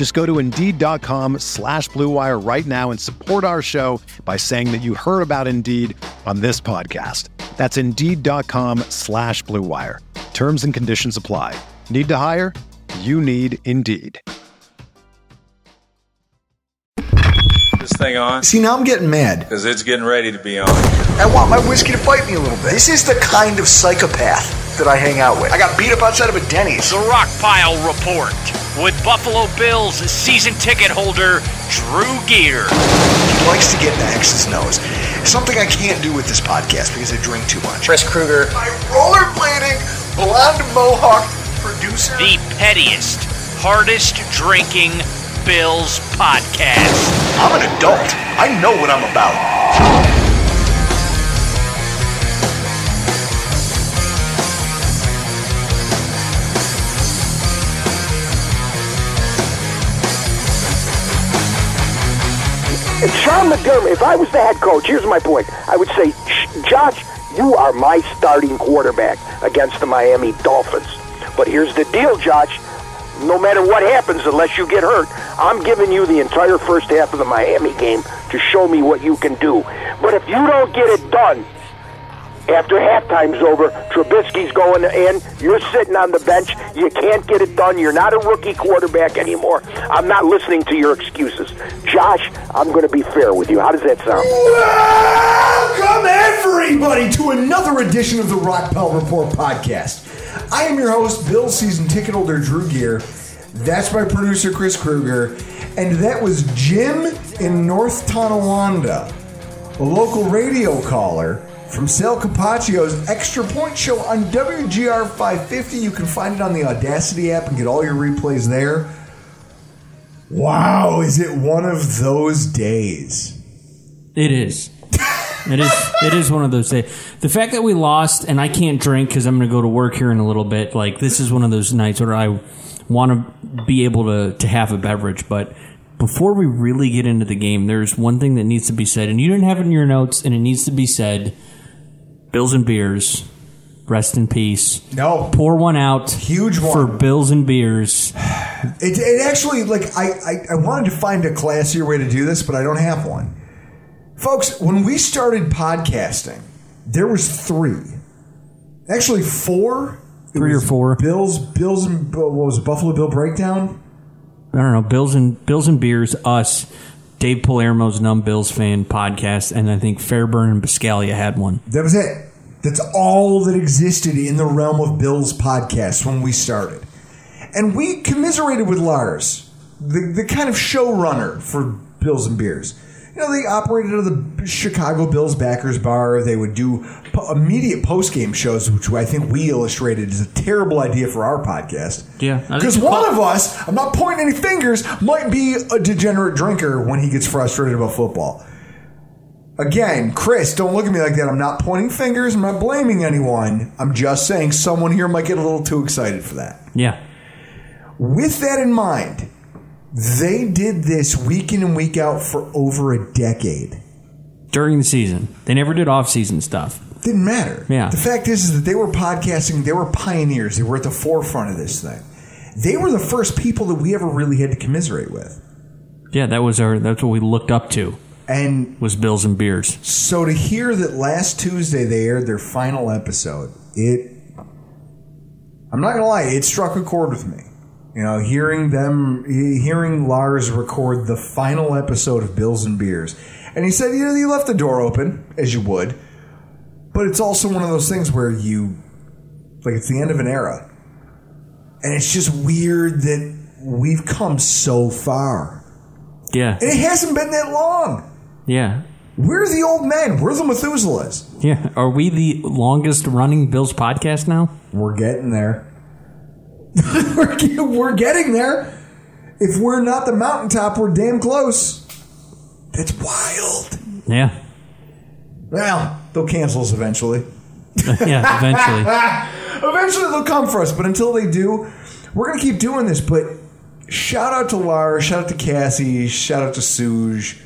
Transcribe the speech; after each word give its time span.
Just 0.00 0.14
go 0.14 0.24
to 0.24 0.38
Indeed.com 0.38 1.40
slash 1.40 1.90
BlueWire 1.90 2.42
right 2.42 2.64
now 2.64 2.90
and 2.90 2.98
support 2.98 3.44
our 3.44 3.60
show 3.60 4.00
by 4.24 4.38
saying 4.38 4.72
that 4.72 4.78
you 4.78 4.94
heard 4.94 5.20
about 5.20 5.46
Indeed 5.46 5.94
on 6.24 6.40
this 6.40 6.58
podcast. 6.58 7.28
That's 7.58 7.76
Indeed.com 7.76 8.78
slash 8.88 9.44
BlueWire. 9.44 9.98
Terms 10.32 10.64
and 10.64 10.72
conditions 10.72 11.18
apply. 11.18 11.54
Need 11.90 12.08
to 12.08 12.16
hire? 12.16 12.54
You 13.00 13.20
need 13.20 13.58
Indeed. 13.66 14.18
this 16.96 17.92
thing 17.98 18.16
on? 18.16 18.42
See, 18.42 18.58
now 18.58 18.78
I'm 18.78 18.84
getting 18.84 19.10
mad. 19.10 19.40
Because 19.40 19.66
it's 19.66 19.82
getting 19.82 20.06
ready 20.06 20.32
to 20.32 20.38
be 20.38 20.58
on. 20.58 20.70
I 21.20 21.30
want 21.34 21.50
my 21.50 21.58
whiskey 21.68 21.92
to 21.92 21.98
bite 22.06 22.26
me 22.26 22.36
a 22.36 22.40
little 22.40 22.56
bit. 22.56 22.72
This 22.72 22.88
is 22.88 23.04
the 23.04 23.16
kind 23.16 23.58
of 23.58 23.68
psychopath 23.68 24.78
that 24.78 24.88
I 24.88 24.96
hang 24.96 25.20
out 25.20 25.42
with. 25.42 25.52
I 25.52 25.58
got 25.58 25.78
beat 25.78 25.92
up 25.92 26.00
outside 26.00 26.30
of 26.30 26.36
a 26.36 26.48
Denny's. 26.48 26.88
The 26.88 26.96
Rockpile 26.96 27.86
Report 27.86 28.32
with 28.82 28.96
Buffalo 29.04 29.46
Bills 29.58 29.96
season 30.10 30.54
ticket 30.54 30.90
holder 30.90 31.40
Drew 31.68 32.16
Gear. 32.26 32.64
He 32.68 33.46
likes 33.46 33.72
to 33.72 33.78
get 33.78 33.92
in 33.92 33.98
the 33.98 34.12
X's 34.16 34.48
nose. 34.48 34.80
Something 35.28 35.58
I 35.58 35.66
can't 35.66 36.02
do 36.02 36.12
with 36.12 36.26
this 36.26 36.40
podcast 36.40 36.94
because 36.94 37.12
I 37.12 37.20
drink 37.22 37.46
too 37.46 37.60
much. 37.60 37.86
Chris 37.86 38.08
Kruger. 38.08 38.50
My 38.52 38.68
rollerblading, 38.88 39.76
blonde 40.16 40.64
mohawk 40.74 41.28
producer. 41.60 42.16
The 42.16 42.38
pettiest, 42.56 43.24
hardest 43.60 44.16
drinking 44.32 44.92
Bills 45.44 46.00
podcast. 46.16 47.12
I'm 47.38 47.60
an 47.60 47.76
adult. 47.76 48.14
I 48.38 48.58
know 48.60 48.72
what 48.72 48.88
I'm 48.88 49.04
about. 49.10 50.19
Sean 63.08 63.50
McDermott, 63.50 63.92
if 63.92 64.02
I 64.02 64.14
was 64.14 64.30
the 64.30 64.38
head 64.38 64.56
coach, 64.56 64.86
here's 64.86 65.06
my 65.06 65.18
point. 65.18 65.48
I 65.66 65.74
would 65.74 65.88
say, 65.88 66.12
Josh, 66.68 67.02
you 67.34 67.54
are 67.54 67.72
my 67.72 68.00
starting 68.18 68.58
quarterback 68.58 69.16
against 69.42 69.80
the 69.80 69.86
Miami 69.86 70.32
Dolphins. 70.42 70.86
But 71.34 71.48
here's 71.48 71.74
the 71.74 71.84
deal, 71.86 72.18
Josh. 72.18 72.60
No 73.22 73.38
matter 73.38 73.62
what 73.62 73.82
happens, 73.82 74.26
unless 74.26 74.58
you 74.58 74.68
get 74.68 74.82
hurt, 74.82 75.08
I'm 75.38 75.62
giving 75.62 75.90
you 75.90 76.04
the 76.04 76.20
entire 76.20 76.58
first 76.58 76.90
half 76.90 77.14
of 77.14 77.18
the 77.18 77.24
Miami 77.24 77.72
game 77.78 78.02
to 78.30 78.38
show 78.38 78.68
me 78.68 78.82
what 78.82 79.02
you 79.02 79.16
can 79.16 79.34
do. 79.36 79.62
But 80.02 80.12
if 80.12 80.28
you 80.28 80.34
don't 80.34 80.74
get 80.74 80.90
it 80.90 81.10
done, 81.10 81.42
after 82.50 82.76
halftime's 82.76 83.42
over, 83.42 83.70
Trubisky's 83.92 84.52
going 84.52 84.84
in. 84.84 85.20
You're 85.40 85.60
sitting 85.72 85.96
on 85.96 86.10
the 86.10 86.18
bench. 86.20 86.50
You 86.74 86.90
can't 86.90 87.26
get 87.26 87.40
it 87.40 87.54
done. 87.56 87.78
You're 87.78 87.92
not 87.92 88.12
a 88.12 88.18
rookie 88.18 88.54
quarterback 88.54 89.18
anymore. 89.18 89.62
I'm 89.90 90.08
not 90.08 90.24
listening 90.24 90.62
to 90.64 90.76
your 90.76 90.92
excuses. 90.92 91.50
Josh, 91.84 92.30
I'm 92.54 92.68
going 92.68 92.82
to 92.82 92.88
be 92.88 93.02
fair 93.02 93.34
with 93.34 93.50
you. 93.50 93.60
How 93.60 93.72
does 93.72 93.82
that 93.82 93.98
sound? 93.98 94.24
Welcome, 95.78 96.06
everybody, 96.06 97.10
to 97.12 97.30
another 97.30 97.86
edition 97.86 98.18
of 98.18 98.28
the 98.28 98.36
Rockpile 98.36 99.00
Report 99.00 99.32
podcast. 99.34 100.06
I 100.52 100.64
am 100.64 100.78
your 100.78 100.90
host, 100.90 101.26
Bill 101.28 101.48
Season 101.48 101.86
Ticket 101.88 102.14
Holder 102.14 102.38
Drew 102.38 102.68
Gear. 102.68 102.98
That's 103.54 103.92
my 103.92 104.04
producer, 104.04 104.52
Chris 104.52 104.76
Krueger. 104.76 105.36
And 105.76 105.96
that 105.96 106.22
was 106.22 106.44
Jim 106.54 107.16
in 107.40 107.66
North 107.66 108.06
Tonawanda, 108.06 109.12
a 109.78 109.82
local 109.82 110.24
radio 110.24 110.80
caller 110.82 111.46
from 111.70 111.86
Sal 111.86 112.20
Capaccio's 112.20 113.08
Extra 113.08 113.44
Point 113.44 113.78
Show 113.78 114.00
on 114.00 114.24
WGR 114.24 115.08
550. 115.08 115.78
You 115.78 115.90
can 115.90 116.06
find 116.06 116.34
it 116.34 116.40
on 116.40 116.52
the 116.52 116.60
Audacy 116.60 117.30
app 117.30 117.48
and 117.48 117.56
get 117.56 117.66
all 117.66 117.84
your 117.84 117.94
replays 117.94 118.48
there. 118.48 118.92
Wow, 120.30 121.00
is 121.00 121.18
it 121.18 121.36
one 121.36 121.64
of 121.64 121.98
those 121.98 122.46
days? 122.46 123.40
It 124.14 124.32
is. 124.32 124.70
It 125.46 125.58
is. 125.58 125.92
It 126.02 126.14
is 126.14 126.30
one 126.30 126.44
of 126.44 126.50
those 126.50 126.68
days. 126.70 126.84
The 127.20 127.28
fact 127.28 127.52
that 127.52 127.62
we 127.62 127.72
lost 127.72 128.24
and 128.24 128.40
I 128.40 128.48
can't 128.48 128.80
drink 128.80 129.08
because 129.08 129.26
I'm 129.26 129.38
going 129.38 129.48
to 129.48 129.52
go 129.52 129.62
to 129.62 129.68
work 129.68 129.94
here 129.94 130.10
in 130.10 130.18
a 130.18 130.26
little 130.26 130.44
bit. 130.44 130.74
Like 130.74 130.98
this 130.98 131.18
is 131.18 131.32
one 131.32 131.42
of 131.42 131.50
those 131.50 131.72
nights 131.72 132.00
where 132.00 132.14
I 132.14 132.38
want 132.88 133.12
to 133.12 133.64
be 133.64 133.84
able 133.84 134.04
to 134.04 134.36
to 134.36 134.46
have 134.46 134.72
a 134.72 134.78
beverage. 134.78 135.28
But 135.28 135.56
before 135.98 136.34
we 136.34 136.46
really 136.46 136.90
get 136.90 137.06
into 137.06 137.24
the 137.24 137.34
game, 137.34 137.66
there's 137.66 137.96
one 137.96 138.20
thing 138.20 138.34
that 138.34 138.44
needs 138.44 138.66
to 138.66 138.72
be 138.72 138.84
said, 138.84 139.08
and 139.08 139.20
you 139.20 139.28
didn't 139.28 139.44
have 139.44 139.58
it 139.58 139.62
in 139.62 139.72
your 139.72 139.86
notes, 139.86 140.24
and 140.24 140.34
it 140.34 140.40
needs 140.40 140.64
to 140.66 140.70
be 140.70 140.86
said. 140.86 141.34
Bills 142.32 142.52
and 142.52 142.64
beers. 142.64 143.28
Rest 143.86 144.16
in 144.16 144.28
peace. 144.28 144.80
No. 144.92 145.30
Pour 145.32 145.56
one 145.56 145.76
out. 145.76 146.12
Huge 146.12 146.60
one. 146.60 146.72
For 146.72 146.86
Bills 146.86 147.30
and 147.30 147.46
beers. 147.46 148.12
It, 148.62 148.98
it 148.98 149.26
actually, 149.26 149.64
like, 149.64 149.96
I, 149.96 150.10
I, 150.10 150.32
I 150.50 150.54
wanted 150.56 150.90
to 150.90 150.96
find 150.96 151.24
a 151.24 151.30
classier 151.32 151.88
way 151.88 151.96
to 151.96 152.06
do 152.10 152.26
this, 152.26 152.42
but 152.42 152.54
I 152.54 152.62
don't 152.62 152.76
have 152.76 153.06
one. 153.06 153.34
Folks, 154.16 154.60
when 154.60 154.84
we 154.84 154.98
started 154.98 155.44
podcasting, 155.44 156.42
there 156.86 157.06
was 157.06 157.40
three. 157.46 157.80
Actually, 158.86 159.22
four. 159.22 159.98
Three 160.34 160.52
or 160.52 160.60
four. 160.60 160.96
Bills, 160.96 161.38
Bills, 161.38 161.86
and 161.86 162.14
what 162.14 162.32
was 162.32 162.58
it, 162.58 162.64
Buffalo 162.64 162.92
Bill 162.94 163.08
Breakdown? 163.08 163.82
I 164.52 164.58
don't 164.58 164.72
know. 164.72 164.82
Bills 164.82 165.14
and 165.14 165.44
Bills 165.46 165.66
and 165.68 165.80
beers. 165.80 166.14
Us. 166.24 166.70
Dave 167.20 167.42
Palermo's 167.42 168.00
Numb 168.00 168.22
Bills 168.22 168.50
fan 168.50 168.86
podcast, 168.86 169.52
and 169.54 169.70
I 169.70 169.78
think 169.78 170.00
Fairburn 170.00 170.50
and 170.52 170.62
Buscaglia 170.62 171.14
had 171.14 171.36
one. 171.36 171.60
That 171.66 171.82
was 171.82 171.94
it. 171.94 172.26
That's 172.62 172.80
all 172.94 173.44
that 173.44 173.54
existed 173.54 174.16
in 174.16 174.38
the 174.38 174.46
realm 174.46 174.80
of 174.80 174.98
Bill's 174.98 175.34
podcast 175.34 176.06
when 176.06 176.22
we 176.22 176.32
started. 176.32 176.82
And 177.54 177.76
we 177.76 178.00
commiserated 178.00 178.66
with 178.66 178.78
Lars, 178.78 179.50
the, 179.78 180.12
the 180.16 180.24
kind 180.24 180.48
of 180.48 180.54
showrunner 180.54 181.42
for 181.42 181.78
Bills 182.02 182.26
and 182.26 182.38
Beers. 182.38 182.72
You 183.20 183.26
know, 183.26 183.32
they 183.38 183.46
operated 183.46 183.92
out 183.92 183.98
of 183.98 184.36
the 184.38 184.46
Chicago 184.46 185.10
Bills 185.10 185.34
backers 185.34 185.78
bar. 185.78 186.22
They 186.24 186.36
would 186.36 186.54
do 186.54 186.86
po- 187.12 187.30
immediate 187.32 187.82
post 187.84 188.14
game 188.14 188.32
shows, 188.32 188.70
which 188.70 188.90
I 188.90 189.04
think 189.04 189.30
we 189.30 189.50
illustrated 189.50 190.08
is 190.08 190.22
a 190.22 190.28
terrible 190.28 190.80
idea 190.80 191.06
for 191.06 191.22
our 191.26 191.44
podcast. 191.44 192.08
Yeah, 192.22 192.38
Because 192.38 192.78
one 192.78 192.92
call- 193.04 193.12
of 193.12 193.18
us, 193.20 193.68
I'm 193.68 193.74
not 193.74 193.92
pointing 193.92 194.26
any 194.28 194.34
fingers, 194.36 194.84
might 195.02 195.30
be 195.30 195.54
a 195.70 195.78
degenerate 195.78 196.34
drinker 196.34 196.82
when 196.82 197.00
he 197.00 197.10
gets 197.10 197.26
frustrated 197.26 197.74
about 197.74 197.92
football. 197.92 198.42
Again, 199.58 200.12
Chris, 200.14 200.54
don't 200.54 200.72
look 200.72 200.86
at 200.86 200.92
me 200.92 201.02
like 201.02 201.16
that. 201.16 201.28
I'm 201.28 201.36
not 201.36 201.60
pointing 201.60 201.90
fingers. 201.90 202.34
I'm 202.34 202.40
not 202.40 202.58
blaming 202.58 203.04
anyone. 203.04 203.70
I'm 203.78 203.92
just 203.92 204.26
saying 204.26 204.52
someone 204.52 204.92
here 204.92 205.08
might 205.08 205.26
get 205.26 205.36
a 205.36 205.42
little 205.42 205.62
too 205.62 205.84
excited 205.84 206.24
for 206.24 206.36
that. 206.36 206.58
Yeah. 206.74 206.98
With 207.98 208.40
that 208.40 208.58
in 208.60 208.72
mind, 208.72 209.28
they 209.92 210.48
did 210.48 210.84
this 210.84 211.16
week 211.16 211.52
in 211.52 211.62
and 211.62 211.76
week 211.76 211.96
out 211.96 212.22
for 212.22 212.50
over 212.54 212.92
a 212.92 213.12
decade. 213.12 213.82
During 214.50 214.78
the 214.78 214.84
season, 214.84 215.34
they 215.44 215.54
never 215.54 215.74
did 215.74 215.88
off-season 215.88 216.40
stuff. 216.40 216.80
Didn't 217.02 217.24
matter. 217.24 217.66
Yeah. 217.68 217.88
The 217.88 217.96
fact 217.96 218.28
is, 218.28 218.44
is 218.44 218.56
that 218.56 218.64
they 218.68 218.74
were 218.74 218.90
podcasting. 218.90 219.64
They 219.64 219.72
were 219.72 219.90
pioneers. 219.90 220.56
They 220.56 220.62
were 220.62 220.76
at 220.76 220.82
the 220.82 220.90
forefront 220.90 221.50
of 221.50 221.56
this 221.56 221.82
thing. 221.82 222.02
They 222.62 222.76
were 222.76 222.90
the 222.90 222.98
first 222.98 223.38
people 223.38 223.66
that 223.66 223.76
we 223.76 223.94
ever 223.94 224.06
really 224.06 224.38
had 224.38 224.50
to 224.50 224.56
commiserate 224.56 225.10
with. 225.10 225.40
Yeah, 226.12 226.26
that 226.26 226.42
was 226.42 226.60
our. 226.60 226.78
That's 226.78 227.02
what 227.02 227.08
we 227.10 227.20
looked 227.20 227.50
up 227.50 227.70
to. 227.70 227.96
And 228.28 228.80
was 228.80 228.96
Bills 228.96 229.24
and 229.24 229.38
beers. 229.38 229.78
So 229.86 230.24
to 230.24 230.32
hear 230.32 230.74
that 230.74 230.94
last 230.94 231.40
Tuesday 231.40 231.84
they 231.84 232.04
aired 232.04 232.26
their 232.26 232.38
final 232.38 232.90
episode, 232.90 233.52
it 233.74 234.16
I'm 235.72 235.80
not 235.80 235.92
gonna 235.92 236.06
lie, 236.06 236.22
it 236.22 236.44
struck 236.44 236.76
a 236.76 236.82
chord 236.82 237.10
with 237.10 237.26
me. 237.26 237.44
You 237.94 238.02
know, 238.04 238.18
hearing 238.20 238.70
them 238.70 239.24
hearing 239.26 240.06
Lars 240.06 240.50
record 240.50 241.06
the 241.08 241.16
final 241.16 241.74
episode 241.74 242.22
of 242.22 242.36
Bills 242.36 242.64
and 242.64 242.78
Beers. 242.78 243.16
And 243.56 243.64
he 243.64 243.70
said, 243.72 243.92
you 243.92 244.04
know, 244.04 244.14
he 244.14 244.24
left 244.26 244.46
the 244.46 244.54
door 244.54 244.80
open, 244.80 245.24
as 245.36 245.52
you 245.52 245.60
would. 245.62 245.98
but 246.92 247.06
it's 247.06 247.20
also 247.20 247.48
one 247.52 247.62
of 247.62 247.68
those 247.70 247.88
things 247.88 248.10
where 248.12 248.30
you, 248.30 248.76
like, 249.64 249.74
it's 249.74 249.88
the 249.88 250.00
end 250.00 250.10
of 250.10 250.20
an 250.20 250.26
era. 250.26 250.70
And 251.82 251.94
it's 251.94 252.12
just 252.12 252.34
weird 252.44 253.02
that 253.02 253.38
we've 253.62 254.04
come 254.04 254.38
so 254.38 254.90
far. 254.90 255.64
Yeah. 256.32 256.58
And 256.60 256.62
it 256.70 256.76
hasn't 256.78 257.14
been 257.14 257.30
that 257.30 257.50
long. 257.52 258.06
Yeah. 258.46 258.82
We're 259.16 259.46
the 259.48 259.62
old 259.62 259.86
men. 259.86 260.20
We're 260.20 260.34
the 260.34 260.44
Methuselahs. 260.44 261.42
Yeah. 261.42 261.70
Are 261.76 261.90
we 261.90 262.08
the 262.08 262.40
longest 262.44 263.06
running 263.06 263.50
Bills 263.50 263.72
podcast 263.72 264.28
now? 264.28 264.50
We're 264.72 264.94
getting 264.96 265.30
there. 265.30 265.66
we're, 267.16 267.94
getting 267.94 268.32
there. 268.32 268.78
If 269.40 269.60
we're 269.60 269.82
not 269.82 270.06
the 270.06 270.12
mountaintop, 270.12 270.78
we're 270.78 270.92
damn 270.92 271.20
close. 271.20 271.86
That's 272.72 272.92
wild. 272.92 273.78
Yeah. 274.06 274.42
Well, 275.50 276.00
they'll 276.12 276.26
cancel 276.26 276.62
us 276.62 276.72
eventually. 276.72 277.24
yeah, 278.06 278.38
eventually. 278.38 279.36
Eventually 279.62 280.06
they'll 280.10 280.24
come 280.24 280.48
for 280.48 280.62
us, 280.62 280.72
but 280.72 280.86
until 280.86 281.12
they 281.12 281.30
do, 281.30 281.70
we're 282.14 282.28
gonna 282.30 282.40
keep 282.40 282.58
doing 282.58 282.86
this. 282.86 283.00
But 283.00 283.24
shout 283.88 284.32
out 284.32 284.48
to 284.50 284.56
Lars, 284.56 285.04
shout 285.04 285.24
out 285.24 285.28
to 285.28 285.34
Cassie, 285.34 286.08
shout 286.08 286.42
out 286.42 286.54
to 286.54 286.60
Suge. 286.60 287.38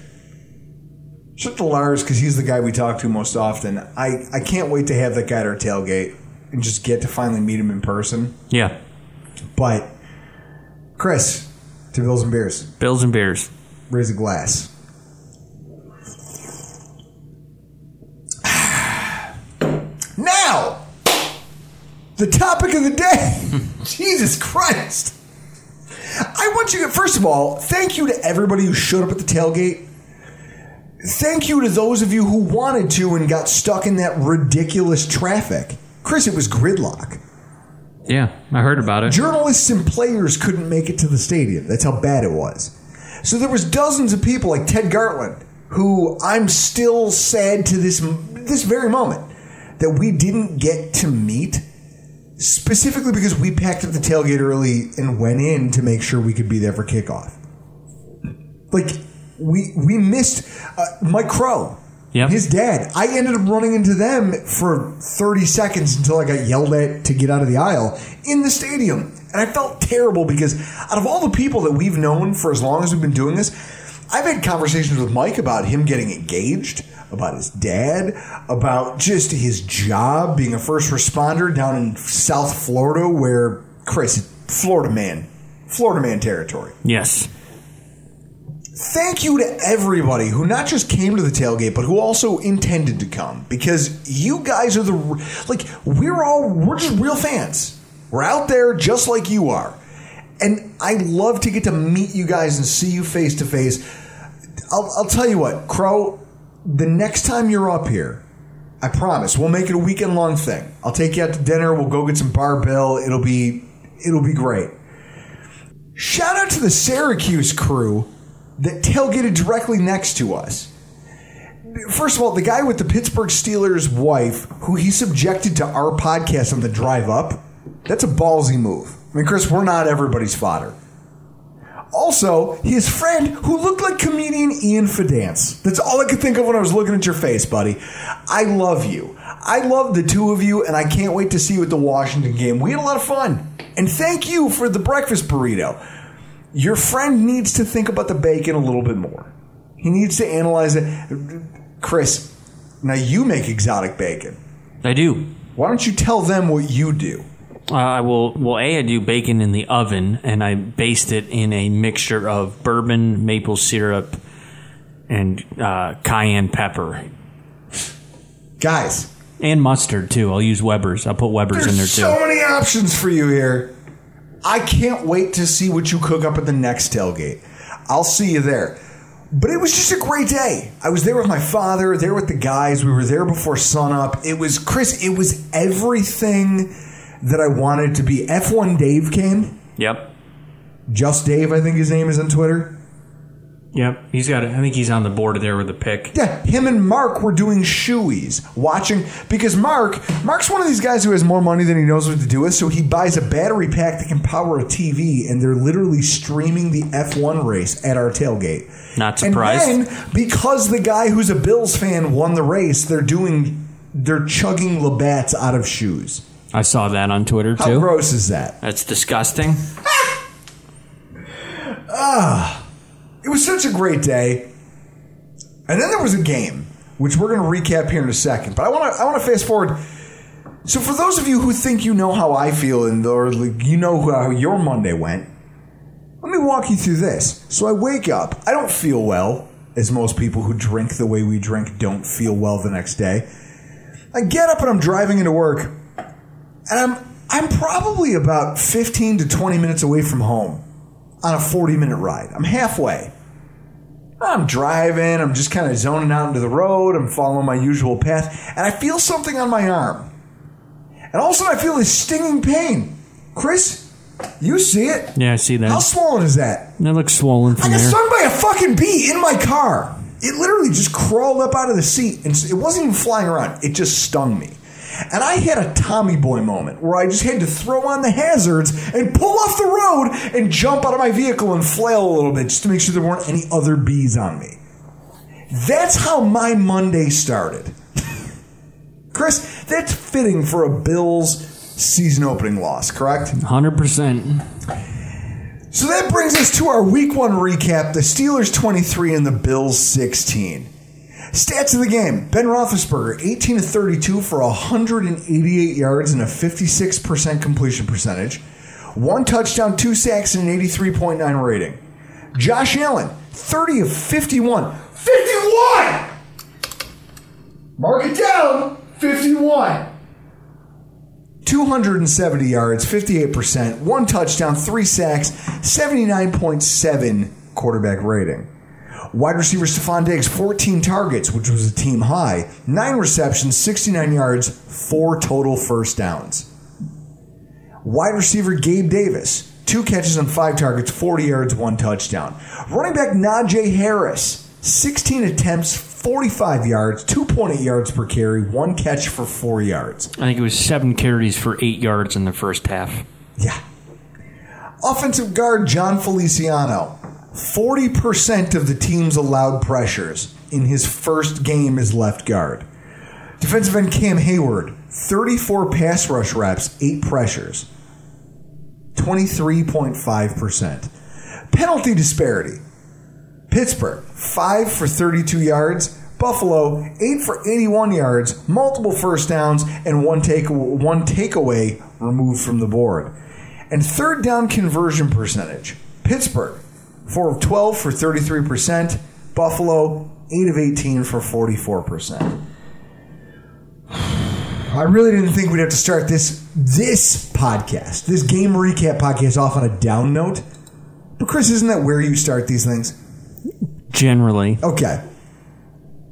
Shout 1.37 1.53
out 1.55 1.57
to 1.59 1.65
Lars 1.65 2.03
because 2.03 2.19
he's 2.19 2.37
the 2.37 2.45
guy 2.45 2.61
we 2.61 2.71
talk 2.71 2.99
to 3.01 3.09
most 3.09 3.35
often. 3.35 3.79
I, 3.79 4.27
I 4.33 4.41
can't 4.41 4.71
wait 4.71 4.87
to 4.87 4.95
have 4.95 5.17
that 5.17 5.27
guy 5.27 5.41
at 5.41 5.47
our 5.47 5.57
tailgate 5.57 6.15
and 6.53 6.63
just 6.63 6.85
get 6.85 7.03
to 7.03 7.09
finally 7.09 7.41
meet 7.41 7.59
him 7.59 7.73
in 7.73 7.81
person. 7.81 8.35
Yeah. 8.51 8.79
But 9.57 9.89
Chris, 10.99 11.51
to 11.95 12.01
Bills 12.01 12.23
and 12.23 12.33
Beers, 12.33 12.63
Bills 12.65 13.03
and 13.03 13.13
Bears. 13.13 13.51
raise 13.91 14.11
a 14.11 14.15
glass. 14.15 14.71
Now, 20.17 20.87
the 22.17 22.29
topic 22.29 22.73
of 22.75 22.85
the 22.85 22.91
day. 22.91 23.51
Jesus 23.85 24.41
Christ. 24.41 25.15
I 26.17 26.53
want 26.55 26.73
you 26.73 26.85
to, 26.85 26.89
first 26.89 27.17
of 27.17 27.27
all, 27.27 27.57
thank 27.57 27.99
you 27.99 28.07
to 28.07 28.25
everybody 28.25 28.65
who 28.65 28.73
showed 28.73 29.03
up 29.03 29.11
at 29.11 29.19
the 29.19 29.25
tailgate. 29.25 29.89
Thank 31.07 31.49
you 31.49 31.61
to 31.63 31.69
those 31.69 32.01
of 32.03 32.13
you 32.13 32.25
who 32.25 32.39
wanted 32.39 32.91
to 32.93 33.17
and 33.17 33.29
got 33.29 33.49
stuck 33.49 33.87
in 33.87 33.97
that 33.97 34.17
ridiculous 34.19 35.07
traffic. 35.07 35.77
Chris, 36.03 36.27
it 36.27 36.35
was 36.35 36.49
gridlock. 36.49 37.21
Yeah, 38.07 38.39
I 38.53 38.61
heard 38.61 38.79
about 38.79 39.05
it. 39.05 39.13
Journalists 39.13 39.71
and 39.71 39.87
players 39.87 40.37
couldn't 40.37 40.69
make 40.69 40.91
it 40.91 40.99
to 40.99 41.09
the 41.09 41.19
stadium. 41.19 41.67
That's 41.69 41.85
how 41.85 42.01
bad 42.01 42.25
it 42.25 42.31
was. 42.33 42.79
So 43.23 43.39
there 43.39 43.49
was 43.49 43.65
dozens 43.65 44.13
of 44.13 44.23
people 44.23 44.51
like 44.51 44.67
Ted 44.67 44.93
Gartland, 44.93 45.45
who 45.69 46.19
I'm 46.21 46.49
still 46.49 47.11
sad 47.11 47.67
to 47.67 47.77
this 47.79 48.01
this 48.33 48.63
very 48.65 48.91
moment 48.91 49.35
that 49.79 49.97
we 49.99 50.13
didn't 50.13 50.59
get 50.59 50.93
to 50.95 51.09
meet 51.09 51.61
specifically 52.37 53.13
because 53.13 53.39
we 53.39 53.55
packed 53.55 53.85
up 53.85 53.93
the 53.93 53.99
tailgate 53.99 54.41
early 54.41 54.91
and 54.99 55.19
went 55.19 55.41
in 55.41 55.71
to 55.73 55.83
make 55.83 56.03
sure 56.03 56.21
we 56.21 56.35
could 56.35 56.49
be 56.49 56.59
there 56.59 56.73
for 56.73 56.85
kickoff. 56.85 57.33
Like 58.73 58.91
we 59.39 59.73
we 59.77 59.99
missed 59.99 60.47
uh, 60.77 60.85
Mike 61.03 61.29
Crow. 61.29 61.79
Yep. 62.15 62.31
His 62.31 62.49
dad. 62.49 62.93
I 62.95 63.09
ended 63.09 63.35
up 63.35 63.47
running 63.49 63.75
into 63.75 63.93
them 63.93 64.33
for 64.45 64.93
30 65.01 65.47
seconds 65.47 65.97
until 65.97 66.19
I 66.19 66.25
got 66.25 66.47
yelled 66.47 66.73
at 66.73 67.05
to 67.07 67.15
get 67.15 67.29
out 67.29 67.43
of 67.43 67.49
the 67.49 67.57
aisle 67.57 68.01
in 68.25 68.43
the 68.43 68.51
stadium. 68.51 69.13
And 69.33 69.43
I 69.43 69.47
felt 69.47 69.81
terrible 69.81 70.25
because 70.25 70.55
out 70.91 70.97
of 70.97 71.07
all 71.07 71.27
the 71.27 71.37
people 71.37 71.63
that 71.63 71.73
we've 71.73 71.99
known 71.99 72.33
for 72.33 72.53
as 72.53 72.63
long 72.63 72.85
as 72.85 72.93
we've 72.93 73.03
been 73.03 73.11
doing 73.11 73.35
this, 73.35 73.51
I've 74.13 74.25
had 74.25 74.45
conversations 74.45 75.01
with 75.01 75.13
Mike 75.13 75.39
about 75.39 75.65
him 75.65 75.85
getting 75.85 76.13
engaged, 76.13 76.85
about 77.11 77.35
his 77.35 77.51
dad, 77.51 78.15
about 78.49 79.01
just 79.01 79.33
his 79.33 79.61
job 79.63 80.37
being 80.37 80.55
a 80.55 80.59
first 80.59 80.93
responder 80.93 81.53
down 81.53 81.77
in 81.77 81.97
South 81.97 82.65
Florida 82.65 83.09
where 83.09 83.65
Chris, 83.87 84.33
Florida 84.47 84.95
man, 84.95 85.27
Florida 85.67 86.01
man 86.07 86.21
territory 86.21 86.73
Yes. 86.85 87.29
Thank 88.77 89.23
you 89.23 89.39
to 89.39 89.59
everybody 89.65 90.29
who 90.29 90.47
not 90.47 90.67
just 90.67 90.91
came 90.91 91.17
to 91.17 91.23
the 91.23 91.31
tailgate 91.31 91.75
but 91.75 91.85
who 91.85 91.99
also 91.99 92.39
intended 92.39 93.01
to 93.01 93.07
come. 93.07 93.47
Because 93.49 94.09
you 94.09 94.41
guys 94.41 94.77
are 94.77 94.83
the 94.83 94.93
like 95.49 95.63
we're 95.85 96.23
all 96.23 96.49
we're 96.49 96.79
just 96.79 96.99
real 96.99 97.17
fans. 97.17 97.81
We're 98.11 98.23
out 98.23 98.49
there 98.49 98.75
just 98.75 99.09
like 99.09 99.31
you 99.31 99.51
are. 99.51 99.79
And 100.41 100.75
i 100.81 100.95
love 100.95 101.41
to 101.43 101.51
get 101.51 101.65
to 101.65 101.73
meet 101.73 102.15
you 102.15 102.27
guys 102.27 102.57
and 102.57 102.67
see 102.67 102.91
you 102.91 103.05
face 103.05 103.37
to 103.37 103.45
face 103.45 103.89
I'll, 104.73 105.05
tell 105.05 105.29
you 105.29 105.39
what 105.39 105.69
crow 105.69 106.19
the 106.67 106.87
next 106.87 107.25
time 107.25 107.51
you're 107.51 107.71
up 107.71 107.87
here 107.87 108.25
i 108.83 108.89
promise 108.89 109.39
we'll 109.39 109.49
make 109.49 109.67
it 109.67 109.77
a 109.77 109.79
weekend 109.79 110.17
long 110.17 110.35
thing. 110.35 110.75
I'll 110.83 110.93
take 110.93 111.17
you 111.17 111.23
out 111.23 111.35
to 111.35 111.41
dinner 111.41 111.73
we'll 111.73 111.89
go 111.89 112.05
get 112.05 112.17
some 112.17 112.33
barbell 112.33 112.97
it'll 112.97 113.23
be 113.23 113.63
it'll 114.05 114.25
be 114.25 114.35
great. 114.35 114.71
Shout 115.95 116.35
out 116.35 116.51
to 116.51 116.61
the 116.61 116.71
syracuse 116.71 117.53
crew 117.53 118.13
that 118.59 118.83
tailgated 118.83 119.35
directly 119.35 119.79
next 119.79 120.19
to 120.19 120.35
us. 120.35 120.71
First 121.91 122.17
of 122.17 122.23
all, 122.23 122.33
the 122.33 122.43
guy 122.43 122.63
with 122.63 122.79
the 122.79 122.85
Pittsburgh 122.85 123.29
Steelers 123.29 123.93
wife, 123.93 124.47
who 124.63 124.77
he 124.77 124.91
subjected 124.91 125.57
to 125.57 125.65
our 125.65 125.97
podcast 125.97 126.53
on 126.53 126.61
the 126.61 126.69
drive 126.69 127.11
up, 127.11 127.41
that's 127.85 128.05
a 128.05 128.09
ballsy 128.09 128.59
move. 128.59 128.95
I 129.13 129.19
mean, 129.19 129.27
Chris, 129.27 129.51
we're 129.51 129.65
not 129.65 129.89
everybody's 129.89 130.35
fodder. 130.35 130.75
Also, 131.93 132.61
his 132.63 132.89
friend 132.89 133.29
who 133.29 133.61
looked 133.61 133.81
like 133.81 133.99
comedian 133.99 134.51
Ian 134.51 134.87
Fidance. 134.87 135.63
That's 135.63 135.79
all 135.79 136.01
I 136.01 136.07
could 136.07 136.19
think 136.19 136.39
of 136.39 136.47
when 136.47 136.57
I 136.57 136.61
was 136.61 136.73
looking 136.73 136.95
at 136.95 137.07
your 137.07 137.15
face, 137.15 137.47
buddy. 137.47 137.77
I 138.29 138.45
love 138.45 138.85
you. 138.85 139.17
I 139.19 139.67
love 139.67 139.95
the 139.95 140.03
two 140.03 140.33
of 140.33 140.43
you, 140.43 140.65
and 140.65 140.75
I 140.75 140.89
can't 140.89 141.13
wait 141.13 141.31
to 141.33 141.39
see 141.39 141.55
you 141.55 141.63
at 141.63 141.71
the 141.71 141.77
Washington 141.77 142.35
game. 142.37 142.59
We 142.59 142.73
had 142.73 142.81
a 142.81 142.83
lot 142.83 142.97
of 142.97 143.05
fun. 143.05 143.55
And 143.77 143.89
thank 143.89 144.29
you 144.29 144.51
for 144.51 144.69
the 144.69 144.79
breakfast 144.79 145.29
burrito 145.29 145.79
your 146.55 146.77
friend 146.77 147.27
needs 147.27 147.53
to 147.55 147.65
think 147.65 147.89
about 147.89 148.09
the 148.09 148.15
bacon 148.15 148.55
a 148.55 148.59
little 148.59 148.83
bit 148.83 148.97
more. 148.97 149.31
He 149.77 149.91
needs 149.91 150.17
to 150.19 150.27
analyze 150.27 150.77
it. 150.77 151.43
Chris, 151.81 152.35
now 152.83 152.95
you 152.95 153.25
make 153.25 153.49
exotic 153.49 153.99
bacon. 153.99 154.37
I 154.83 154.95
do. 154.95 155.27
Why 155.57 155.69
don't 155.69 155.87
you 155.87 155.93
tell 155.93 156.23
them 156.23 156.49
what 156.49 156.71
you 156.71 156.93
do? 156.93 157.25
Uh, 157.71 157.75
I 157.77 158.01
will. 158.01 158.33
Well, 158.35 158.59
a 158.59 158.79
I 158.79 158.83
do 158.83 159.01
bacon 159.01 159.41
in 159.41 159.53
the 159.53 159.67
oven, 159.69 160.21
and 160.23 160.45
I 160.45 160.55
baste 160.55 161.13
it 161.13 161.29
in 161.29 161.53
a 161.53 161.69
mixture 161.71 162.29
of 162.29 162.63
bourbon, 162.63 163.25
maple 163.25 163.57
syrup, 163.57 164.17
and 165.09 165.43
uh, 165.61 165.95
cayenne 166.03 166.49
pepper, 166.51 167.05
Guys, 168.61 169.13
and 169.41 169.61
mustard 169.63 170.11
too. 170.11 170.31
I'll 170.33 170.43
use 170.43 170.63
Weber's. 170.63 171.07
I'll 171.07 171.15
put 171.15 171.29
Weber's 171.29 171.67
in 171.67 171.77
there 171.77 171.87
too. 171.87 172.03
so 172.03 172.19
many 172.21 172.41
options 172.41 172.99
for 172.99 173.09
you 173.09 173.29
here. 173.29 173.74
I 174.45 174.61
can't 174.61 175.07
wait 175.07 175.35
to 175.35 175.47
see 175.47 175.71
what 175.71 175.91
you 175.91 175.99
cook 175.99 176.25
up 176.25 176.37
at 176.37 176.45
the 176.45 176.53
next 176.53 176.93
tailgate. 176.93 177.41
I'll 177.89 178.05
see 178.05 178.33
you 178.33 178.41
there. 178.41 178.79
But 179.33 179.51
it 179.51 179.57
was 179.57 179.73
just 179.73 179.91
a 179.91 179.99
great 179.99 180.29
day. 180.29 180.71
I 180.83 180.91
was 180.91 181.05
there 181.05 181.17
with 181.17 181.27
my 181.27 181.41
father, 181.41 181.97
there 181.97 182.15
with 182.15 182.29
the 182.29 182.37
guys. 182.37 182.85
We 182.85 182.93
were 182.93 183.05
there 183.05 183.25
before 183.25 183.57
sunup. 183.57 184.25
It 184.25 184.39
was 184.39 184.59
Chris. 184.59 185.05
It 185.05 185.17
was 185.17 185.49
everything 185.53 186.75
that 187.23 187.41
I 187.41 187.49
wanted 187.49 187.97
to 187.97 188.03
be. 188.03 188.27
F1 188.27 188.79
Dave 188.79 189.11
came. 189.11 189.59
Yep. 189.77 190.11
Just 190.93 191.27
Dave, 191.27 191.51
I 191.51 191.61
think 191.61 191.77
his 191.77 191.91
name 191.91 192.09
is 192.09 192.21
on 192.21 192.29
Twitter. 192.29 192.79
Yep. 193.75 194.13
He's 194.13 194.29
got. 194.29 194.45
it. 194.45 194.51
I 194.51 194.61
think 194.61 194.77
he's 194.77 194.89
on 194.89 195.03
the 195.03 195.11
board 195.11 195.41
there 195.41 195.57
with 195.57 195.67
the 195.67 195.75
pick. 195.75 196.13
Yeah, 196.15 196.45
him 196.45 196.69
and 196.69 196.87
Mark 196.89 197.23
were 197.23 197.33
doing 197.33 197.63
shoeies, 197.63 198.41
watching 198.57 199.05
because 199.29 199.57
Mark, 199.57 200.01
Mark's 200.25 200.49
one 200.49 200.61
of 200.63 200.69
these 200.69 200.81
guys 200.81 201.03
who 201.03 201.11
has 201.11 201.25
more 201.25 201.43
money 201.43 201.65
than 201.65 201.77
he 201.77 201.83
knows 201.83 202.09
what 202.09 202.21
to 202.21 202.27
do 202.27 202.43
with, 202.43 202.55
so 202.55 202.69
he 202.69 202.83
buys 202.83 203.17
a 203.17 203.21
battery 203.23 203.67
pack 203.67 203.99
that 203.99 204.07
can 204.07 204.21
power 204.21 204.61
a 204.61 204.65
TV, 204.65 205.29
and 205.29 205.43
they're 205.43 205.57
literally 205.57 206.03
streaming 206.03 206.71
the 206.71 206.83
F1 206.83 207.45
race 207.45 207.85
at 207.85 207.97
our 207.97 208.11
tailgate. 208.11 208.71
Not 208.97 209.19
surprised. 209.19 209.69
And 209.69 209.87
then, 209.89 210.11
because 210.15 210.71
the 210.71 210.79
guy 210.81 211.09
who's 211.09 211.29
a 211.29 211.35
Bills 211.35 211.77
fan 211.77 212.13
won 212.13 212.35
the 212.35 212.45
race, 212.45 212.85
they're 212.85 213.03
doing, 213.03 213.67
they're 213.93 214.25
chugging 214.25 214.85
Labatt's 214.85 215.35
out 215.35 215.57
of 215.57 215.67
shoes. 215.67 216.25
I 216.53 216.63
saw 216.63 216.87
that 216.91 217.11
on 217.11 217.25
Twitter 217.25 217.57
too. 217.57 217.63
How 217.65 217.71
too. 217.71 217.81
gross 217.81 218.13
is 218.13 218.29
that? 218.29 218.61
That's 218.61 218.85
disgusting. 218.85 219.57
Ah! 221.97 222.64
It 223.25 223.29
was 223.31 223.45
such 223.45 223.65
a 223.65 223.73
great 223.73 224.03
day. 224.03 224.51
And 225.67 225.81
then 225.81 225.91
there 225.91 226.03
was 226.03 226.13
a 226.13 226.23
game, 226.23 226.67
which 226.99 227.17
we're 227.17 227.35
going 227.35 227.41
to 227.41 227.71
recap 227.71 227.91
here 227.91 228.03
in 228.03 228.09
a 228.09 228.15
second. 228.15 228.55
But 228.55 228.67
I 228.67 228.69
want 228.69 228.95
to 228.95 229.01
I 229.01 229.05
want 229.05 229.23
to 229.23 229.27
fast 229.27 229.47
forward. 229.47 229.79
So 230.67 230.81
for 230.81 230.95
those 230.95 231.19
of 231.19 231.27
you 231.27 231.41
who 231.41 231.53
think 231.53 231.85
you 231.85 231.95
know 231.95 232.13
how 232.13 232.33
I 232.33 232.51
feel 232.51 232.85
and 232.87 233.05
or 233.05 233.33
like, 233.33 233.67
you 233.67 233.77
know 233.77 234.01
how 234.11 234.31
your 234.31 234.59
Monday 234.59 234.93
went, 234.93 235.29
let 236.23 236.31
me 236.31 236.39
walk 236.39 236.71
you 236.71 236.77
through 236.77 236.97
this. 236.97 237.45
So 237.49 237.67
I 237.67 237.73
wake 237.73 238.09
up. 238.09 238.43
I 238.47 238.53
don't 238.53 238.71
feel 238.71 239.03
well, 239.03 239.49
as 239.77 239.91
most 239.91 240.17
people 240.19 240.43
who 240.43 240.55
drink 240.55 240.97
the 240.97 241.07
way 241.07 241.23
we 241.23 241.39
drink 241.39 241.79
don't 241.79 242.05
feel 242.05 242.35
well 242.35 242.63
the 242.63 242.71
next 242.71 242.97
day. 242.97 243.29
I 244.15 244.23
get 244.23 244.49
up 244.49 244.61
and 244.61 244.69
I'm 244.69 244.81
driving 244.81 245.19
into 245.19 245.33
work, 245.33 245.71
and 245.97 246.13
I'm 246.71 246.97
I'm 247.31 247.49
probably 247.49 248.15
about 248.15 248.59
15 248.59 249.19
to 249.19 249.29
20 249.29 249.59
minutes 249.59 249.83
away 249.83 250.03
from 250.03 250.21
home 250.21 250.63
on 251.25 251.35
a 251.35 251.41
40 251.41 251.77
minute 251.77 251.97
ride. 251.97 252.31
I'm 252.35 252.45
halfway. 252.45 253.11
I'm 254.21 254.47
driving, 254.47 255.21
I'm 255.21 255.35
just 255.35 255.51
kind 255.51 255.71
of 255.71 255.77
zoning 255.77 256.11
out 256.11 256.29
into 256.29 256.41
the 256.41 256.49
road, 256.49 256.97
I'm 256.97 257.09
following 257.09 257.45
my 257.45 257.57
usual 257.57 257.99
path, 257.99 258.53
and 258.57 258.65
I 258.65 258.71
feel 258.71 258.99
something 258.99 259.37
on 259.39 259.51
my 259.51 259.69
arm. 259.69 260.11
And 260.97 261.17
all 261.17 261.29
of 261.29 261.35
a 261.35 261.35
sudden 261.35 261.59
I 261.59 261.61
feel 261.61 261.77
this 261.77 261.93
stinging 261.93 262.41
pain. 262.41 262.97
Chris, 263.35 263.93
you 264.41 264.59
see 264.59 264.87
it? 264.87 265.11
Yeah, 265.17 265.33
I 265.33 265.37
see 265.37 265.57
that. 265.59 265.69
How 265.69 265.81
swollen 265.81 266.23
is 266.23 266.37
that? 266.37 266.79
That 266.79 266.95
looks 266.95 267.15
swollen 267.15 267.57
I 267.57 267.69
got 267.69 267.71
there. 267.71 267.79
stung 267.79 268.09
by 268.11 268.23
a 268.27 268.31
fucking 268.31 268.77
bee 268.77 269.11
in 269.11 269.21
my 269.21 269.37
car. 269.37 270.01
It 270.23 270.39
literally 270.39 270.69
just 270.71 270.93
crawled 270.93 271.43
up 271.43 271.55
out 271.55 271.69
of 271.69 271.77
the 271.77 271.83
seat, 271.83 272.25
and 272.25 272.35
it 272.35 272.55
wasn't 272.55 272.85
even 272.85 272.95
flying 272.95 273.29
around. 273.29 273.63
It 273.63 273.75
just 273.75 274.03
stung 274.05 274.39
me. 274.39 274.51
And 275.13 275.23
I 275.23 275.35
had 275.35 275.59
a 275.59 275.73
Tommy 275.75 276.17
Boy 276.17 276.43
moment 276.43 276.83
where 276.83 276.97
I 276.97 277.07
just 277.07 277.23
had 277.23 277.41
to 277.41 277.47
throw 277.47 277.89
on 277.89 278.03
the 278.03 278.11
hazards 278.11 278.73
and 278.95 279.15
pull 279.15 279.39
off 279.39 279.59
the 279.59 279.65
road 279.65 280.11
and 280.35 280.51
jump 280.51 280.85
out 280.85 280.95
of 280.95 280.99
my 281.01 281.11
vehicle 281.11 281.55
and 281.55 281.65
flail 281.65 282.07
a 282.07 282.13
little 282.15 282.33
bit 282.33 282.45
just 282.45 282.63
to 282.63 282.69
make 282.69 282.81
sure 282.81 282.93
there 282.95 283.03
weren't 283.03 283.29
any 283.29 283.43
other 283.51 283.77
bees 283.77 284.17
on 284.17 284.39
me. 284.39 284.59
That's 285.69 285.97
how 285.97 286.21
my 286.21 286.55
Monday 286.55 287.11
started. 287.11 287.73
Chris, 289.13 289.65
that's 289.65 289.95
fitting 289.95 290.45
for 290.45 290.65
a 290.65 290.81
Bills 290.81 291.47
season 291.49 292.25
opening 292.25 292.61
loss, 292.61 292.91
correct? 292.91 293.31
100%. 293.31 294.41
So 295.75 295.89
that 295.89 296.11
brings 296.13 296.37
us 296.37 296.57
to 296.59 296.69
our 296.69 296.83
week 296.85 297.15
one 297.15 297.33
recap 297.33 297.95
the 297.95 298.01
Steelers 298.01 298.53
23 298.53 299.15
and 299.15 299.27
the 299.27 299.33
Bills 299.33 299.79
16. 299.79 300.69
Stats 301.35 301.75
of 301.75 301.81
the 301.81 301.89
game 301.89 302.29
Ben 302.29 302.45
Roethlisberger, 302.45 303.21
18 303.21 303.57
to 303.57 303.63
32 303.63 304.21
for 304.21 304.41
188 304.41 305.77
yards 305.77 306.13
and 306.13 306.23
a 306.23 306.27
56% 306.27 307.43
completion 307.43 307.87
percentage, 307.89 308.41
one 308.95 309.25
touchdown, 309.25 309.77
two 309.77 309.97
sacks, 309.97 310.37
and 310.37 310.49
an 310.49 310.61
83.9 310.61 311.45
rating. 311.45 311.77
Josh 312.37 312.77
Allen, 312.77 313.09
30 313.33 313.81
of 313.81 313.93
51. 313.93 314.79
51! 314.93 316.11
Mark 317.79 318.05
it 318.05 318.17
down! 318.17 318.77
51! 318.99 319.89
270 321.45 322.45
yards, 322.49 322.85
58%, 322.87 323.81
one 323.81 324.07
touchdown, 324.07 324.55
three 324.55 324.85
sacks, 324.85 325.33
79.7 325.33 327.31
quarterback 327.57 328.01
rating. 328.05 328.54
Wide 329.13 329.37
receiver 329.37 329.67
Stefon 329.67 330.05
Diggs, 330.05 330.27
14 330.29 330.81
targets, 330.81 331.31
which 331.31 331.49
was 331.49 331.71
a 331.71 331.75
team 331.75 332.01
high, 332.01 332.51
nine 332.67 332.97
receptions, 332.97 333.57
69 333.57 334.13
yards, 334.13 334.49
four 334.89 335.21
total 335.21 335.57
first 335.57 335.97
downs. 335.97 336.51
Wide 337.85 338.15
receiver 338.15 338.55
Gabe 338.55 338.89
Davis, 338.89 339.53
two 339.67 339.85
catches 339.85 340.17
on 340.17 340.27
five 340.27 340.57
targets, 340.57 340.91
40 340.91 341.25
yards, 341.25 341.55
one 341.55 341.77
touchdown. 341.77 342.35
Running 342.71 342.95
back 342.95 343.11
Najee 343.11 343.77
Harris, 343.77 344.51
16 344.63 345.25
attempts, 345.25 345.77
45 345.77 346.67
yards, 346.67 347.05
2.8 347.05 347.63
yards 347.63 347.91
per 347.91 348.07
carry, 348.07 348.43
one 348.49 348.75
catch 348.75 349.09
for 349.09 349.27
four 349.27 349.61
yards. 349.63 350.09
I 350.19 350.23
think 350.23 350.39
it 350.39 350.43
was 350.43 350.59
seven 350.59 350.95
carries 350.95 351.37
for 351.39 351.59
eight 351.63 351.79
yards 351.79 352.17
in 352.17 352.25
the 352.25 352.33
first 352.33 352.67
half. 352.67 353.05
Yeah. 353.37 353.61
Offensive 354.83 355.35
guard 355.35 355.67
Jon 355.67 355.99
Feliciano, 355.99 356.99
40% 357.35 358.55
of 358.55 358.69
the 358.69 358.75
team's 358.77 359.17
allowed 359.17 359.61
pressures 359.61 360.33
in 360.53 360.67
his 360.67 360.87
first 360.87 361.43
game 361.43 361.81
as 361.81 361.93
left 361.93 362.25
guard. 362.27 362.65
Defensive 363.41 363.75
end 363.75 363.91
Cam 363.93 364.19
Hayward, 364.19 364.73
34 364.89 365.71
pass 365.71 366.09
rush 366.09 366.33
reps, 366.33 366.81
8 366.81 367.03
pressures. 367.03 367.69
23.5%. 368.95 370.89
Penalty 371.51 371.95
disparity. 371.95 372.61
Pittsburgh, 373.51 374.05
5 374.05 374.73
for 374.73 374.87
32 374.87 375.41
yards. 375.41 376.01
Buffalo, 376.21 376.85
8 377.01 377.21
for 377.23 377.41
81 377.47 377.93
yards, 377.93 378.49
multiple 378.49 378.93
first 378.93 379.29
downs, 379.29 379.65
and 379.85 380.05
one, 380.05 380.23
take, 380.23 380.49
one 380.49 381.05
takeaway 381.05 381.83
removed 382.01 382.41
from 382.41 382.61
the 382.61 382.69
board. 382.69 383.13
And 383.71 383.85
third 383.85 384.23
down 384.23 384.49
conversion 384.49 385.11
percentage. 385.11 385.77
Pittsburgh, 386.05 386.64
4 387.09 387.37
of 387.37 387.41
12 387.41 387.79
for 387.79 387.91
33%. 387.91 389.01
Buffalo, 389.35 390.11
8 390.33 390.49
of 390.49 390.57
18 390.59 391.05
for 391.05 391.21
44%. 391.21 392.43
I 393.91 394.83
really 394.83 395.13
didn't 395.13 395.33
think 395.33 395.51
we'd 395.51 395.61
have 395.61 395.69
to 395.69 395.77
start 395.77 396.09
this 396.09 396.45
this 396.57 397.33
podcast, 397.33 398.07
this 398.07 398.23
game 398.23 398.51
recap 398.53 398.99
podcast 398.99 399.37
off 399.37 399.57
on 399.57 399.65
a 399.65 399.81
down 399.81 400.13
note. 400.13 400.43
But 401.19 401.29
Chris, 401.29 401.51
isn't 401.51 401.69
that 401.69 401.83
where 401.83 402.01
you 402.01 402.17
start 402.17 402.49
these 402.49 402.65
things? 402.65 403.01
Generally. 403.91 404.59
Okay. 404.63 405.03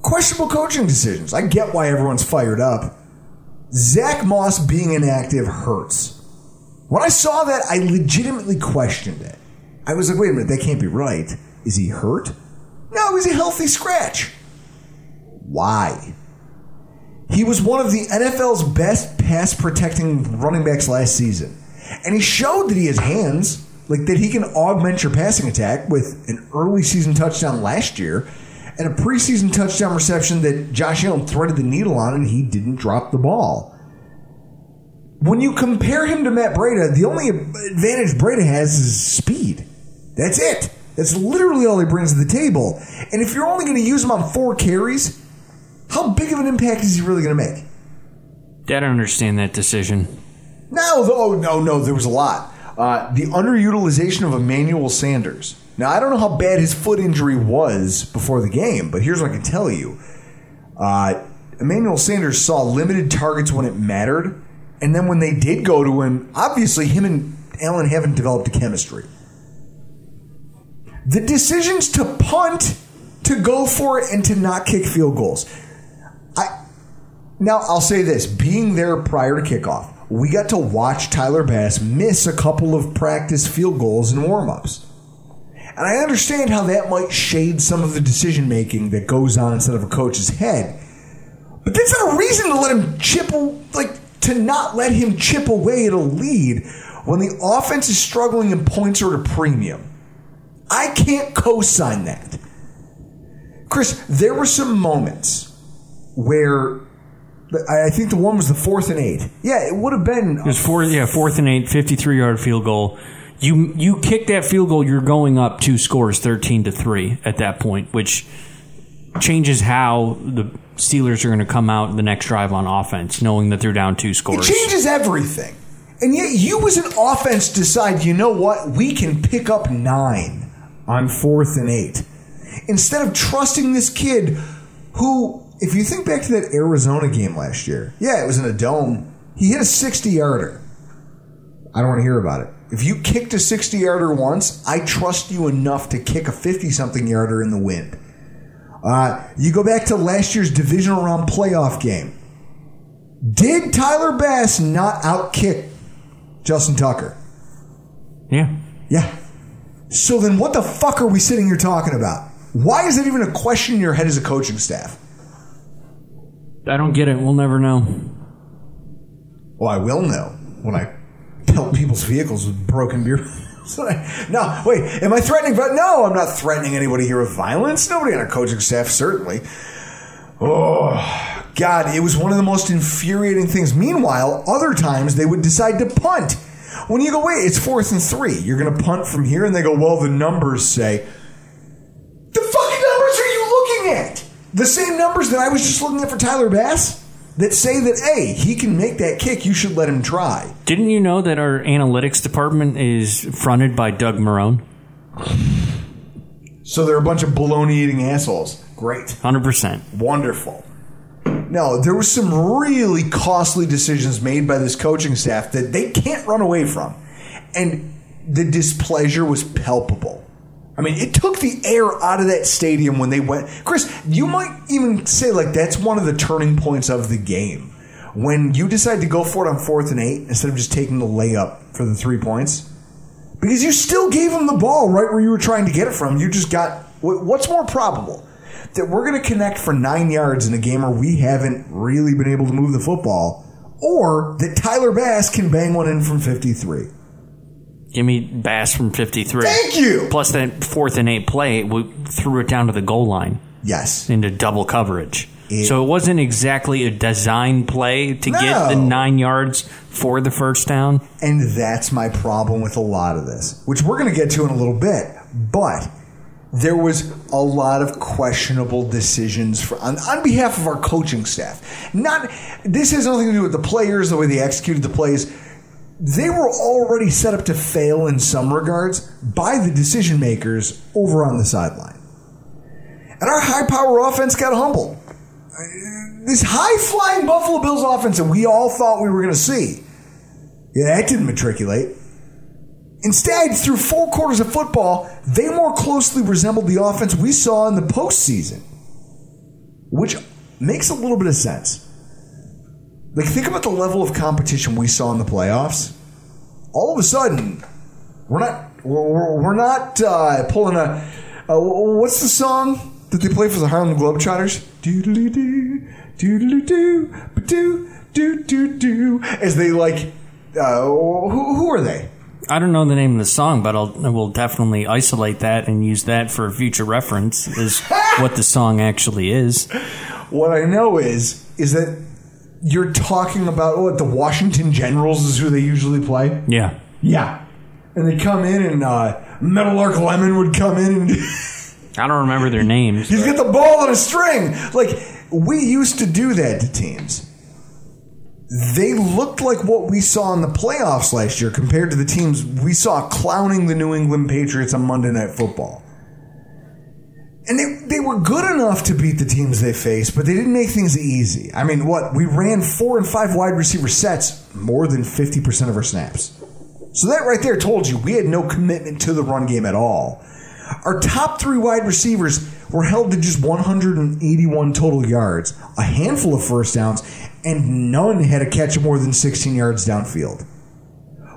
Questionable 0.02 0.48
coaching 0.48 0.86
decisions. 0.86 1.34
I 1.34 1.42
get 1.42 1.74
why 1.74 1.88
everyone's 1.88 2.22
fired 2.22 2.60
up. 2.60 2.98
Zach 3.72 4.24
Moss 4.24 4.64
being 4.64 4.92
inactive 4.92 5.46
hurts. 5.46 6.20
When 6.88 7.02
I 7.02 7.08
saw 7.08 7.44
that, 7.44 7.62
I 7.70 7.78
legitimately 7.78 8.58
questioned 8.58 9.22
it. 9.22 9.38
I 9.86 9.94
was 9.94 10.10
like, 10.10 10.18
wait 10.18 10.30
a 10.30 10.32
minute, 10.32 10.48
that 10.48 10.60
can't 10.60 10.80
be 10.80 10.86
right. 10.86 11.30
Is 11.64 11.76
he 11.76 11.88
hurt? 11.88 12.32
No, 12.92 13.14
he's 13.16 13.26
a 13.26 13.32
healthy 13.34 13.66
scratch. 13.66 14.30
Why? 15.40 16.14
He 17.30 17.44
was 17.44 17.62
one 17.62 17.84
of 17.84 17.90
the 17.90 18.06
NFL's 18.06 18.62
best 18.62 19.18
pass 19.18 19.54
protecting 19.54 20.38
running 20.38 20.64
backs 20.64 20.88
last 20.88 21.16
season. 21.16 21.56
And 22.04 22.14
he 22.14 22.20
showed 22.20 22.68
that 22.68 22.76
he 22.76 22.86
has 22.86 22.98
hands, 22.98 23.66
like 23.88 24.06
that 24.06 24.18
he 24.18 24.28
can 24.28 24.44
augment 24.44 25.02
your 25.02 25.12
passing 25.12 25.48
attack 25.48 25.88
with 25.88 26.24
an 26.28 26.48
early 26.54 26.82
season 26.82 27.14
touchdown 27.14 27.62
last 27.62 27.98
year 27.98 28.28
and 28.78 28.88
a 28.88 28.94
preseason 28.94 29.52
touchdown 29.52 29.94
reception 29.94 30.42
that 30.42 30.72
Josh 30.72 31.04
Allen 31.04 31.26
threaded 31.26 31.56
the 31.56 31.62
needle 31.62 31.98
on 31.98 32.14
and 32.14 32.26
he 32.26 32.42
didn't 32.42 32.76
drop 32.76 33.12
the 33.12 33.18
ball. 33.18 33.74
When 35.20 35.40
you 35.40 35.52
compare 35.52 36.06
him 36.06 36.24
to 36.24 36.30
Matt 36.30 36.54
Breida, 36.54 36.94
the 36.94 37.04
only 37.04 37.28
advantage 37.28 38.18
Breida 38.18 38.44
has 38.44 38.74
is 38.74 39.00
speed. 39.00 39.66
That's 40.16 40.40
it. 40.40 40.70
That's 40.96 41.16
literally 41.16 41.66
all 41.66 41.78
he 41.78 41.86
brings 41.86 42.12
to 42.12 42.18
the 42.18 42.30
table. 42.30 42.80
And 43.12 43.22
if 43.22 43.34
you're 43.34 43.46
only 43.46 43.64
going 43.64 43.76
to 43.76 43.82
use 43.82 44.04
him 44.04 44.10
on 44.10 44.30
four 44.32 44.54
carries, 44.54 45.24
how 45.88 46.10
big 46.10 46.32
of 46.32 46.38
an 46.38 46.46
impact 46.46 46.82
is 46.82 46.96
he 46.96 47.02
really 47.02 47.22
going 47.22 47.36
to 47.36 47.42
make? 47.42 47.64
I 48.66 48.80
don't 48.80 48.90
understand 48.90 49.38
that 49.38 49.52
decision. 49.52 50.06
No, 50.70 51.06
oh 51.12 51.34
no, 51.34 51.60
no, 51.62 51.80
there 51.80 51.94
was 51.94 52.06
a 52.06 52.10
lot. 52.10 52.54
Uh, 52.78 53.12
the 53.12 53.24
underutilization 53.24 54.26
of 54.26 54.32
Emmanuel 54.32 54.88
Sanders. 54.88 55.60
Now 55.76 55.90
I 55.90 56.00
don't 56.00 56.10
know 56.10 56.16
how 56.16 56.36
bad 56.36 56.60
his 56.60 56.72
foot 56.72 56.98
injury 56.98 57.36
was 57.36 58.04
before 58.06 58.40
the 58.40 58.48
game, 58.48 58.90
but 58.90 59.02
here's 59.02 59.20
what 59.20 59.30
I 59.30 59.34
can 59.34 59.42
tell 59.42 59.70
you: 59.70 59.98
uh, 60.78 61.22
Emmanuel 61.60 61.98
Sanders 61.98 62.42
saw 62.42 62.62
limited 62.62 63.10
targets 63.10 63.52
when 63.52 63.66
it 63.66 63.76
mattered, 63.76 64.40
and 64.80 64.94
then 64.94 65.08
when 65.08 65.18
they 65.18 65.34
did 65.34 65.64
go 65.64 65.84
to 65.84 66.00
him, 66.00 66.30
obviously 66.34 66.86
him 66.86 67.04
and 67.04 67.36
Allen 67.60 67.88
haven't 67.88 68.14
developed 68.14 68.48
a 68.48 68.58
chemistry. 68.58 69.04
The 71.06 71.20
decisions 71.20 71.90
to 71.92 72.04
punt, 72.18 72.78
to 73.24 73.40
go 73.40 73.66
for 73.66 74.00
it, 74.00 74.12
and 74.12 74.24
to 74.24 74.36
not 74.36 74.66
kick 74.66 74.84
field 74.84 75.16
goals. 75.16 75.46
I 76.36 76.64
now 77.40 77.58
I'll 77.58 77.80
say 77.80 78.02
this: 78.02 78.26
being 78.26 78.74
there 78.74 78.96
prior 79.02 79.40
to 79.40 79.42
kickoff, 79.42 79.92
we 80.08 80.30
got 80.30 80.50
to 80.50 80.58
watch 80.58 81.10
Tyler 81.10 81.42
Bass 81.42 81.80
miss 81.80 82.26
a 82.26 82.36
couple 82.36 82.74
of 82.74 82.94
practice 82.94 83.46
field 83.46 83.78
goals 83.78 84.12
and 84.12 84.22
warm-ups. 84.24 84.86
And 85.54 85.86
I 85.86 85.96
understand 85.96 86.50
how 86.50 86.64
that 86.64 86.90
might 86.90 87.10
shade 87.10 87.62
some 87.62 87.82
of 87.82 87.94
the 87.94 88.00
decision 88.00 88.48
making 88.48 88.90
that 88.90 89.06
goes 89.06 89.38
on 89.38 89.54
inside 89.54 89.74
of 89.74 89.82
a 89.82 89.88
coach's 89.88 90.28
head. 90.28 90.78
But 91.64 91.74
that's 91.74 91.98
not 91.98 92.14
a 92.14 92.18
reason 92.18 92.50
to 92.50 92.60
let 92.60 92.76
him 92.76 92.98
chip, 92.98 93.30
like, 93.72 93.98
to 94.20 94.34
not 94.34 94.76
let 94.76 94.92
him 94.92 95.16
chip 95.16 95.48
away 95.48 95.86
at 95.86 95.94
a 95.94 95.96
lead 95.96 96.66
when 97.06 97.20
the 97.20 97.38
offense 97.42 97.88
is 97.88 97.98
struggling 97.98 98.52
and 98.52 98.66
points 98.66 99.00
are 99.00 99.14
at 99.14 99.20
a 99.20 99.28
premium. 99.30 99.91
I 100.72 100.88
can't 100.94 101.34
co 101.34 101.60
sign 101.60 102.06
that. 102.06 102.38
Chris, 103.68 104.02
there 104.08 104.32
were 104.32 104.46
some 104.46 104.78
moments 104.78 105.54
where 106.16 106.80
I 107.68 107.86
I 107.86 107.90
think 107.90 108.08
the 108.08 108.16
one 108.16 108.38
was 108.38 108.48
the 108.48 108.54
fourth 108.54 108.88
and 108.88 108.98
eight. 108.98 109.28
Yeah, 109.42 109.68
it 109.68 109.74
would 109.76 109.92
have 109.92 110.04
been. 110.04 110.38
It 110.38 110.46
was 110.46 110.64
four, 110.64 110.82
yeah, 110.82 111.04
fourth 111.04 111.38
and 111.38 111.48
eight, 111.48 111.68
53 111.68 112.16
yard 112.16 112.40
field 112.40 112.64
goal. 112.64 112.98
You 113.38 113.74
you 113.76 114.00
kick 114.00 114.28
that 114.28 114.46
field 114.46 114.70
goal, 114.70 114.82
you're 114.82 115.02
going 115.02 115.38
up 115.38 115.60
two 115.60 115.76
scores, 115.76 116.20
13 116.20 116.64
to 116.64 116.72
3 116.72 117.18
at 117.24 117.36
that 117.38 117.60
point, 117.60 117.92
which 117.92 118.24
changes 119.20 119.60
how 119.60 120.16
the 120.24 120.44
Steelers 120.76 121.24
are 121.24 121.28
going 121.28 121.40
to 121.40 121.44
come 121.44 121.68
out 121.68 121.96
the 121.96 122.02
next 122.02 122.26
drive 122.26 122.52
on 122.52 122.66
offense, 122.66 123.20
knowing 123.20 123.50
that 123.50 123.60
they're 123.60 123.74
down 123.74 123.96
two 123.96 124.14
scores. 124.14 124.48
It 124.48 124.54
changes 124.54 124.86
everything. 124.86 125.54
And 126.00 126.14
yet, 126.14 126.30
you 126.32 126.66
as 126.66 126.78
an 126.78 126.92
offense 126.96 127.52
decide, 127.52 128.04
you 128.04 128.14
know 128.14 128.30
what? 128.30 128.70
We 128.70 128.94
can 128.94 129.20
pick 129.20 129.50
up 129.50 129.70
nine 129.70 130.41
on 130.86 131.08
fourth 131.08 131.56
and 131.56 131.68
eight. 131.68 132.02
Instead 132.68 133.06
of 133.06 133.14
trusting 133.14 133.72
this 133.72 133.88
kid 133.90 134.36
who, 134.94 135.46
if 135.60 135.74
you 135.74 135.84
think 135.84 136.06
back 136.06 136.22
to 136.22 136.32
that 136.32 136.52
Arizona 136.52 137.08
game 137.08 137.36
last 137.36 137.66
year, 137.66 137.94
yeah, 137.98 138.22
it 138.22 138.26
was 138.26 138.38
in 138.38 138.44
a 138.44 138.52
dome. 138.52 139.14
He 139.36 139.48
hit 139.48 139.60
a 139.60 139.64
60 139.64 140.10
yarder. 140.10 140.60
I 141.74 141.80
don't 141.80 141.88
want 141.88 141.98
to 142.00 142.02
hear 142.02 142.18
about 142.18 142.42
it. 142.42 142.48
If 142.70 142.84
you 142.84 143.00
kicked 143.00 143.34
a 143.34 143.38
60 143.38 143.78
yarder 143.78 144.12
once, 144.14 144.66
I 144.66 144.84
trust 144.84 145.30
you 145.30 145.48
enough 145.48 145.88
to 145.90 145.98
kick 145.98 146.28
a 146.28 146.32
50 146.32 146.70
something 146.70 147.06
yarder 147.06 147.42
in 147.42 147.50
the 147.50 147.58
wind. 147.58 147.98
Uh, 148.84 149.22
you 149.38 149.52
go 149.52 149.62
back 149.62 149.86
to 149.86 149.96
last 149.96 150.34
year's 150.34 150.50
divisional 150.50 151.02
round 151.02 151.28
playoff 151.28 151.80
game. 151.80 152.18
Did 153.30 153.72
Tyler 153.72 154.18
Bass 154.18 154.58
not 154.58 155.02
outkick 155.02 155.70
Justin 156.42 156.74
Tucker? 156.74 157.16
Yeah. 158.30 158.56
Yeah. 158.88 159.16
So 159.92 160.18
then 160.18 160.38
what 160.38 160.54
the 160.54 160.62
fuck 160.62 161.02
are 161.02 161.06
we 161.06 161.20
sitting 161.20 161.46
here 161.46 161.56
talking 161.56 161.94
about? 161.94 162.30
Why 162.54 162.86
is 162.86 162.96
it 162.96 163.06
even 163.06 163.22
a 163.22 163.30
question 163.30 163.74
in 163.74 163.80
your 163.80 163.92
head 163.92 164.06
as 164.06 164.16
a 164.16 164.22
coaching 164.22 164.58
staff? 164.58 164.98
I 166.66 166.76
don't 166.76 166.92
get 166.92 167.08
it. 167.08 167.18
We'll 167.18 167.34
never 167.34 167.58
know. 167.58 167.86
Well, 169.56 169.70
I 169.70 169.76
will 169.76 170.00
know 170.02 170.36
when 170.62 170.74
I 170.74 170.94
pelt 171.46 171.74
people's 171.74 172.04
vehicles 172.04 172.46
with 172.46 172.66
broken 172.66 173.04
beer. 173.04 173.26
No, 174.28 174.60
wait, 174.66 174.82
am 175.04 175.12
I 175.12 175.20
threatening? 175.20 175.54
But 175.56 175.74
no, 175.74 176.04
I'm 176.04 176.12
not 176.12 176.36
threatening 176.36 176.74
anybody 176.74 177.06
here 177.06 177.20
with 177.20 177.34
violence. 177.34 177.88
Nobody 177.88 178.12
on 178.12 178.18
our 178.18 178.26
coaching 178.26 178.58
staff, 178.58 178.88
certainly. 178.88 179.40
Oh, 180.40 181.46
God, 181.54 181.94
it 181.94 182.00
was 182.00 182.16
one 182.16 182.32
of 182.32 182.36
the 182.36 182.42
most 182.42 182.70
infuriating 182.70 183.46
things. 183.46 183.72
Meanwhile, 183.72 184.42
other 184.48 184.74
times 184.74 185.14
they 185.14 185.24
would 185.24 185.42
decide 185.42 185.78
to 185.78 185.86
punt. 185.86 186.36
When 186.88 187.00
you 187.00 187.10
go, 187.10 187.24
wait, 187.24 187.44
it's 187.44 187.58
fourth 187.58 187.92
and 187.92 188.02
three. 188.02 188.38
You're 188.38 188.58
going 188.58 188.76
to 188.76 188.82
punt 188.82 189.06
from 189.06 189.24
here, 189.24 189.44
and 189.44 189.54
they 189.54 189.62
go, 189.62 189.76
well, 189.76 190.00
the 190.00 190.08
numbers 190.08 190.66
say. 190.68 191.06
The 192.30 192.40
fucking 192.40 192.82
numbers 192.82 193.18
are 193.18 193.26
you 193.26 193.44
looking 193.50 193.92
at? 193.92 194.24
The 194.54 194.66
same 194.66 194.98
numbers 194.98 195.30
that 195.30 195.38
I 195.38 195.48
was 195.48 195.62
just 195.62 195.80
looking 195.82 196.00
at 196.00 196.10
for 196.10 196.18
Tyler 196.18 196.50
Bass 196.50 197.02
that 197.38 197.54
say 197.54 197.80
that, 197.80 197.98
hey, 197.98 198.32
he 198.34 198.54
can 198.54 198.76
make 198.76 198.98
that 198.98 199.18
kick. 199.18 199.46
You 199.46 199.54
should 199.54 199.76
let 199.76 199.88
him 199.88 200.02
try. 200.02 200.52
Didn't 200.66 200.90
you 200.90 201.00
know 201.00 201.22
that 201.22 201.38
our 201.38 201.60
analytics 201.60 202.22
department 202.22 202.76
is 202.76 203.28
fronted 203.34 203.74
by 203.74 203.90
Doug 203.90 204.16
Marrone? 204.16 204.62
So 206.64 206.84
they're 206.84 206.98
a 206.98 207.02
bunch 207.02 207.22
of 207.22 207.30
baloney 207.30 207.72
eating 207.72 208.02
assholes. 208.02 208.62
Great. 208.76 209.06
100%. 209.08 209.94
Wonderful. 209.94 210.64
No, 211.52 211.78
there 211.78 211.94
was 211.94 212.10
some 212.10 212.32
really 212.32 213.10
costly 213.10 213.66
decisions 213.66 214.22
made 214.22 214.48
by 214.48 214.56
this 214.56 214.74
coaching 214.74 215.14
staff 215.14 215.52
that 215.52 215.70
they 215.70 215.90
can't 215.90 216.26
run 216.26 216.40
away 216.40 216.64
from. 216.64 216.94
And 217.54 217.92
the 218.26 218.50
displeasure 218.50 219.22
was 219.22 219.44
palpable. 219.44 220.24
I 220.78 220.80
mean, 220.80 220.94
it 220.94 221.12
took 221.12 221.40
the 221.40 221.60
air 221.62 222.02
out 222.02 222.20
of 222.20 222.28
that 222.28 222.46
stadium 222.46 222.98
when 222.98 223.10
they 223.10 223.20
went. 223.20 223.50
Chris, 223.66 223.94
you 224.08 224.26
might 224.26 224.62
even 224.70 225.04
say, 225.04 225.30
like, 225.30 225.52
that's 225.52 225.76
one 225.76 225.98
of 225.98 226.06
the 226.06 226.14
turning 226.14 226.56
points 226.56 226.88
of 226.88 227.10
the 227.10 227.18
game. 227.18 227.68
When 228.14 228.54
you 228.54 228.66
decide 228.66 229.02
to 229.02 229.06
go 229.06 229.22
for 229.22 229.46
it 229.46 229.50
on 229.50 229.58
fourth 229.58 229.90
and 229.90 230.00
eight 230.00 230.28
instead 230.28 230.48
of 230.48 230.56
just 230.56 230.72
taking 230.72 231.00
the 231.00 231.06
layup 231.06 231.76
for 231.76 231.84
the 231.84 231.94
three 231.94 232.16
points. 232.16 232.66
Because 233.42 233.62
you 233.62 233.72
still 233.72 234.08
gave 234.08 234.30
them 234.30 234.46
the 234.46 234.56
ball 234.56 234.88
right 234.88 235.12
where 235.12 235.20
you 235.20 235.28
were 235.28 235.36
trying 235.36 235.66
to 235.66 235.72
get 235.72 235.86
it 235.86 235.92
from. 235.92 236.16
You 236.16 236.30
just 236.30 236.50
got. 236.50 236.84
What's 237.02 237.50
more 237.50 237.66
probable? 237.66 238.26
That 238.74 238.88
we're 238.88 239.08
going 239.08 239.20
to 239.22 239.28
connect 239.28 239.58
for 239.58 239.72
nine 239.74 240.10
yards 240.10 240.46
in 240.46 240.54
a 240.54 240.58
game 240.58 240.82
where 240.82 240.90
we 240.90 241.18
haven't 241.18 241.66
really 241.70 242.14
been 242.14 242.30
able 242.32 242.46
to 242.46 242.52
move 242.52 242.72
the 242.72 242.80
football, 242.80 243.44
or 243.82 244.36
that 244.40 244.56
Tyler 244.56 244.92
Bass 244.92 245.28
can 245.28 245.50
bang 245.50 245.74
one 245.74 245.88
in 245.88 246.00
from 246.02 246.18
53. 246.20 246.86
Give 247.92 248.06
me 248.06 248.20
Bass 248.20 248.74
from 248.74 248.90
53. 248.90 249.42
Thank 249.42 249.76
you! 249.76 250.08
Plus 250.10 250.32
that 250.32 250.64
fourth 250.64 250.96
and 250.96 251.08
eight 251.08 251.26
play, 251.26 251.62
we 251.64 251.92
threw 252.06 252.40
it 252.40 252.48
down 252.48 252.68
to 252.68 252.72
the 252.72 252.80
goal 252.80 253.06
line 253.06 253.38
Yes. 253.62 254.08
into 254.08 254.30
double 254.30 254.64
coverage. 254.64 255.28
It- 255.50 255.66
so 255.66 255.84
it 255.84 255.86
wasn't 255.86 256.18
exactly 256.18 256.84
a 256.86 256.90
design 256.90 257.66
play 257.66 258.14
to 258.14 258.30
get 258.30 258.68
the 258.70 258.76
nine 258.76 259.18
yards 259.18 259.68
for 259.90 260.22
the 260.22 260.30
first 260.30 260.66
down. 260.66 261.02
And 261.20 261.54
that's 261.54 261.92
my 261.92 262.08
problem 262.08 262.62
with 262.62 262.78
a 262.78 262.80
lot 262.80 263.18
of 263.18 263.26
this, 263.26 263.60
which 263.66 263.82
we're 263.82 263.98
going 263.98 264.08
to 264.08 264.16
get 264.16 264.30
to 264.30 264.44
in 264.44 264.50
a 264.50 264.56
little 264.56 264.78
bit. 264.80 265.08
But 265.52 265.90
there 266.52 266.76
was 266.76 267.10
a 267.30 267.36
lot 267.36 267.80
of 267.80 267.98
questionable 267.98 268.88
decisions 268.88 269.62
for, 269.62 269.78
on, 269.78 269.98
on 270.00 270.22
behalf 270.22 270.58
of 270.58 270.66
our 270.66 270.78
coaching 270.78 271.24
staff. 271.24 271.94
Not 271.94 272.30
this 272.64 272.90
has 272.90 273.06
nothing 273.06 273.28
to 273.28 273.32
do 273.32 273.42
with 273.42 273.52
the 273.52 273.58
players, 273.58 274.10
the 274.10 274.18
way 274.18 274.26
they 274.26 274.38
executed 274.38 274.82
the 274.82 274.90
plays. 274.90 275.34
They 275.98 276.28
were 276.28 276.50
already 276.50 277.10
set 277.10 277.32
up 277.32 277.46
to 277.46 277.54
fail 277.54 278.06
in 278.06 278.18
some 278.18 278.52
regards 278.52 279.00
by 279.22 279.58
the 279.58 279.72
decision 279.72 280.20
makers 280.20 280.82
over 280.94 281.24
on 281.24 281.38
the 281.38 281.44
sideline. 281.44 281.98
And 283.20 283.30
our 283.30 283.40
high 283.40 283.66
power 283.66 284.00
offense 284.00 284.34
got 284.34 284.52
humbled. 284.52 284.98
This 286.26 286.42
high 286.44 286.76
flying 286.78 287.26
Buffalo 287.26 287.62
Bills 287.62 287.82
offense 287.82 288.18
that 288.18 288.24
we 288.24 288.46
all 288.46 288.68
thought 288.68 289.00
we 289.02 289.08
were 289.08 289.22
going 289.22 289.32
to 289.32 289.40
see. 289.40 289.84
Yeah, 290.74 290.96
that 290.96 291.08
didn't 291.08 291.26
matriculate. 291.26 291.96
Instead, 293.04 293.56
through 293.56 293.76
four 293.76 294.08
quarters 294.10 294.38
of 294.40 294.52
football, 294.52 295.10
they 295.26 295.48
more 295.48 295.74
closely 295.74 296.22
resembled 296.22 296.68
the 296.68 296.82
offense 296.82 297.14
we 297.16 297.32
saw 297.32 297.66
in 297.68 297.74
the 297.74 297.82
postseason, 297.82 298.60
which 299.90 300.16
makes 300.60 300.88
a 300.90 300.94
little 300.94 301.16
bit 301.18 301.26
of 301.26 301.34
sense. 301.34 301.88
Like, 303.14 303.26
think 303.26 303.46
about 303.48 303.62
the 303.64 303.70
level 303.70 304.02
of 304.02 304.14
competition 304.14 304.76
we 304.76 304.86
saw 304.86 305.10
in 305.12 305.18
the 305.18 305.24
playoffs. 305.24 305.92
All 306.72 306.94
of 306.94 306.98
a 306.98 307.02
sudden, 307.02 307.62
we're 308.28 308.40
not 308.40 308.70
we're, 308.84 309.42
we're- 309.42 309.56
not 309.56 310.00
uh, 310.00 310.44
pulling 310.48 310.76
a 310.76 311.08
uh, 311.48 311.58
what's 311.58 312.20
the 312.22 312.28
song 312.28 313.06
that 313.10 313.20
they 313.20 313.28
play 313.28 313.48
for 313.48 313.58
the 313.58 313.68
Harlem 313.68 313.96
Globetrotters? 313.98 314.64
Doo, 314.80 315.02
doo, 315.02 315.12
doo, 318.44 318.78
doo. 318.78 319.20
As 319.22 319.56
they 319.56 319.70
like, 319.72 320.12
uh, 320.58 320.82
who, 320.84 321.56
who 321.56 321.70
are 321.72 321.80
they? 321.80 322.08
I 322.48 322.58
don't 322.58 322.72
know 322.72 322.84
the 322.84 322.94
name 322.94 323.12
of 323.12 323.18
the 323.18 323.24
song, 323.24 323.62
but 323.62 323.76
I'll, 323.76 324.06
I 324.06 324.08
will 324.08 324.28
definitely 324.28 324.86
isolate 324.86 325.40
that 325.40 325.68
and 325.68 325.84
use 325.84 326.04
that 326.04 326.30
for 326.30 326.50
future 326.50 326.84
reference 326.84 327.46
is 327.46 327.80
what 328.18 328.36
the 328.36 328.42
song 328.42 328.80
actually 328.80 329.30
is. 329.30 329.70
What 330.30 330.52
I 330.52 330.64
know 330.64 330.98
is 330.98 331.46
is 331.58 331.72
that 331.72 332.02
you're 332.62 332.92
talking 332.92 333.48
about 333.48 333.78
what 333.78 333.98
the 333.98 334.04
Washington 334.04 334.72
Generals 334.72 335.24
is 335.24 335.38
who 335.38 335.50
they 335.50 335.60
usually 335.60 336.04
play. 336.04 336.42
Yeah. 336.46 336.78
Yeah, 337.02 337.44
and 337.96 338.06
they 338.06 338.16
come 338.16 338.44
in 338.44 338.62
and 338.62 338.84
uh, 338.84 339.20
Meadowlark 339.40 339.98
Lemon 339.98 340.36
would 340.36 340.54
come 340.54 340.78
in 340.78 341.02
and 341.02 341.10
I 341.98 342.06
don't 342.06 342.22
remember 342.22 342.48
their 342.48 342.62
names. 342.62 343.08
he's 343.08 343.24
got 343.24 343.36
the 343.36 343.52
ball 343.52 343.80
on 343.80 343.90
a 343.90 343.96
string. 343.96 344.54
Like 344.72 344.96
we 345.30 345.58
used 345.64 345.98
to 345.98 346.06
do 346.06 346.34
that 346.34 346.60
to 346.60 346.72
teams. 346.72 347.28
They 348.52 348.92
looked 348.92 349.40
like 349.40 349.64
what 349.64 349.90
we 349.90 350.02
saw 350.02 350.34
in 350.34 350.42
the 350.42 350.48
playoffs 350.48 351.14
last 351.14 351.40
year 351.40 351.50
compared 351.50 351.90
to 351.90 351.96
the 351.96 352.04
teams 352.04 352.44
we 352.44 352.74
saw 352.74 353.08
clowning 353.08 353.66
the 353.66 353.74
New 353.74 353.94
England 353.94 354.28
Patriots 354.28 354.74
on 354.74 354.82
Monday 354.82 355.10
Night 355.10 355.30
Football. 355.30 355.82
And 357.46 357.58
they, 357.58 357.86
they 357.86 357.98
were 357.98 358.20
good 358.20 358.44
enough 358.54 358.84
to 358.84 358.94
beat 358.94 359.12
the 359.12 359.24
teams 359.24 359.62
they 359.62 359.72
faced, 359.72 360.14
but 360.14 360.26
they 360.26 360.34
didn't 360.34 360.52
make 360.52 360.68
things 360.68 360.98
easy. 360.98 361.50
I 361.54 361.64
mean, 361.64 361.86
what? 361.86 362.14
We 362.14 362.26
ran 362.26 362.60
four 362.60 362.98
and 362.98 363.06
five 363.06 363.34
wide 363.34 363.56
receiver 363.56 363.88
sets 363.88 364.54
more 364.54 364.86
than 364.86 365.00
50% 365.00 365.70
of 365.70 365.76
our 365.76 365.82
snaps. 365.82 366.38
So 366.92 367.08
that 367.08 367.24
right 367.26 367.40
there 367.42 367.56
told 367.56 367.88
you 367.88 367.96
we 367.96 368.12
had 368.12 368.26
no 368.26 368.46
commitment 368.46 369.00
to 369.02 369.14
the 369.14 369.22
run 369.22 369.46
game 369.46 369.64
at 369.64 369.74
all. 369.74 370.22
Our 370.84 371.00
top 371.00 371.40
three 371.40 371.58
wide 371.58 371.86
receivers 371.86 372.46
were 372.72 372.82
held 372.82 373.12
to 373.12 373.20
just 373.20 373.44
181 373.44 374.72
total 374.72 375.06
yards, 375.06 375.54
a 375.76 375.82
handful 375.82 376.34
of 376.34 376.44
first 376.44 376.74
downs, 376.74 377.02
and 377.44 377.90
none 377.92 378.22
had 378.22 378.42
a 378.42 378.50
catch 378.50 378.76
of 378.76 378.82
more 378.82 378.98
than 378.98 379.12
16 379.12 379.54
yards 379.54 379.86
downfield. 379.86 380.46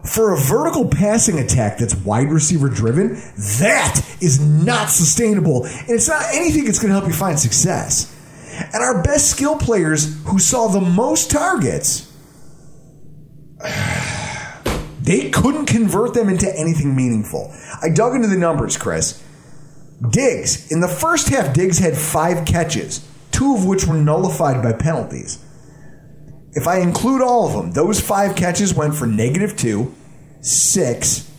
For 0.06 0.34
a 0.34 0.38
vertical 0.38 0.88
passing 0.88 1.40
attack 1.40 1.80
that's 1.80 1.96
wide 1.96 2.32
receiver 2.32 2.70
driven, 2.70 3.16
that 3.60 4.02
is 4.22 4.40
not 4.40 4.90
sustainable. 4.90 5.66
And 5.66 5.90
it's 5.90 6.08
not 6.08 6.24
anything 6.32 6.66
that's 6.66 6.78
going 6.78 6.90
to 6.90 7.00
help 7.00 7.08
you 7.08 7.14
find 7.14 7.40
success. 7.40 8.12
And 8.74 8.84
our 8.84 9.02
best 9.02 9.32
skill 9.32 9.58
players 9.58 10.24
who 10.26 10.38
saw 10.38 10.68
the 10.68 10.80
most 10.80 11.32
targets, 11.32 12.12
they 15.02 15.32
couldn't 15.32 15.66
convert 15.66 16.14
them 16.14 16.30
into 16.30 16.54
anything 16.58 16.96
meaningful. 16.96 17.52
I 17.82 17.90
dug 17.90 18.16
into 18.16 18.28
the 18.28 18.38
numbers, 18.38 18.78
Chris. 18.78 19.24
Diggs, 20.10 20.72
in 20.72 20.82
the 20.82 20.88
first 20.88 21.30
half, 21.30 21.54
Diggs 21.54 21.80
had 21.80 21.98
five 21.98 22.46
catches, 22.46 23.08
two 23.32 23.56
of 23.56 23.66
which 23.66 23.86
were 23.88 23.96
nullified 23.96 24.62
by 24.62 24.74
penalties. 24.74 25.40
If 26.54 26.68
I 26.68 26.80
include 26.80 27.22
all 27.22 27.48
of 27.48 27.54
them, 27.54 27.72
those 27.72 28.00
five 28.00 28.36
catches 28.36 28.74
went 28.74 28.96
for 28.96 29.06
negative 29.08 29.56
two, 29.58 29.94
six, 30.42 31.30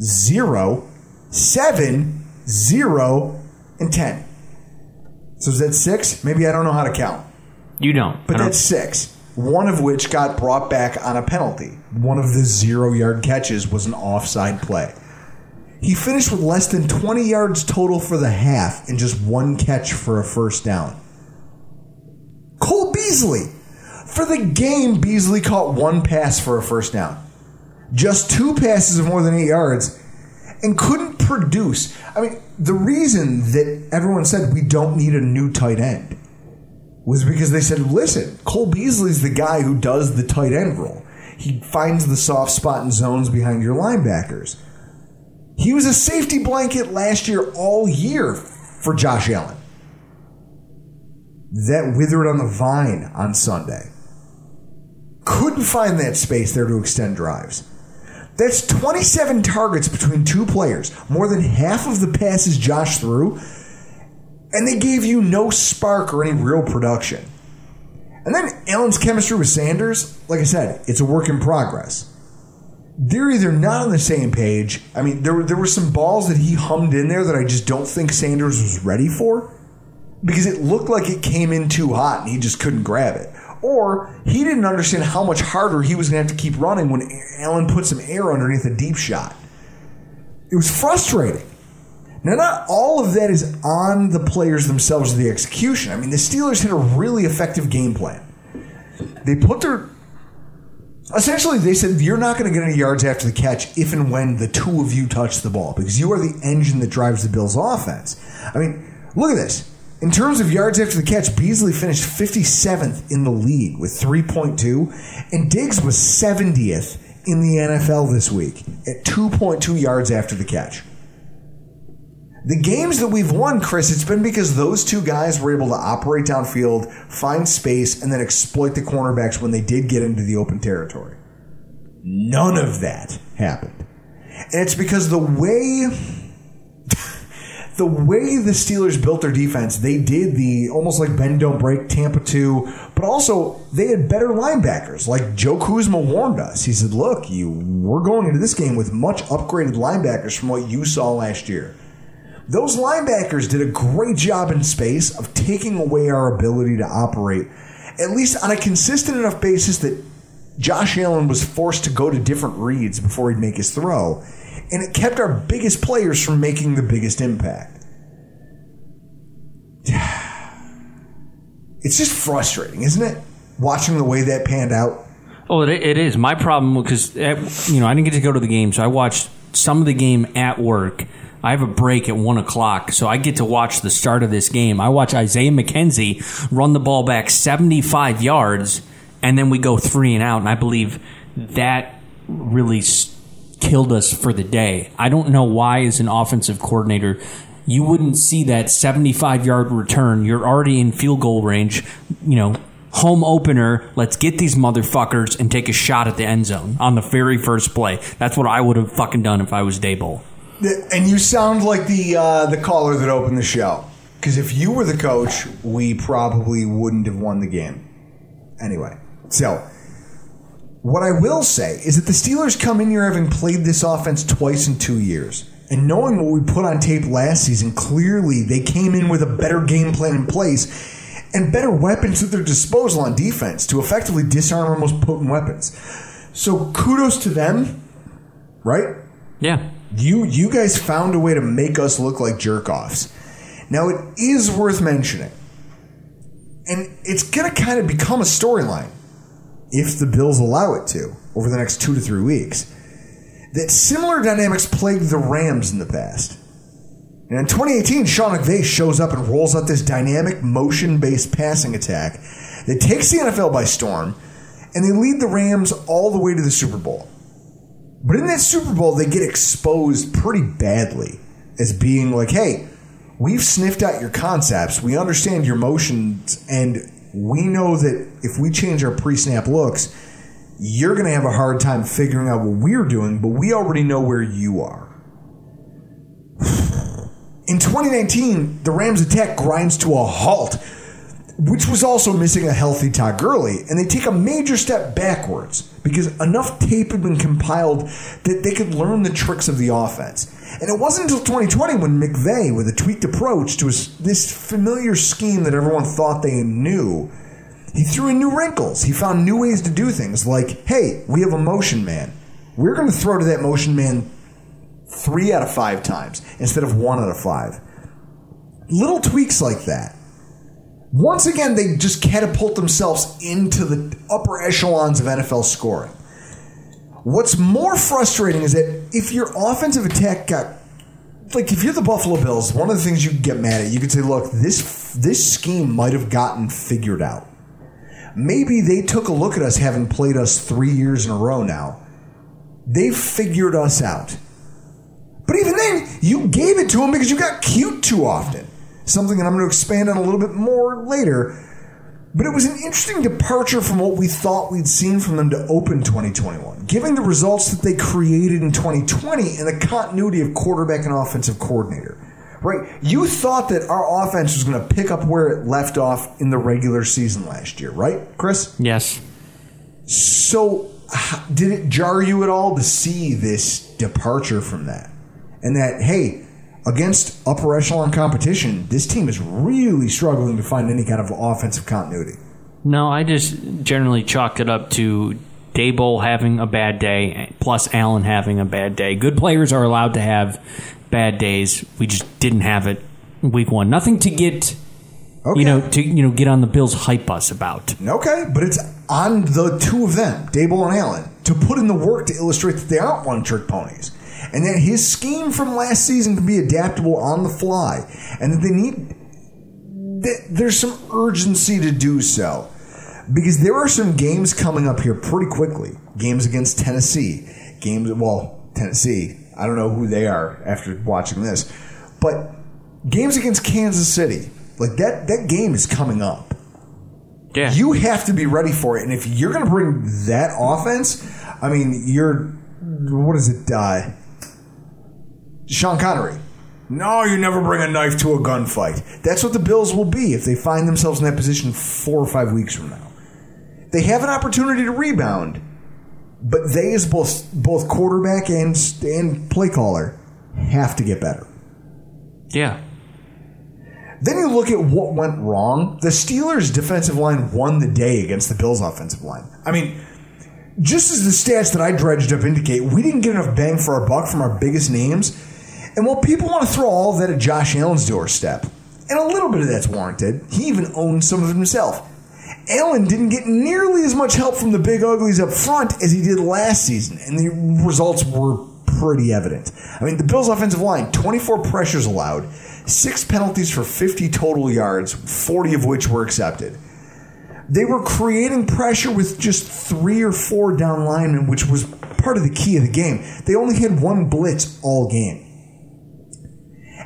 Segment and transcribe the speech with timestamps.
[0.00, 0.88] zero,
[1.30, 3.40] seven, zero,
[3.80, 4.24] and ten.
[5.38, 6.24] So is that six?
[6.24, 7.24] Maybe I don't know how to count.
[7.78, 8.26] You don't.
[8.26, 9.14] But don't- that's six.
[9.36, 11.78] One of which got brought back on a penalty.
[11.96, 14.92] One of the zero yard catches was an offside play.
[15.80, 19.92] He finished with less than 20 yards total for the half and just one catch
[19.92, 21.00] for a first down.
[22.58, 23.52] Cole Beasley.
[24.06, 27.24] For the game, Beasley caught one pass for a first down.
[27.92, 30.02] Just two passes of more than eight yards.
[30.62, 31.96] and couldn't produce.
[32.16, 36.18] I mean, the reason that everyone said we don't need a new tight end
[37.04, 41.04] was because they said, listen, Cole Beasley's the guy who does the tight end role.
[41.38, 44.56] He finds the soft spot in zones behind your linebackers.
[45.58, 49.56] He was a safety blanket last year all year for Josh Allen.
[51.50, 53.90] That withered on the vine on Sunday.
[55.24, 57.68] Couldn't find that space there to extend drives.
[58.36, 63.40] That's 27 targets between two players, more than half of the passes Josh threw,
[64.52, 67.24] and they gave you no spark or any real production.
[68.24, 72.14] And then Allen's chemistry with Sanders, like I said, it's a work in progress.
[73.00, 74.82] They're either not on the same page.
[74.94, 77.44] I mean, there, were there were some balls that he hummed in there that I
[77.44, 79.54] just don't think Sanders was ready for
[80.24, 83.32] because it looked like it came in too hot and he just couldn't grab it.
[83.62, 86.90] Or he didn't understand how much harder he was going to have to keep running
[86.90, 87.08] when
[87.38, 89.34] Allen put some air underneath a deep shot.
[90.50, 91.46] It was frustrating.
[92.24, 95.92] Now, not all of that is on the players themselves, or the execution.
[95.92, 98.24] I mean, the Steelers had a really effective game plan.
[99.24, 99.88] They put their.
[101.16, 104.10] Essentially, they said, You're not going to get any yards after the catch if and
[104.10, 107.22] when the two of you touch the ball because you are the engine that drives
[107.22, 108.20] the Bills' offense.
[108.54, 108.84] I mean,
[109.16, 109.74] look at this.
[110.00, 115.32] In terms of yards after the catch, Beasley finished 57th in the league with 3.2,
[115.32, 120.82] and Diggs was 70th in the NFL this week at 2.2 yards after the catch.
[122.48, 125.74] The games that we've won, Chris, it's been because those two guys were able to
[125.74, 130.36] operate downfield, find space, and then exploit the cornerbacks when they did get into the
[130.36, 131.18] open territory.
[132.02, 133.84] None of that happened.
[134.30, 135.88] And it's because the way
[137.76, 141.90] the way the Steelers built their defense, they did the almost like bend don't break
[141.90, 145.06] Tampa 2, but also they had better linebackers.
[145.06, 146.64] Like Joe Kuzma warned us.
[146.64, 150.66] He said, "Look, you we're going into this game with much upgraded linebackers from what
[150.66, 151.74] you saw last year."
[152.48, 157.46] Those linebackers did a great job in space of taking away our ability to operate
[157.98, 160.04] at least on a consistent enough basis that
[160.58, 164.22] Josh Allen was forced to go to different reads before he'd make his throw
[164.70, 167.84] and it kept our biggest players from making the biggest impact.
[171.80, 173.22] It's just frustrating, isn't it?
[173.60, 175.06] Watching the way that panned out.
[175.48, 176.16] Oh, it, it is.
[176.16, 178.88] My problem because you know I didn't get to go to the game, so I
[178.88, 181.04] watched some of the game at work.
[181.42, 184.30] I have a break at one o'clock, so I get to watch the start of
[184.30, 184.80] this game.
[184.80, 188.82] I watch Isaiah McKenzie run the ball back seventy-five yards,
[189.22, 190.38] and then we go three and out.
[190.38, 190.98] And I believe
[191.36, 192.82] that really
[193.60, 194.90] killed us for the day.
[194.98, 197.20] I don't know why, as an offensive coordinator,
[197.66, 200.24] you wouldn't see that 75 yard return.
[200.24, 201.84] You're already in field goal range.
[202.26, 202.56] You know,
[202.92, 203.90] home opener.
[203.94, 207.36] Let's get these motherfuckers and take a shot at the end zone on the very
[207.36, 208.00] first play.
[208.18, 210.22] That's what I would have fucking done if I was Daboll.
[210.60, 213.84] And you sound like the uh, the caller that opened the show.
[214.20, 217.84] Because if you were the coach, we probably wouldn't have won the game.
[218.60, 219.64] Anyway, so
[220.82, 224.24] what I will say is that the Steelers come in here having played this offense
[224.24, 225.48] twice in two years.
[225.70, 229.26] And knowing what we put on tape last season, clearly they came in with a
[229.26, 230.96] better game plan in place
[231.34, 235.76] and better weapons at their disposal on defense to effectively disarm our most potent weapons.
[236.32, 237.82] So kudos to them,
[238.64, 238.96] right?
[239.40, 239.70] Yeah.
[239.96, 243.12] You you guys found a way to make us look like jerk offs.
[243.70, 245.32] Now it is worth mentioning,
[246.66, 248.90] and it's gonna kind of become a storyline
[249.70, 252.74] if the Bills allow it to over the next two to three weeks
[253.54, 256.38] that similar dynamics plagued the Rams in the past.
[257.30, 261.74] And in 2018, Sean McVay shows up and rolls out this dynamic motion based passing
[261.74, 262.14] attack
[262.66, 264.14] that takes the NFL by storm,
[264.74, 267.08] and they lead the Rams all the way to the Super Bowl.
[268.02, 271.18] But in that Super Bowl, they get exposed pretty badly
[271.58, 272.68] as being like, hey,
[273.18, 276.78] we've sniffed out your concepts, we understand your motions, and
[277.12, 279.94] we know that if we change our pre snap looks,
[280.60, 283.82] you're going to have a hard time figuring out what we're doing, but we already
[283.82, 284.88] know where you are.
[287.46, 290.56] In 2019, the Rams' attack grinds to a halt,
[291.38, 295.62] which was also missing a healthy Todd Gurley, and they take a major step backwards
[295.84, 297.82] because enough tape had been compiled
[298.24, 300.34] that they could learn the tricks of the offense.
[300.60, 304.96] And it wasn't until 2020 when McVay, with a tweaked approach to his, this familiar
[304.96, 307.08] scheme that everyone thought they knew,
[307.72, 308.82] he threw in new wrinkles.
[308.82, 312.12] He found new ways to do things like, hey, we have a motion man.
[312.56, 314.10] We're going to throw to that motion man
[314.88, 317.60] three out of five times instead of one out of five.
[318.68, 319.94] Little tweaks like that.
[320.92, 325.90] Once again, they just catapult themselves into the upper echelons of NFL scoring.
[327.04, 330.56] What's more frustrating is that if your offensive attack got
[331.34, 333.80] like if you're the Buffalo Bills, one of the things you get mad at, you
[333.80, 337.26] could say, look, this this scheme might have gotten figured out.
[338.16, 341.42] Maybe they took a look at us having played us three years in a row
[341.42, 341.86] now.
[342.66, 344.16] They figured us out.
[345.26, 348.47] But even then, you gave it to them because you got cute too often.
[348.88, 351.44] Something that I'm going to expand on a little bit more later.
[352.14, 355.46] But it was an interesting departure from what we thought we'd seen from them to
[355.48, 360.86] open 2021, given the results that they created in 2020 and the continuity of quarterback
[360.86, 361.96] and offensive coordinator.
[362.40, 362.72] Right?
[362.82, 366.30] You thought that our offense was going to pick up where it left off in
[366.30, 368.54] the regular season last year, right, Chris?
[368.58, 369.00] Yes.
[369.86, 370.70] So,
[371.34, 374.90] did it jar you at all to see this departure from that?
[375.42, 376.27] And that, hey,
[376.68, 381.66] against upper echelon competition, this team is really struggling to find any kind of offensive
[381.66, 382.12] continuity.
[382.64, 385.18] No, I just generally chalked it up to
[385.54, 388.94] Daboll having a bad day plus Allen having a bad day.
[388.94, 390.42] Good players are allowed to have
[390.90, 391.64] bad days.
[391.78, 392.82] We just didn't have it
[393.22, 393.70] week one.
[393.70, 394.54] Nothing to get
[395.26, 395.40] Okay.
[395.40, 397.74] you know to you know get on the Bills hype bus about.
[397.84, 401.74] Okay, but it's on the two of them, Daboll and Allen, to put in the
[401.74, 403.90] work to illustrate that they aren't one trick ponies.
[404.32, 407.88] And that his scheme from last season can be adaptable on the fly.
[408.20, 408.94] And that they need
[410.02, 412.50] that there's some urgency to do so.
[413.12, 415.70] Because there are some games coming up here pretty quickly.
[415.96, 417.28] Games against Tennessee.
[417.60, 419.18] Games well, Tennessee.
[419.36, 421.50] I don't know who they are after watching this.
[422.00, 422.32] But
[422.88, 424.30] games against Kansas City.
[424.58, 426.34] Like that that game is coming up.
[427.34, 427.52] Yeah.
[427.52, 428.82] You have to be ready for it.
[428.82, 431.06] And if you're going to bring that offense,
[431.40, 433.50] I mean, you're what is it?
[433.50, 433.90] Uh,
[435.48, 436.18] Sean Connery.
[436.70, 439.02] No, you never bring a knife to a gunfight.
[439.02, 442.06] That's what the Bills will be if they find themselves in that position four or
[442.06, 442.86] five weeks from now.
[443.72, 445.40] They have an opportunity to rebound,
[446.22, 449.98] but they, as both both quarterback and and play caller,
[450.36, 451.26] have to get better.
[452.28, 452.60] yeah.
[454.00, 455.80] Then you look at what went wrong.
[455.82, 459.28] The Steelers' defensive line won the day against the Bills' offensive line.
[459.44, 459.84] I mean,
[460.60, 463.74] just as the stats that I dredged up indicate, we didn't get enough bang for
[463.74, 465.16] our buck from our biggest names.
[465.78, 468.44] And while people want to throw all of that at Josh Allen's doorstep,
[468.90, 471.88] and a little bit of that's warranted, he even owns some of it himself.
[472.48, 476.02] Allen didn't get nearly as much help from the big uglies up front as he
[476.02, 477.28] did last season, and the
[477.64, 478.44] results were
[478.80, 479.52] pretty evident.
[479.80, 484.92] I mean, the Bills' offensive line, 24 pressures allowed, six penalties for 50 total yards,
[484.92, 486.58] 40 of which were accepted.
[487.48, 491.66] They were creating pressure with just three or four down linemen, which was
[491.98, 493.04] part of the key of the game.
[493.26, 495.26] They only had one blitz all game.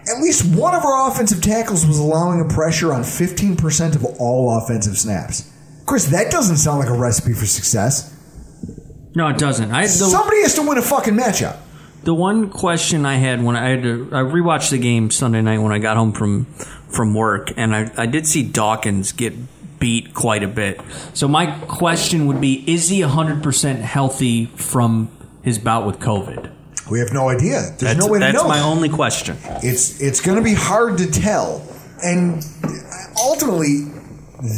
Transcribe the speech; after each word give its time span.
At 0.09 0.21
least 0.21 0.45
one 0.55 0.75
of 0.75 0.85
our 0.85 1.11
offensive 1.11 1.41
tackles 1.41 1.87
was 1.87 1.99
allowing 1.99 2.41
a 2.41 2.49
pressure 2.53 2.93
on 2.93 3.03
15% 3.03 3.95
of 3.95 4.05
all 4.19 4.59
offensive 4.59 4.99
snaps. 4.99 5.49
Chris, 5.87 6.07
that 6.07 6.31
doesn't 6.31 6.57
sound 6.57 6.81
like 6.81 6.88
a 6.88 6.97
recipe 6.99 7.33
for 7.33 7.47
success. 7.47 8.09
No, 9.15 9.29
it 9.29 9.38
doesn't. 9.38 9.71
I 9.71 9.83
the, 9.83 9.88
Somebody 9.88 10.43
has 10.43 10.55
to 10.55 10.62
win 10.67 10.79
a 10.79 10.83
fucking 10.83 11.15
matchup. 11.15 11.59
the 12.05 12.15
one 12.15 12.51
question 12.51 13.05
I 13.07 13.17
had 13.17 13.43
when 13.43 13.57
I 13.57 13.69
had 13.69 13.83
to 13.83 14.09
I 14.11 14.23
rewatched 14.23 14.71
the 14.71 14.79
game 14.79 15.11
Sunday 15.11 15.43
night 15.43 15.59
when 15.59 15.73
I 15.73 15.79
got 15.79 15.97
home 15.97 16.12
from 16.12 16.47
from 16.88 17.15
work, 17.15 17.53
and 17.57 17.75
I 17.75 17.91
I 17.97 18.07
did 18.07 18.27
see 18.27 18.43
Dawkins 18.43 19.12
get 19.12 19.35
beat 19.79 20.15
quite 20.15 20.43
a 20.43 20.49
bit. 20.49 20.81
So 21.15 21.29
my 21.29 21.47
question 21.47 22.27
would 22.27 22.41
be: 22.41 22.65
Is 22.73 22.88
he 22.88 23.03
hundred 23.03 23.43
percent 23.43 23.81
healthy 23.81 24.47
from 24.47 25.11
his 25.43 25.59
bout 25.59 25.87
with 25.87 25.99
COVID? 25.99 26.51
We 26.90 26.99
have 27.01 27.12
no 27.12 27.29
idea. 27.29 27.61
There's 27.61 27.79
That's, 27.79 27.99
no 27.99 28.09
way 28.09 28.18
to 28.18 28.25
that's 28.25 28.35
know. 28.42 28.49
my 28.49 28.61
only 28.61 28.88
question. 28.88 29.37
It's 29.62 30.01
it's 30.01 30.21
going 30.21 30.37
to 30.37 30.42
be 30.42 30.55
hard 30.55 30.99
to 30.99 31.11
tell, 31.11 31.62
and 32.03 32.45
ultimately, 33.23 33.87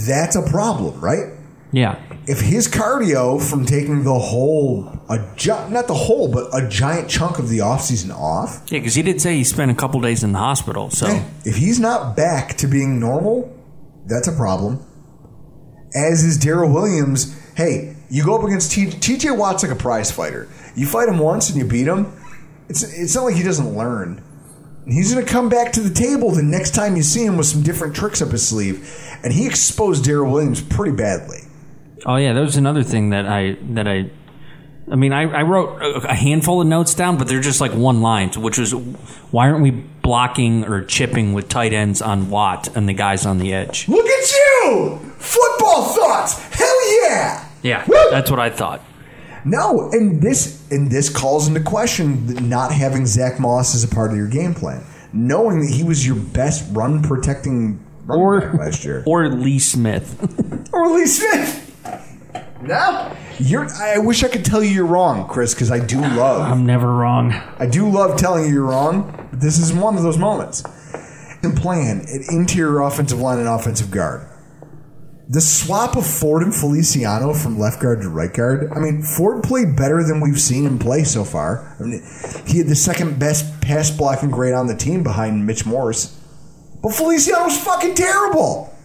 that's 0.06 0.36
a 0.36 0.42
problem, 0.42 1.00
right? 1.00 1.32
Yeah. 1.72 2.00
If 2.26 2.40
his 2.40 2.68
cardio 2.68 3.42
from 3.42 3.66
taking 3.66 4.04
the 4.04 4.18
whole, 4.18 4.88
a 5.10 5.18
gi- 5.36 5.68
not 5.70 5.86
the 5.88 5.94
whole, 5.94 6.28
but 6.32 6.46
a 6.54 6.66
giant 6.68 7.10
chunk 7.10 7.38
of 7.38 7.48
the 7.48 7.58
offseason 7.58 8.14
off, 8.14 8.62
Yeah, 8.70 8.78
because 8.78 8.94
he 8.94 9.02
did 9.02 9.20
say 9.20 9.36
he 9.36 9.44
spent 9.44 9.70
a 9.70 9.74
couple 9.74 10.00
days 10.00 10.22
in 10.24 10.32
the 10.32 10.38
hospital. 10.38 10.88
So 10.90 11.06
if 11.44 11.56
he's 11.56 11.78
not 11.80 12.16
back 12.16 12.56
to 12.58 12.66
being 12.68 12.98
normal, 13.00 13.52
that's 14.06 14.28
a 14.28 14.32
problem. 14.32 14.80
As 15.94 16.24
is 16.24 16.38
Daryl 16.38 16.72
Williams. 16.72 17.38
Hey, 17.56 17.96
you 18.08 18.24
go 18.24 18.36
up 18.38 18.44
against 18.44 18.72
T- 18.72 18.86
TJ 18.86 19.36
Watt's 19.36 19.62
like 19.62 19.72
a 19.72 19.76
prize 19.76 20.10
fighter. 20.10 20.48
You 20.74 20.86
fight 20.86 21.08
him 21.08 21.18
once 21.18 21.48
and 21.50 21.58
you 21.58 21.64
beat 21.64 21.86
him. 21.86 22.12
It's 22.68 22.82
it's 22.82 23.14
not 23.14 23.24
like 23.24 23.34
he 23.36 23.42
doesn't 23.42 23.76
learn. 23.76 24.22
He's 24.86 25.12
going 25.14 25.24
to 25.24 25.30
come 25.32 25.48
back 25.48 25.72
to 25.72 25.80
the 25.80 25.92
table 25.94 26.30
the 26.30 26.42
next 26.42 26.74
time 26.74 26.94
you 26.96 27.02
see 27.02 27.24
him 27.24 27.36
with 27.38 27.46
some 27.46 27.62
different 27.62 27.96
tricks 27.96 28.20
up 28.20 28.28
his 28.30 28.46
sleeve, 28.46 28.86
and 29.22 29.32
he 29.32 29.46
exposed 29.46 30.04
Daryl 30.04 30.30
Williams 30.30 30.60
pretty 30.60 30.94
badly. 30.94 31.38
Oh 32.04 32.16
yeah, 32.16 32.34
that 32.34 32.40
was 32.40 32.56
another 32.56 32.82
thing 32.82 33.10
that 33.10 33.26
I 33.26 33.56
that 33.70 33.88
I. 33.88 34.10
I 34.90 34.96
mean, 34.96 35.14
I, 35.14 35.22
I 35.22 35.42
wrote 35.44 35.80
a- 35.80 36.10
a 36.10 36.14
handful 36.14 36.60
of 36.60 36.66
notes 36.66 36.92
down, 36.92 37.16
but 37.16 37.26
they're 37.26 37.40
just 37.40 37.58
like 37.62 37.72
one 37.72 38.02
lines, 38.02 38.36
which 38.36 38.58
was 38.58 38.74
why 38.74 39.48
aren't 39.48 39.62
we 39.62 39.70
blocking 39.70 40.64
or 40.66 40.84
chipping 40.84 41.32
with 41.32 41.48
tight 41.48 41.72
ends 41.72 42.02
on 42.02 42.28
Watt 42.28 42.68
and 42.76 42.86
the 42.86 42.92
guys 42.92 43.24
on 43.24 43.38
the 43.38 43.54
edge? 43.54 43.88
Look 43.88 44.06
at 44.06 44.32
you! 44.32 44.98
Football 45.16 45.84
thoughts! 45.84 46.38
Hell 46.54 47.02
yeah! 47.02 47.48
Yeah, 47.62 47.84
Woo! 47.88 47.96
that's 48.10 48.30
what 48.30 48.38
I 48.40 48.50
thought. 48.50 48.82
No, 49.44 49.90
and 49.92 50.22
this 50.22 50.66
and 50.70 50.90
this 50.90 51.10
calls 51.10 51.48
into 51.48 51.60
question 51.60 52.48
not 52.48 52.72
having 52.72 53.04
Zach 53.06 53.38
Moss 53.38 53.74
as 53.74 53.84
a 53.84 53.88
part 53.88 54.10
of 54.10 54.16
your 54.16 54.28
game 54.28 54.54
plan, 54.54 54.82
knowing 55.12 55.60
that 55.60 55.70
he 55.70 55.84
was 55.84 56.06
your 56.06 56.16
best 56.16 56.64
run 56.74 57.02
protecting 57.02 57.78
running 58.06 58.24
Or 58.24 58.40
back 58.40 58.54
last 58.54 58.84
year, 58.84 59.02
or 59.06 59.28
Lee 59.28 59.58
Smith. 59.58 60.68
or 60.72 60.88
Lee 60.90 61.06
Smith. 61.06 61.60
No, 62.62 63.14
you're. 63.38 63.68
I 63.74 63.98
wish 63.98 64.24
I 64.24 64.28
could 64.28 64.44
tell 64.44 64.62
you 64.62 64.70
you're 64.70 64.86
wrong, 64.86 65.28
Chris, 65.28 65.52
because 65.52 65.70
I 65.70 65.84
do 65.84 66.00
love. 66.00 66.40
I'm 66.50 66.64
never 66.64 66.90
wrong. 66.94 67.32
I 67.58 67.66
do 67.66 67.88
love 67.90 68.16
telling 68.16 68.46
you 68.46 68.52
you're 68.52 68.64
wrong. 68.64 69.28
But 69.30 69.40
this 69.40 69.58
is 69.58 69.72
one 69.72 69.96
of 69.96 70.02
those 70.02 70.18
moments. 70.18 70.62
And 71.42 71.54
plan 71.54 72.00
at 72.00 72.32
interior 72.32 72.80
offensive 72.80 73.20
line 73.20 73.38
and 73.38 73.48
offensive 73.48 73.90
guard. 73.90 74.26
The 75.26 75.40
swap 75.40 75.96
of 75.96 76.06
Ford 76.06 76.42
and 76.42 76.54
Feliciano 76.54 77.32
from 77.32 77.58
left 77.58 77.80
guard 77.80 78.02
to 78.02 78.10
right 78.10 78.32
guard. 78.32 78.70
I 78.74 78.78
mean, 78.78 79.02
Ford 79.02 79.42
played 79.42 79.74
better 79.74 80.02
than 80.04 80.20
we've 80.20 80.40
seen 80.40 80.66
him 80.66 80.78
play 80.78 81.04
so 81.04 81.24
far. 81.24 81.74
I 81.80 81.84
mean, 81.84 82.06
he 82.46 82.58
had 82.58 82.66
the 82.66 82.76
second 82.76 83.18
best 83.18 83.62
pass 83.62 83.90
blocking 83.90 84.30
grade 84.30 84.52
on 84.52 84.66
the 84.66 84.76
team 84.76 85.02
behind 85.02 85.46
Mitch 85.46 85.64
Morse. 85.64 86.18
But 86.82 86.92
Feliciano 86.92 87.44
was 87.44 87.58
fucking 87.58 87.94
terrible. 87.94 88.76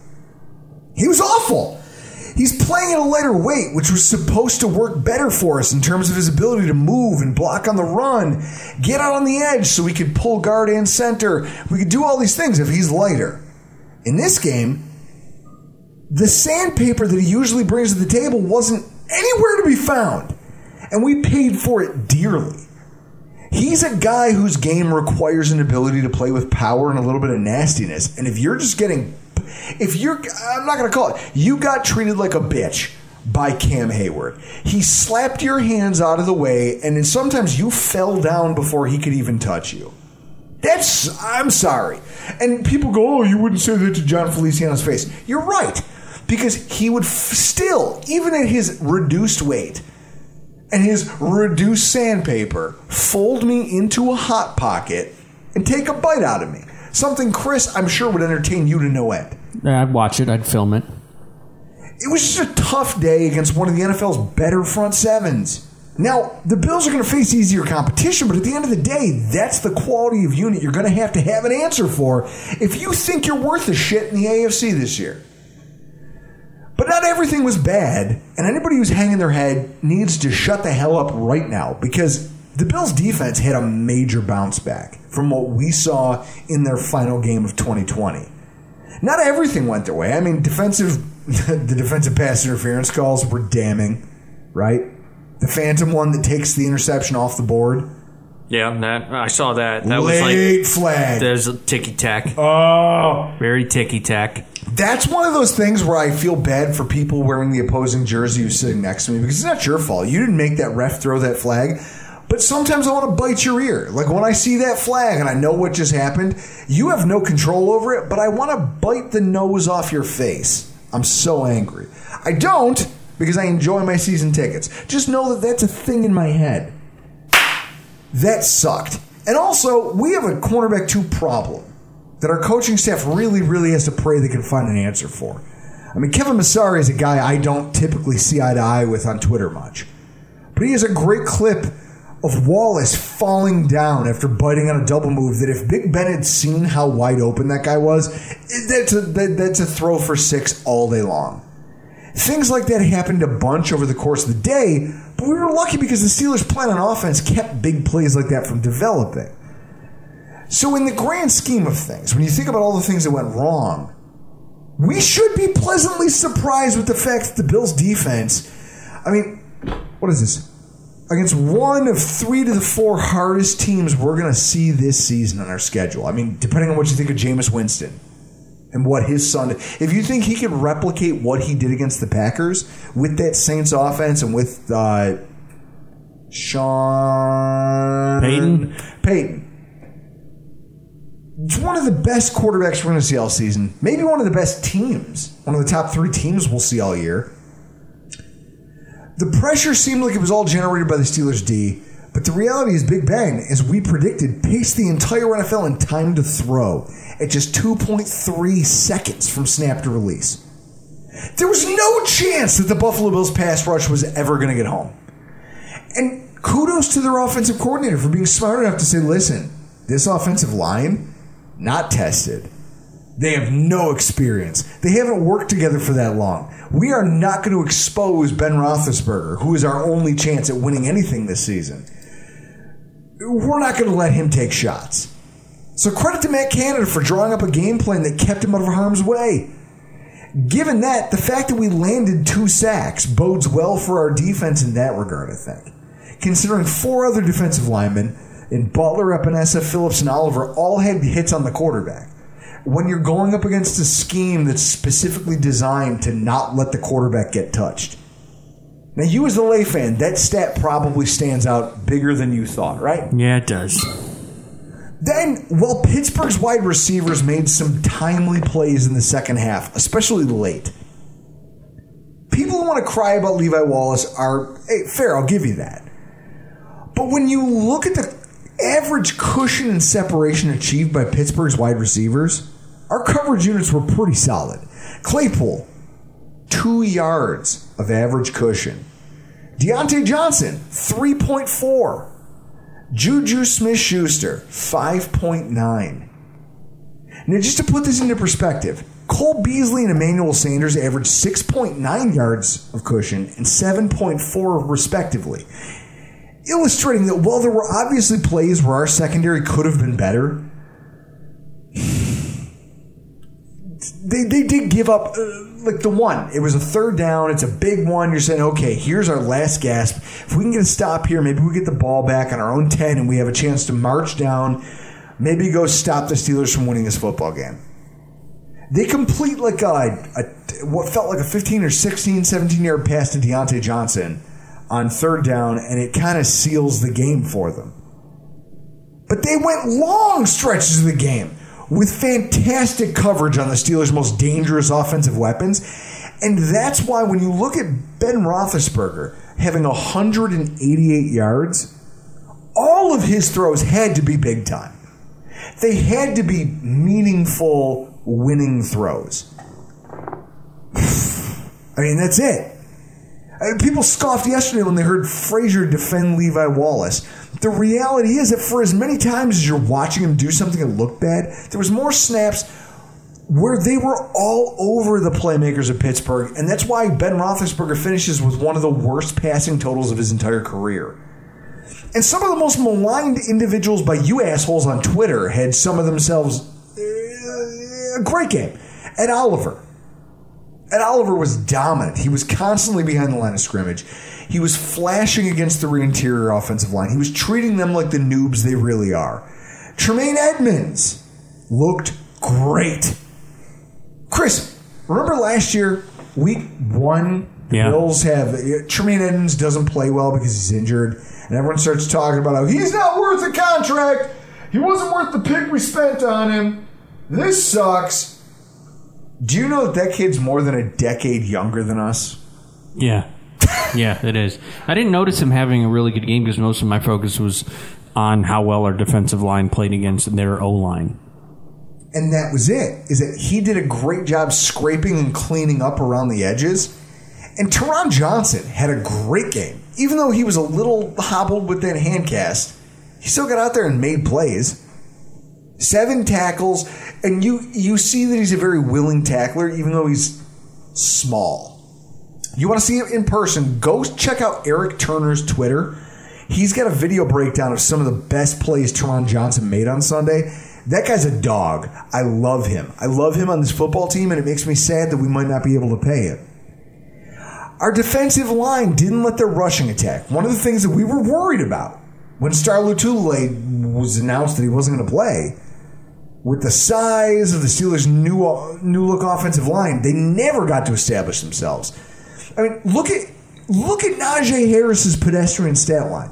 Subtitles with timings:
[0.96, 1.78] He was awful.
[2.36, 5.82] He's playing at a lighter weight, which was supposed to work better for us in
[5.82, 8.42] terms of his ability to move and block on the run,
[8.80, 11.46] get out on the edge so we could pull guard and center.
[11.70, 13.42] We could do all these things if he's lighter.
[14.06, 14.89] In this game,
[16.10, 20.34] the sandpaper that he usually brings to the table wasn't anywhere to be found,
[20.90, 22.66] and we paid for it dearly.
[23.52, 27.20] He's a guy whose game requires an ability to play with power and a little
[27.20, 28.16] bit of nastiness.
[28.16, 29.14] And if you're just getting,
[29.80, 32.94] if you're, I'm not going to call it, you got treated like a bitch
[33.26, 34.38] by Cam Hayward.
[34.64, 38.86] He slapped your hands out of the way, and then sometimes you fell down before
[38.86, 39.92] he could even touch you.
[40.60, 42.00] That's, I'm sorry.
[42.40, 45.10] And people go, oh, you wouldn't say that to Jon Feliciano's face.
[45.26, 45.82] You're right.
[46.30, 49.82] Because he would f- still, even at his reduced weight,
[50.70, 55.12] and his reduced sandpaper fold me into a hot pocket
[55.56, 56.60] and take a bite out of me.
[56.92, 59.36] Something Chris, I'm sure, would entertain you to no end.
[59.64, 60.28] I'd watch it.
[60.28, 60.84] I'd film it.
[61.98, 65.66] It was just a tough day against one of the NFL's better front sevens.
[65.98, 68.80] Now, the Bills are going to face easier competition, but at the end of the
[68.80, 72.24] day, that's the quality of unit you're going to have to have an answer for
[72.60, 75.24] if you think you're worth a shit in the AFC this year.
[76.90, 80.98] Not everything was bad, and anybody who's hanging their head needs to shut the hell
[80.98, 85.70] up right now because the Bills' defense had a major bounce back from what we
[85.70, 88.26] saw in their final game of 2020.
[89.02, 90.14] Not everything went their way.
[90.14, 94.08] I mean, defensive the defensive pass interference calls were damning,
[94.52, 94.82] right?
[95.38, 97.88] The phantom one that takes the interception off the board.
[98.50, 99.84] Yeah, that I saw that.
[99.84, 101.12] That Late was flag.
[101.12, 102.36] like there's a ticky tack.
[102.36, 104.44] Oh, Very ticky tack.
[104.72, 108.42] That's one of those things where I feel bad for people wearing the opposing jersey
[108.42, 110.08] who's sitting next to me because it's not your fault.
[110.08, 111.80] You didn't make that ref throw that flag.
[112.28, 113.88] But sometimes I want to bite your ear.
[113.90, 116.36] Like when I see that flag and I know what just happened,
[116.66, 120.04] you have no control over it, but I want to bite the nose off your
[120.04, 120.72] face.
[120.92, 121.86] I'm so angry.
[122.24, 122.84] I don't
[123.18, 124.84] because I enjoy my season tickets.
[124.86, 126.72] Just know that that's a thing in my head.
[128.14, 128.98] That sucked.
[129.26, 131.64] And also, we have a cornerback two problem
[132.20, 135.42] that our coaching staff really, really has to pray they can find an answer for.
[135.94, 139.06] I mean, Kevin Massari is a guy I don't typically see eye to eye with
[139.06, 139.86] on Twitter much.
[140.54, 141.66] But he has a great clip
[142.22, 146.24] of Wallace falling down after biting on a double move that if Big Ben had
[146.24, 148.08] seen how wide open that guy was,
[148.68, 151.46] that's a, that, that's a throw for six all day long.
[152.14, 155.52] Things like that happened a bunch over the course of the day, but we were
[155.52, 159.28] lucky because the Steelers' plan on offense kept big plays like that from developing.
[160.48, 163.10] So, in the grand scheme of things, when you think about all the things that
[163.10, 163.94] went wrong,
[164.78, 168.50] we should be pleasantly surprised with the fact that the Bills' defense,
[169.04, 169.36] I mean,
[169.98, 170.48] what is this?
[171.10, 175.40] Against one of three to the four hardest teams we're going to see this season
[175.40, 176.06] on our schedule.
[176.06, 178.00] I mean, depending on what you think of Jameis Winston
[178.72, 179.50] and what his son.
[179.50, 183.72] If you think he can replicate what he did against the Packers with that Saints
[183.72, 185.16] offense and with uh,
[186.30, 188.76] Sean Payton?
[189.02, 189.46] Payton.
[191.44, 193.72] It's one of the best quarterbacks we're going to see all season.
[193.80, 195.36] Maybe one of the best teams.
[195.44, 197.32] One of the top three teams we'll see all year.
[199.16, 202.74] The pressure seemed like it was all generated by the Steelers D, but the reality
[202.74, 206.88] is Big Ben, as we predicted, paced the entire NFL in time to throw
[207.20, 210.46] at just 2.3 seconds from snap to release.
[211.36, 214.66] There was no chance that the Buffalo Bills pass rush was ever going to get
[214.66, 214.96] home.
[215.94, 219.50] And kudos to their offensive coordinator for being smart enough to say, listen,
[219.86, 221.14] this offensive line,
[221.58, 222.48] not tested.
[223.18, 224.62] They have no experience.
[224.78, 226.54] They haven't worked together for that long.
[226.72, 230.86] We are not going to expose Ben Roethlisberger, who is our only chance at winning
[230.86, 231.84] anything this season.
[233.20, 235.14] We're not going to let him take shots.
[235.74, 238.62] So credit to Matt Canada for drawing up a game plan that kept him out
[238.62, 239.50] of harm's way.
[240.48, 244.72] Given that, the fact that we landed two sacks bodes well for our defense in
[244.74, 245.74] that regard, I think.
[246.22, 248.16] Considering four other defensive linemen
[248.50, 252.08] in Butler, Epenesa, Phillips, and Oliver all had hits on the quarterback.
[252.64, 257.32] When you're going up against a scheme that's specifically designed to not let the quarterback
[257.32, 257.98] get touched.
[258.96, 262.80] Now, you as a lay fan, that stat probably stands out bigger than you thought,
[262.80, 263.12] right?
[263.14, 263.80] Yeah, it does.
[265.00, 270.72] Then, while Pittsburgh's wide receivers made some timely plays in the second half, especially late,
[272.30, 275.82] people who want to cry about Levi Wallace are hey, fair, I'll give you that.
[276.94, 278.14] But when you look at the
[278.62, 282.50] average cushion and separation achieved by Pittsburgh's wide receivers,
[282.90, 284.60] our coverage units were pretty solid.
[285.02, 285.66] Claypool,
[286.50, 288.84] two yards of average cushion.
[289.60, 292.10] Diontae Johnson, 3.4.
[292.94, 296.08] Juju Smith Schuster, 5.9.
[297.26, 302.72] Now, just to put this into perspective, Cole Beasley and Emmanuel Sanders averaged 6.9 yards
[302.72, 305.44] of cushion and 7.4 respectively.
[306.48, 310.50] Illustrating that while there were obviously plays where our secondary could have been better,
[314.04, 316.30] they, they did give up uh, like the one.
[316.34, 317.30] It was a third down.
[317.30, 318.10] It's a big one.
[318.10, 319.96] You're saying, okay, here's our last gasp.
[319.98, 322.52] If we can get a stop here, maybe we get the ball back on our
[322.52, 324.64] own 10 and we have a chance to march down,
[325.18, 327.58] maybe go stop the Steelers from winning this football game.
[328.72, 329.66] They complete like a,
[330.16, 334.22] a what felt like a 15 or 16, 17 yard pass to Diontae Johnson
[334.68, 337.74] on third down, and it kind of seals the game for them.
[339.08, 341.36] But they went long stretches of the game
[341.70, 345.60] with fantastic coverage on the Steelers' most dangerous offensive weapons.
[346.20, 351.76] And that's why when you look at Ben Roethlisberger having 188 yards,
[352.56, 354.76] all of his throws had to be big time.
[355.62, 359.32] They had to be meaningful, winning throws.
[360.74, 362.49] I mean, that's it.
[363.58, 367.00] People scoffed yesterday when they heard Frazier defend Levi Wallace.
[367.40, 370.76] The reality is that for as many times as you're watching him do something that
[370.76, 372.50] looked bad, there was more snaps
[373.28, 378.20] where they were all over the playmakers of Pittsburgh, and that's why Ben Roethlisberger finishes
[378.20, 380.98] with one of the worst passing totals of his entire career.
[381.94, 385.86] And some of the most maligned individuals by you assholes on Twitter had some of
[385.86, 386.40] themselves
[386.76, 388.58] uh, a great game.
[388.98, 389.62] Ed Oliver.
[390.72, 391.98] Ed Oliver was dominant.
[391.98, 393.84] He was constantly behind the line of scrimmage.
[394.28, 396.90] He was flashing against the re interior offensive line.
[396.90, 399.28] He was treating them like the noobs they really are.
[399.76, 401.02] Tremaine Edmunds
[401.50, 402.96] looked great.
[404.10, 405.84] Chris, remember last year,
[406.16, 407.70] week one, the Yeah.
[407.70, 412.20] Bills have uh, Tremaine Edmunds doesn't play well because he's injured, and everyone starts talking
[412.20, 414.14] about how he's not worth a contract.
[414.52, 416.66] He wasn't worth the pick we spent on him.
[417.08, 418.19] This sucks.
[419.24, 422.16] Do you know that that kid's more than a decade younger than us?
[422.74, 423.10] Yeah.
[423.74, 424.38] Yeah, it is.
[424.66, 427.44] I didn't notice him having a really good game because most of my focus was
[427.94, 430.98] on how well our defensive line played against their O line.
[431.92, 432.90] And that was it.
[432.90, 436.76] Is that he did a great job scraping and cleaning up around the edges.
[437.36, 439.62] And Taron Johnson had a great game.
[439.76, 442.56] Even though he was a little hobbled with that hand cast,
[443.00, 444.66] he still got out there and made plays.
[445.60, 446.68] Seven tackles,
[447.04, 450.22] and you you see that he's a very willing tackler, even though he's
[450.72, 451.60] small.
[452.36, 453.60] You want to see it in person?
[453.60, 455.76] Go check out Eric Turner's Twitter.
[456.28, 459.82] He's got a video breakdown of some of the best plays Taron Johnson made on
[459.82, 460.32] Sunday.
[460.68, 461.68] That guy's a dog.
[461.92, 462.72] I love him.
[462.78, 465.26] I love him on this football team, and it makes me sad that we might
[465.26, 466.26] not be able to pay him.
[467.60, 470.10] Our defensive line didn't let their rushing attack.
[470.10, 471.78] One of the things that we were worried about
[472.18, 475.36] when Star Lutule was announced that he wasn't going to play,
[476.22, 480.72] with the size of the Steelers' new new look offensive line, they never got to
[480.72, 481.78] establish themselves.
[482.36, 483.10] I mean, look at
[483.48, 486.10] look at Najee Harris's pedestrian stat line,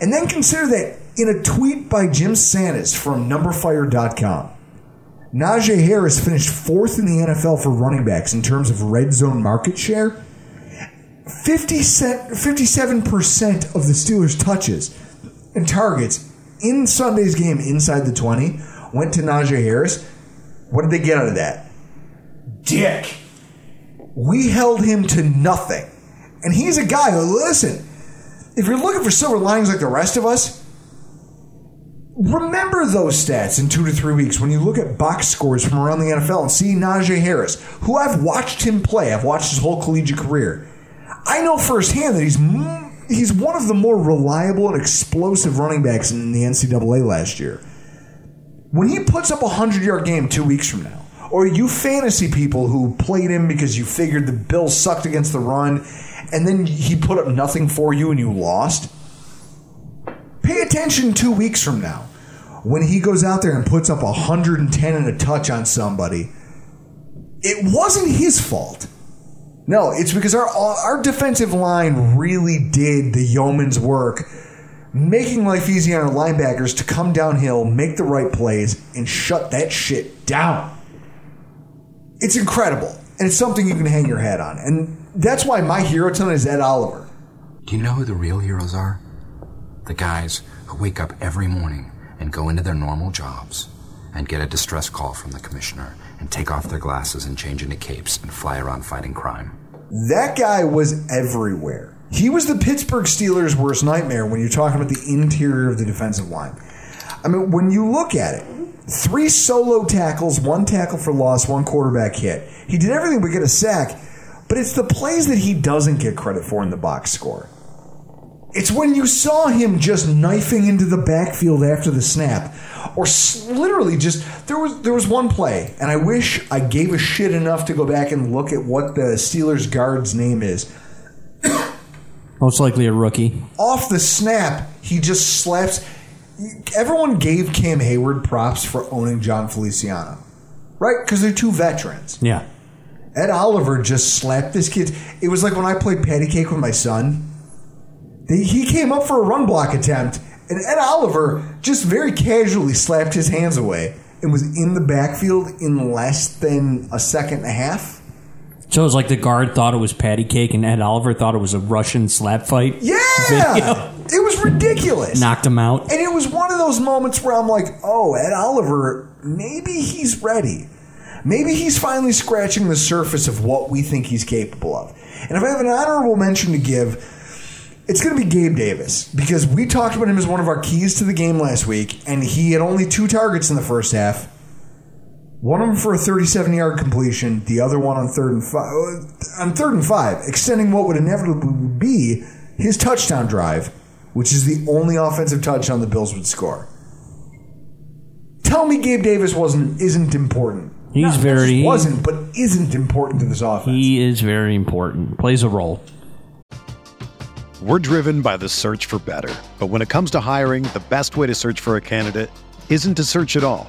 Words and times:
and 0.00 0.12
then 0.12 0.26
consider 0.26 0.66
that 0.68 0.98
in 1.16 1.28
a 1.28 1.42
tweet 1.42 1.88
by 1.88 2.08
Jim 2.08 2.32
Sannes 2.32 2.96
from 2.96 3.28
NumberFire.com, 3.28 4.50
Najee 5.32 5.84
Harris 5.84 6.22
finished 6.22 6.50
fourth 6.50 6.98
in 6.98 7.06
the 7.06 7.26
NFL 7.26 7.62
for 7.62 7.70
running 7.70 8.04
backs 8.04 8.34
in 8.34 8.42
terms 8.42 8.70
of 8.70 8.82
red 8.82 9.14
zone 9.14 9.42
market 9.42 9.78
share. 9.78 10.22
57% 11.26 13.74
of 13.74 13.86
the 13.86 13.94
Steelers' 13.94 14.38
touches 14.38 14.94
and 15.54 15.66
targets 15.66 16.30
in 16.60 16.86
Sunday's 16.86 17.34
game 17.34 17.58
inside 17.58 18.00
the 18.00 18.12
20 18.12 18.60
went 18.94 19.14
to 19.14 19.20
Najee 19.20 19.62
Harris. 19.62 20.08
What 20.70 20.82
did 20.82 20.90
they 20.90 21.04
get 21.04 21.18
out 21.18 21.28
of 21.28 21.34
that? 21.34 21.70
Dick. 22.62 23.14
We 24.14 24.48
held 24.48 24.84
him 24.84 25.06
to 25.08 25.22
nothing. 25.22 25.90
And 26.42 26.54
he's 26.54 26.78
a 26.78 26.84
guy 26.84 27.10
who, 27.10 27.20
listen, 27.20 27.86
if 28.56 28.66
you're 28.66 28.78
looking 28.78 29.02
for 29.02 29.10
silver 29.10 29.38
linings 29.38 29.68
like 29.68 29.80
the 29.80 29.86
rest 29.86 30.16
of 30.16 30.24
us, 30.24 30.64
remember 32.16 32.86
those 32.86 33.16
stats 33.16 33.58
in 33.58 33.68
two 33.68 33.84
to 33.86 33.92
three 33.92 34.14
weeks 34.14 34.38
when 34.38 34.50
you 34.50 34.60
look 34.60 34.78
at 34.78 34.96
box 34.96 35.28
scores 35.28 35.66
from 35.66 35.78
around 35.78 35.98
the 35.98 36.06
NFL 36.06 36.42
and 36.42 36.50
see 36.50 36.74
Najee 36.74 37.20
Harris, 37.20 37.62
who 37.80 37.96
I've 37.96 38.22
watched 38.22 38.62
him 38.62 38.82
play. 38.82 39.12
I've 39.12 39.24
watched 39.24 39.50
his 39.50 39.58
whole 39.58 39.82
collegiate 39.82 40.18
career. 40.18 40.70
I 41.26 41.42
know 41.42 41.58
firsthand 41.58 42.16
that 42.16 42.22
he's 42.22 42.38
he's 43.08 43.32
one 43.32 43.56
of 43.56 43.68
the 43.68 43.74
more 43.74 44.00
reliable 44.00 44.68
and 44.68 44.80
explosive 44.80 45.58
running 45.58 45.82
backs 45.82 46.10
in 46.10 46.32
the 46.32 46.42
NCAA 46.42 47.04
last 47.04 47.40
year. 47.40 47.60
When 48.74 48.88
he 48.88 49.04
puts 49.04 49.30
up 49.30 49.40
a 49.40 49.46
hundred 49.46 49.84
yard 49.84 50.04
game 50.04 50.28
two 50.28 50.42
weeks 50.42 50.68
from 50.68 50.82
now, 50.82 51.06
or 51.30 51.46
you 51.46 51.68
fantasy 51.68 52.28
people 52.28 52.66
who 52.66 52.96
played 52.96 53.30
him 53.30 53.46
because 53.46 53.78
you 53.78 53.84
figured 53.84 54.26
the 54.26 54.32
Bills 54.32 54.76
sucked 54.76 55.06
against 55.06 55.32
the 55.32 55.38
run, 55.38 55.86
and 56.32 56.44
then 56.44 56.66
he 56.66 56.96
put 56.96 57.20
up 57.20 57.28
nothing 57.28 57.68
for 57.68 57.94
you 57.94 58.10
and 58.10 58.18
you 58.18 58.32
lost, 58.32 58.90
pay 60.42 60.60
attention 60.60 61.14
two 61.14 61.30
weeks 61.30 61.62
from 61.62 61.80
now 61.80 62.00
when 62.64 62.82
he 62.82 62.98
goes 62.98 63.22
out 63.22 63.42
there 63.42 63.56
and 63.56 63.64
puts 63.64 63.88
up 63.88 64.02
110 64.02 64.94
and 64.96 65.06
a 65.06 65.16
touch 65.16 65.50
on 65.50 65.64
somebody. 65.64 66.32
It 67.42 67.72
wasn't 67.72 68.10
his 68.10 68.40
fault. 68.40 68.88
No, 69.68 69.92
it's 69.92 70.12
because 70.12 70.34
our 70.34 70.48
our 70.48 71.00
defensive 71.00 71.54
line 71.54 72.16
really 72.16 72.58
did 72.72 73.14
the 73.14 73.24
yeoman's 73.24 73.78
work, 73.78 74.28
making 74.94 75.44
life 75.44 75.68
easy 75.68 75.92
on 75.92 76.06
our 76.06 76.10
linebackers 76.10 76.76
to 76.76 76.84
come 76.84 77.12
downhill, 77.12 77.64
make 77.64 77.96
the 77.96 78.04
right 78.04 78.32
plays, 78.32 78.80
and 78.96 79.08
shut 79.08 79.50
that 79.50 79.72
shit 79.72 80.24
down. 80.24 80.78
It's 82.20 82.36
incredible, 82.36 82.96
and 83.18 83.26
it's 83.26 83.36
something 83.36 83.66
you 83.66 83.74
can 83.74 83.86
hang 83.86 84.06
your 84.06 84.18
hat 84.18 84.40
on, 84.40 84.58
and 84.58 84.96
that's 85.16 85.44
why 85.44 85.60
my 85.60 85.80
hero 85.80 86.12
tonight 86.12 86.34
is 86.34 86.46
Ed 86.46 86.60
Oliver. 86.60 87.08
Do 87.64 87.76
you 87.76 87.82
know 87.82 87.92
who 87.92 88.04
the 88.04 88.14
real 88.14 88.38
heroes 88.38 88.74
are? 88.74 89.00
The 89.86 89.94
guys 89.94 90.42
who 90.66 90.78
wake 90.78 91.00
up 91.00 91.12
every 91.20 91.48
morning 91.48 91.90
and 92.20 92.32
go 92.32 92.48
into 92.48 92.62
their 92.62 92.74
normal 92.74 93.10
jobs 93.10 93.68
and 94.14 94.28
get 94.28 94.40
a 94.40 94.46
distress 94.46 94.88
call 94.88 95.12
from 95.12 95.32
the 95.32 95.40
commissioner 95.40 95.96
and 96.20 96.30
take 96.30 96.50
off 96.50 96.68
their 96.68 96.78
glasses 96.78 97.24
and 97.24 97.36
change 97.36 97.62
into 97.62 97.76
capes 97.76 98.16
and 98.18 98.32
fly 98.32 98.58
around 98.58 98.86
fighting 98.86 99.12
crime. 99.12 99.58
That 100.08 100.38
guy 100.38 100.64
was 100.64 101.08
everywhere. 101.10 101.93
He 102.14 102.30
was 102.30 102.46
the 102.46 102.54
Pittsburgh 102.54 103.06
Steelers' 103.06 103.56
worst 103.56 103.82
nightmare 103.82 104.24
when 104.24 104.38
you're 104.38 104.48
talking 104.48 104.80
about 104.80 104.88
the 104.88 105.04
interior 105.08 105.68
of 105.68 105.78
the 105.78 105.84
defensive 105.84 106.28
line. 106.28 106.56
I 107.24 107.26
mean, 107.26 107.50
when 107.50 107.72
you 107.72 107.90
look 107.90 108.14
at 108.14 108.34
it, 108.36 108.46
three 108.88 109.28
solo 109.28 109.84
tackles, 109.84 110.38
one 110.38 110.64
tackle 110.64 110.96
for 110.96 111.12
loss, 111.12 111.48
one 111.48 111.64
quarterback 111.64 112.14
hit. 112.14 112.48
He 112.68 112.78
did 112.78 112.90
everything 112.90 113.20
but 113.20 113.32
get 113.32 113.42
a 113.42 113.48
sack, 113.48 113.98
but 114.48 114.56
it's 114.56 114.74
the 114.74 114.84
plays 114.84 115.26
that 115.26 115.38
he 115.38 115.54
doesn't 115.54 115.98
get 115.98 116.16
credit 116.16 116.44
for 116.44 116.62
in 116.62 116.70
the 116.70 116.76
box 116.76 117.10
score. 117.10 117.48
It's 118.52 118.70
when 118.70 118.94
you 118.94 119.08
saw 119.08 119.48
him 119.48 119.80
just 119.80 120.08
knifing 120.08 120.68
into 120.68 120.84
the 120.84 120.98
backfield 120.98 121.64
after 121.64 121.90
the 121.90 122.00
snap, 122.00 122.54
or 122.94 123.06
literally 123.52 123.96
just 123.96 124.46
there 124.46 124.60
was 124.60 124.80
there 124.82 124.92
was 124.92 125.08
one 125.08 125.28
play, 125.28 125.74
and 125.80 125.90
I 125.90 125.96
wish 125.96 126.48
I 126.52 126.60
gave 126.60 126.92
a 126.92 126.98
shit 126.98 127.32
enough 127.32 127.64
to 127.64 127.74
go 127.74 127.84
back 127.84 128.12
and 128.12 128.32
look 128.32 128.52
at 128.52 128.62
what 128.62 128.94
the 128.94 129.16
Steelers 129.16 129.68
guard's 129.68 130.14
name 130.14 130.44
is. 130.44 130.72
Most 132.44 132.60
likely 132.60 132.84
a 132.84 132.92
rookie. 132.92 133.42
Off 133.58 133.88
the 133.88 133.98
snap, 133.98 134.68
he 134.82 135.00
just 135.00 135.40
slaps. 135.40 135.82
Everyone 136.76 137.18
gave 137.18 137.54
Cam 137.54 137.78
Heyward 137.78 138.22
props 138.22 138.62
for 138.62 138.86
owning 138.92 139.20
Jon 139.20 139.48
Feliciano, 139.48 140.18
right? 140.78 140.96
Because 141.02 141.22
they're 141.22 141.32
two 141.32 141.50
veterans. 141.50 142.18
Yeah. 142.20 142.46
Ed 143.16 143.30
Oliver 143.30 143.80
just 143.80 144.16
slapped 144.16 144.52
this 144.52 144.68
kid. 144.68 144.94
It 145.22 145.28
was 145.28 145.42
like 145.42 145.56
when 145.56 145.64
I 145.64 145.72
played 145.72 146.02
patty 146.02 146.26
cake 146.26 146.50
with 146.50 146.60
my 146.60 146.70
son. 146.70 147.30
They, 148.28 148.42
he 148.44 148.66
came 148.66 148.92
up 148.92 149.04
for 149.04 149.22
a 149.22 149.26
run 149.26 149.46
block 149.46 149.72
attempt, 149.72 150.20
and 150.50 150.62
Ed 150.66 150.76
Oliver 150.76 151.56
just 151.62 151.84
very 151.84 152.12
casually 152.12 152.74
slapped 152.74 153.14
his 153.14 153.28
hands 153.28 153.56
away 153.56 153.98
and 154.20 154.30
was 154.30 154.42
in 154.54 154.74
the 154.74 154.82
backfield 154.82 155.48
in 155.62 155.92
less 155.92 156.36
than 156.36 156.90
a 156.92 156.98
second 156.98 157.38
and 157.38 157.46
a 157.46 157.52
half. 157.52 158.02
So 158.74 158.80
it 158.80 158.86
was 158.86 158.94
like 158.96 159.06
the 159.06 159.14
guard 159.14 159.54
thought 159.54 159.72
it 159.72 159.76
was 159.76 159.92
patty 159.92 160.24
cake 160.24 160.52
and 160.52 160.64
Ed 160.64 160.80
Oliver 160.80 161.14
thought 161.14 161.36
it 161.36 161.38
was 161.38 161.54
a 161.54 161.60
Russian 161.60 162.08
slap 162.08 162.44
fight. 162.44 162.82
Yeah, 162.82 162.98
Video. 163.28 163.94
it 164.06 164.20
was 164.20 164.42
ridiculous. 164.42 165.20
Knocked 165.20 165.46
him 165.46 165.60
out. 165.60 165.92
And 165.92 166.00
it 166.00 166.12
was 166.12 166.26
one 166.26 166.50
of 166.50 166.58
those 166.58 166.80
moments 166.80 167.22
where 167.22 167.36
I'm 167.36 167.46
like, 167.46 167.66
oh, 167.84 168.16
Ed 168.16 168.32
Oliver, 168.32 169.08
maybe 169.22 169.74
he's 169.80 170.20
ready. 170.24 170.68
Maybe 171.24 171.54
he's 171.54 171.78
finally 171.78 172.10
scratching 172.10 172.68
the 172.68 172.74
surface 172.74 173.28
of 173.28 173.44
what 173.44 173.70
we 173.70 173.82
think 173.82 174.06
he's 174.06 174.24
capable 174.24 174.76
of. 174.76 174.90
And 175.28 175.38
if 175.38 175.44
I 175.44 175.50
have 175.50 175.60
an 175.60 175.68
honorable 175.68 176.16
mention 176.16 176.50
to 176.50 176.58
give, 176.58 176.96
it's 177.86 178.02
going 178.02 178.16
to 178.16 178.24
be 178.24 178.28
Gabe 178.28 178.56
Davis 178.56 179.06
because 179.14 179.46
we 179.46 179.66
talked 179.66 179.94
about 179.94 180.08
him 180.08 180.18
as 180.18 180.26
one 180.26 180.40
of 180.40 180.48
our 180.48 180.58
keys 180.58 180.96
to 180.96 181.04
the 181.04 181.12
game 181.12 181.38
last 181.38 181.68
week, 181.68 182.08
and 182.08 182.24
he 182.24 182.50
had 182.50 182.60
only 182.60 182.88
two 182.88 183.06
targets 183.06 183.50
in 183.50 183.54
the 183.54 183.62
first 183.62 183.92
half. 183.92 184.33
One 185.44 185.60
of 185.60 185.66
them 185.68 185.76
for 185.76 185.92
a 185.92 185.98
37-yard 185.98 186.78
completion, 186.78 187.44
the 187.44 187.60
other 187.60 187.78
one 187.78 187.98
on 187.98 188.08
third 188.08 188.32
and 188.32 188.42
five. 188.42 188.72
On 189.38 189.52
third 189.52 189.74
and 189.74 189.84
five, 189.84 190.26
extending 190.26 190.72
what 190.72 190.86
would 190.86 190.96
inevitably 190.96 191.52
be 191.76 192.22
his 192.56 192.78
touchdown 192.78 193.26
drive, 193.26 193.66
which 194.14 194.32
is 194.32 194.46
the 194.46 194.66
only 194.72 194.96
offensive 194.96 195.42
touchdown 195.42 195.82
the 195.82 195.86
Bills 195.86 196.14
would 196.14 196.26
score. 196.26 196.66
Tell 198.42 198.64
me, 198.66 198.78
Gabe 198.78 199.02
Davis 199.02 199.34
wasn't 199.34 199.82
isn't 199.82 200.14
important. 200.14 200.72
He's 200.94 201.02
Not 201.02 201.10
just 201.10 201.20
very- 201.22 201.62
wasn't, 201.62 202.02
but 202.02 202.14
isn't 202.34 202.74
important 202.74 203.20
to 203.20 203.26
this 203.26 203.42
offense. 203.42 203.66
He 203.76 204.00
is 204.02 204.22
very 204.22 204.54
important. 204.54 205.18
Plays 205.18 205.42
a 205.42 205.48
role. 205.50 205.82
We're 207.60 207.80
driven 207.80 208.22
by 208.22 208.38
the 208.38 208.48
search 208.48 208.86
for 208.86 208.98
better. 208.98 209.34
But 209.58 209.66
when 209.66 209.82
it 209.82 209.90
comes 209.90 210.10
to 210.12 210.20
hiring, 210.20 210.62
the 210.72 210.82
best 210.88 211.18
way 211.18 211.26
to 211.26 211.34
search 211.34 211.60
for 211.60 211.76
a 211.76 211.82
candidate 211.82 212.30
isn't 212.70 212.94
to 212.94 213.04
search 213.04 213.36
at 213.36 213.44
all. 213.44 213.68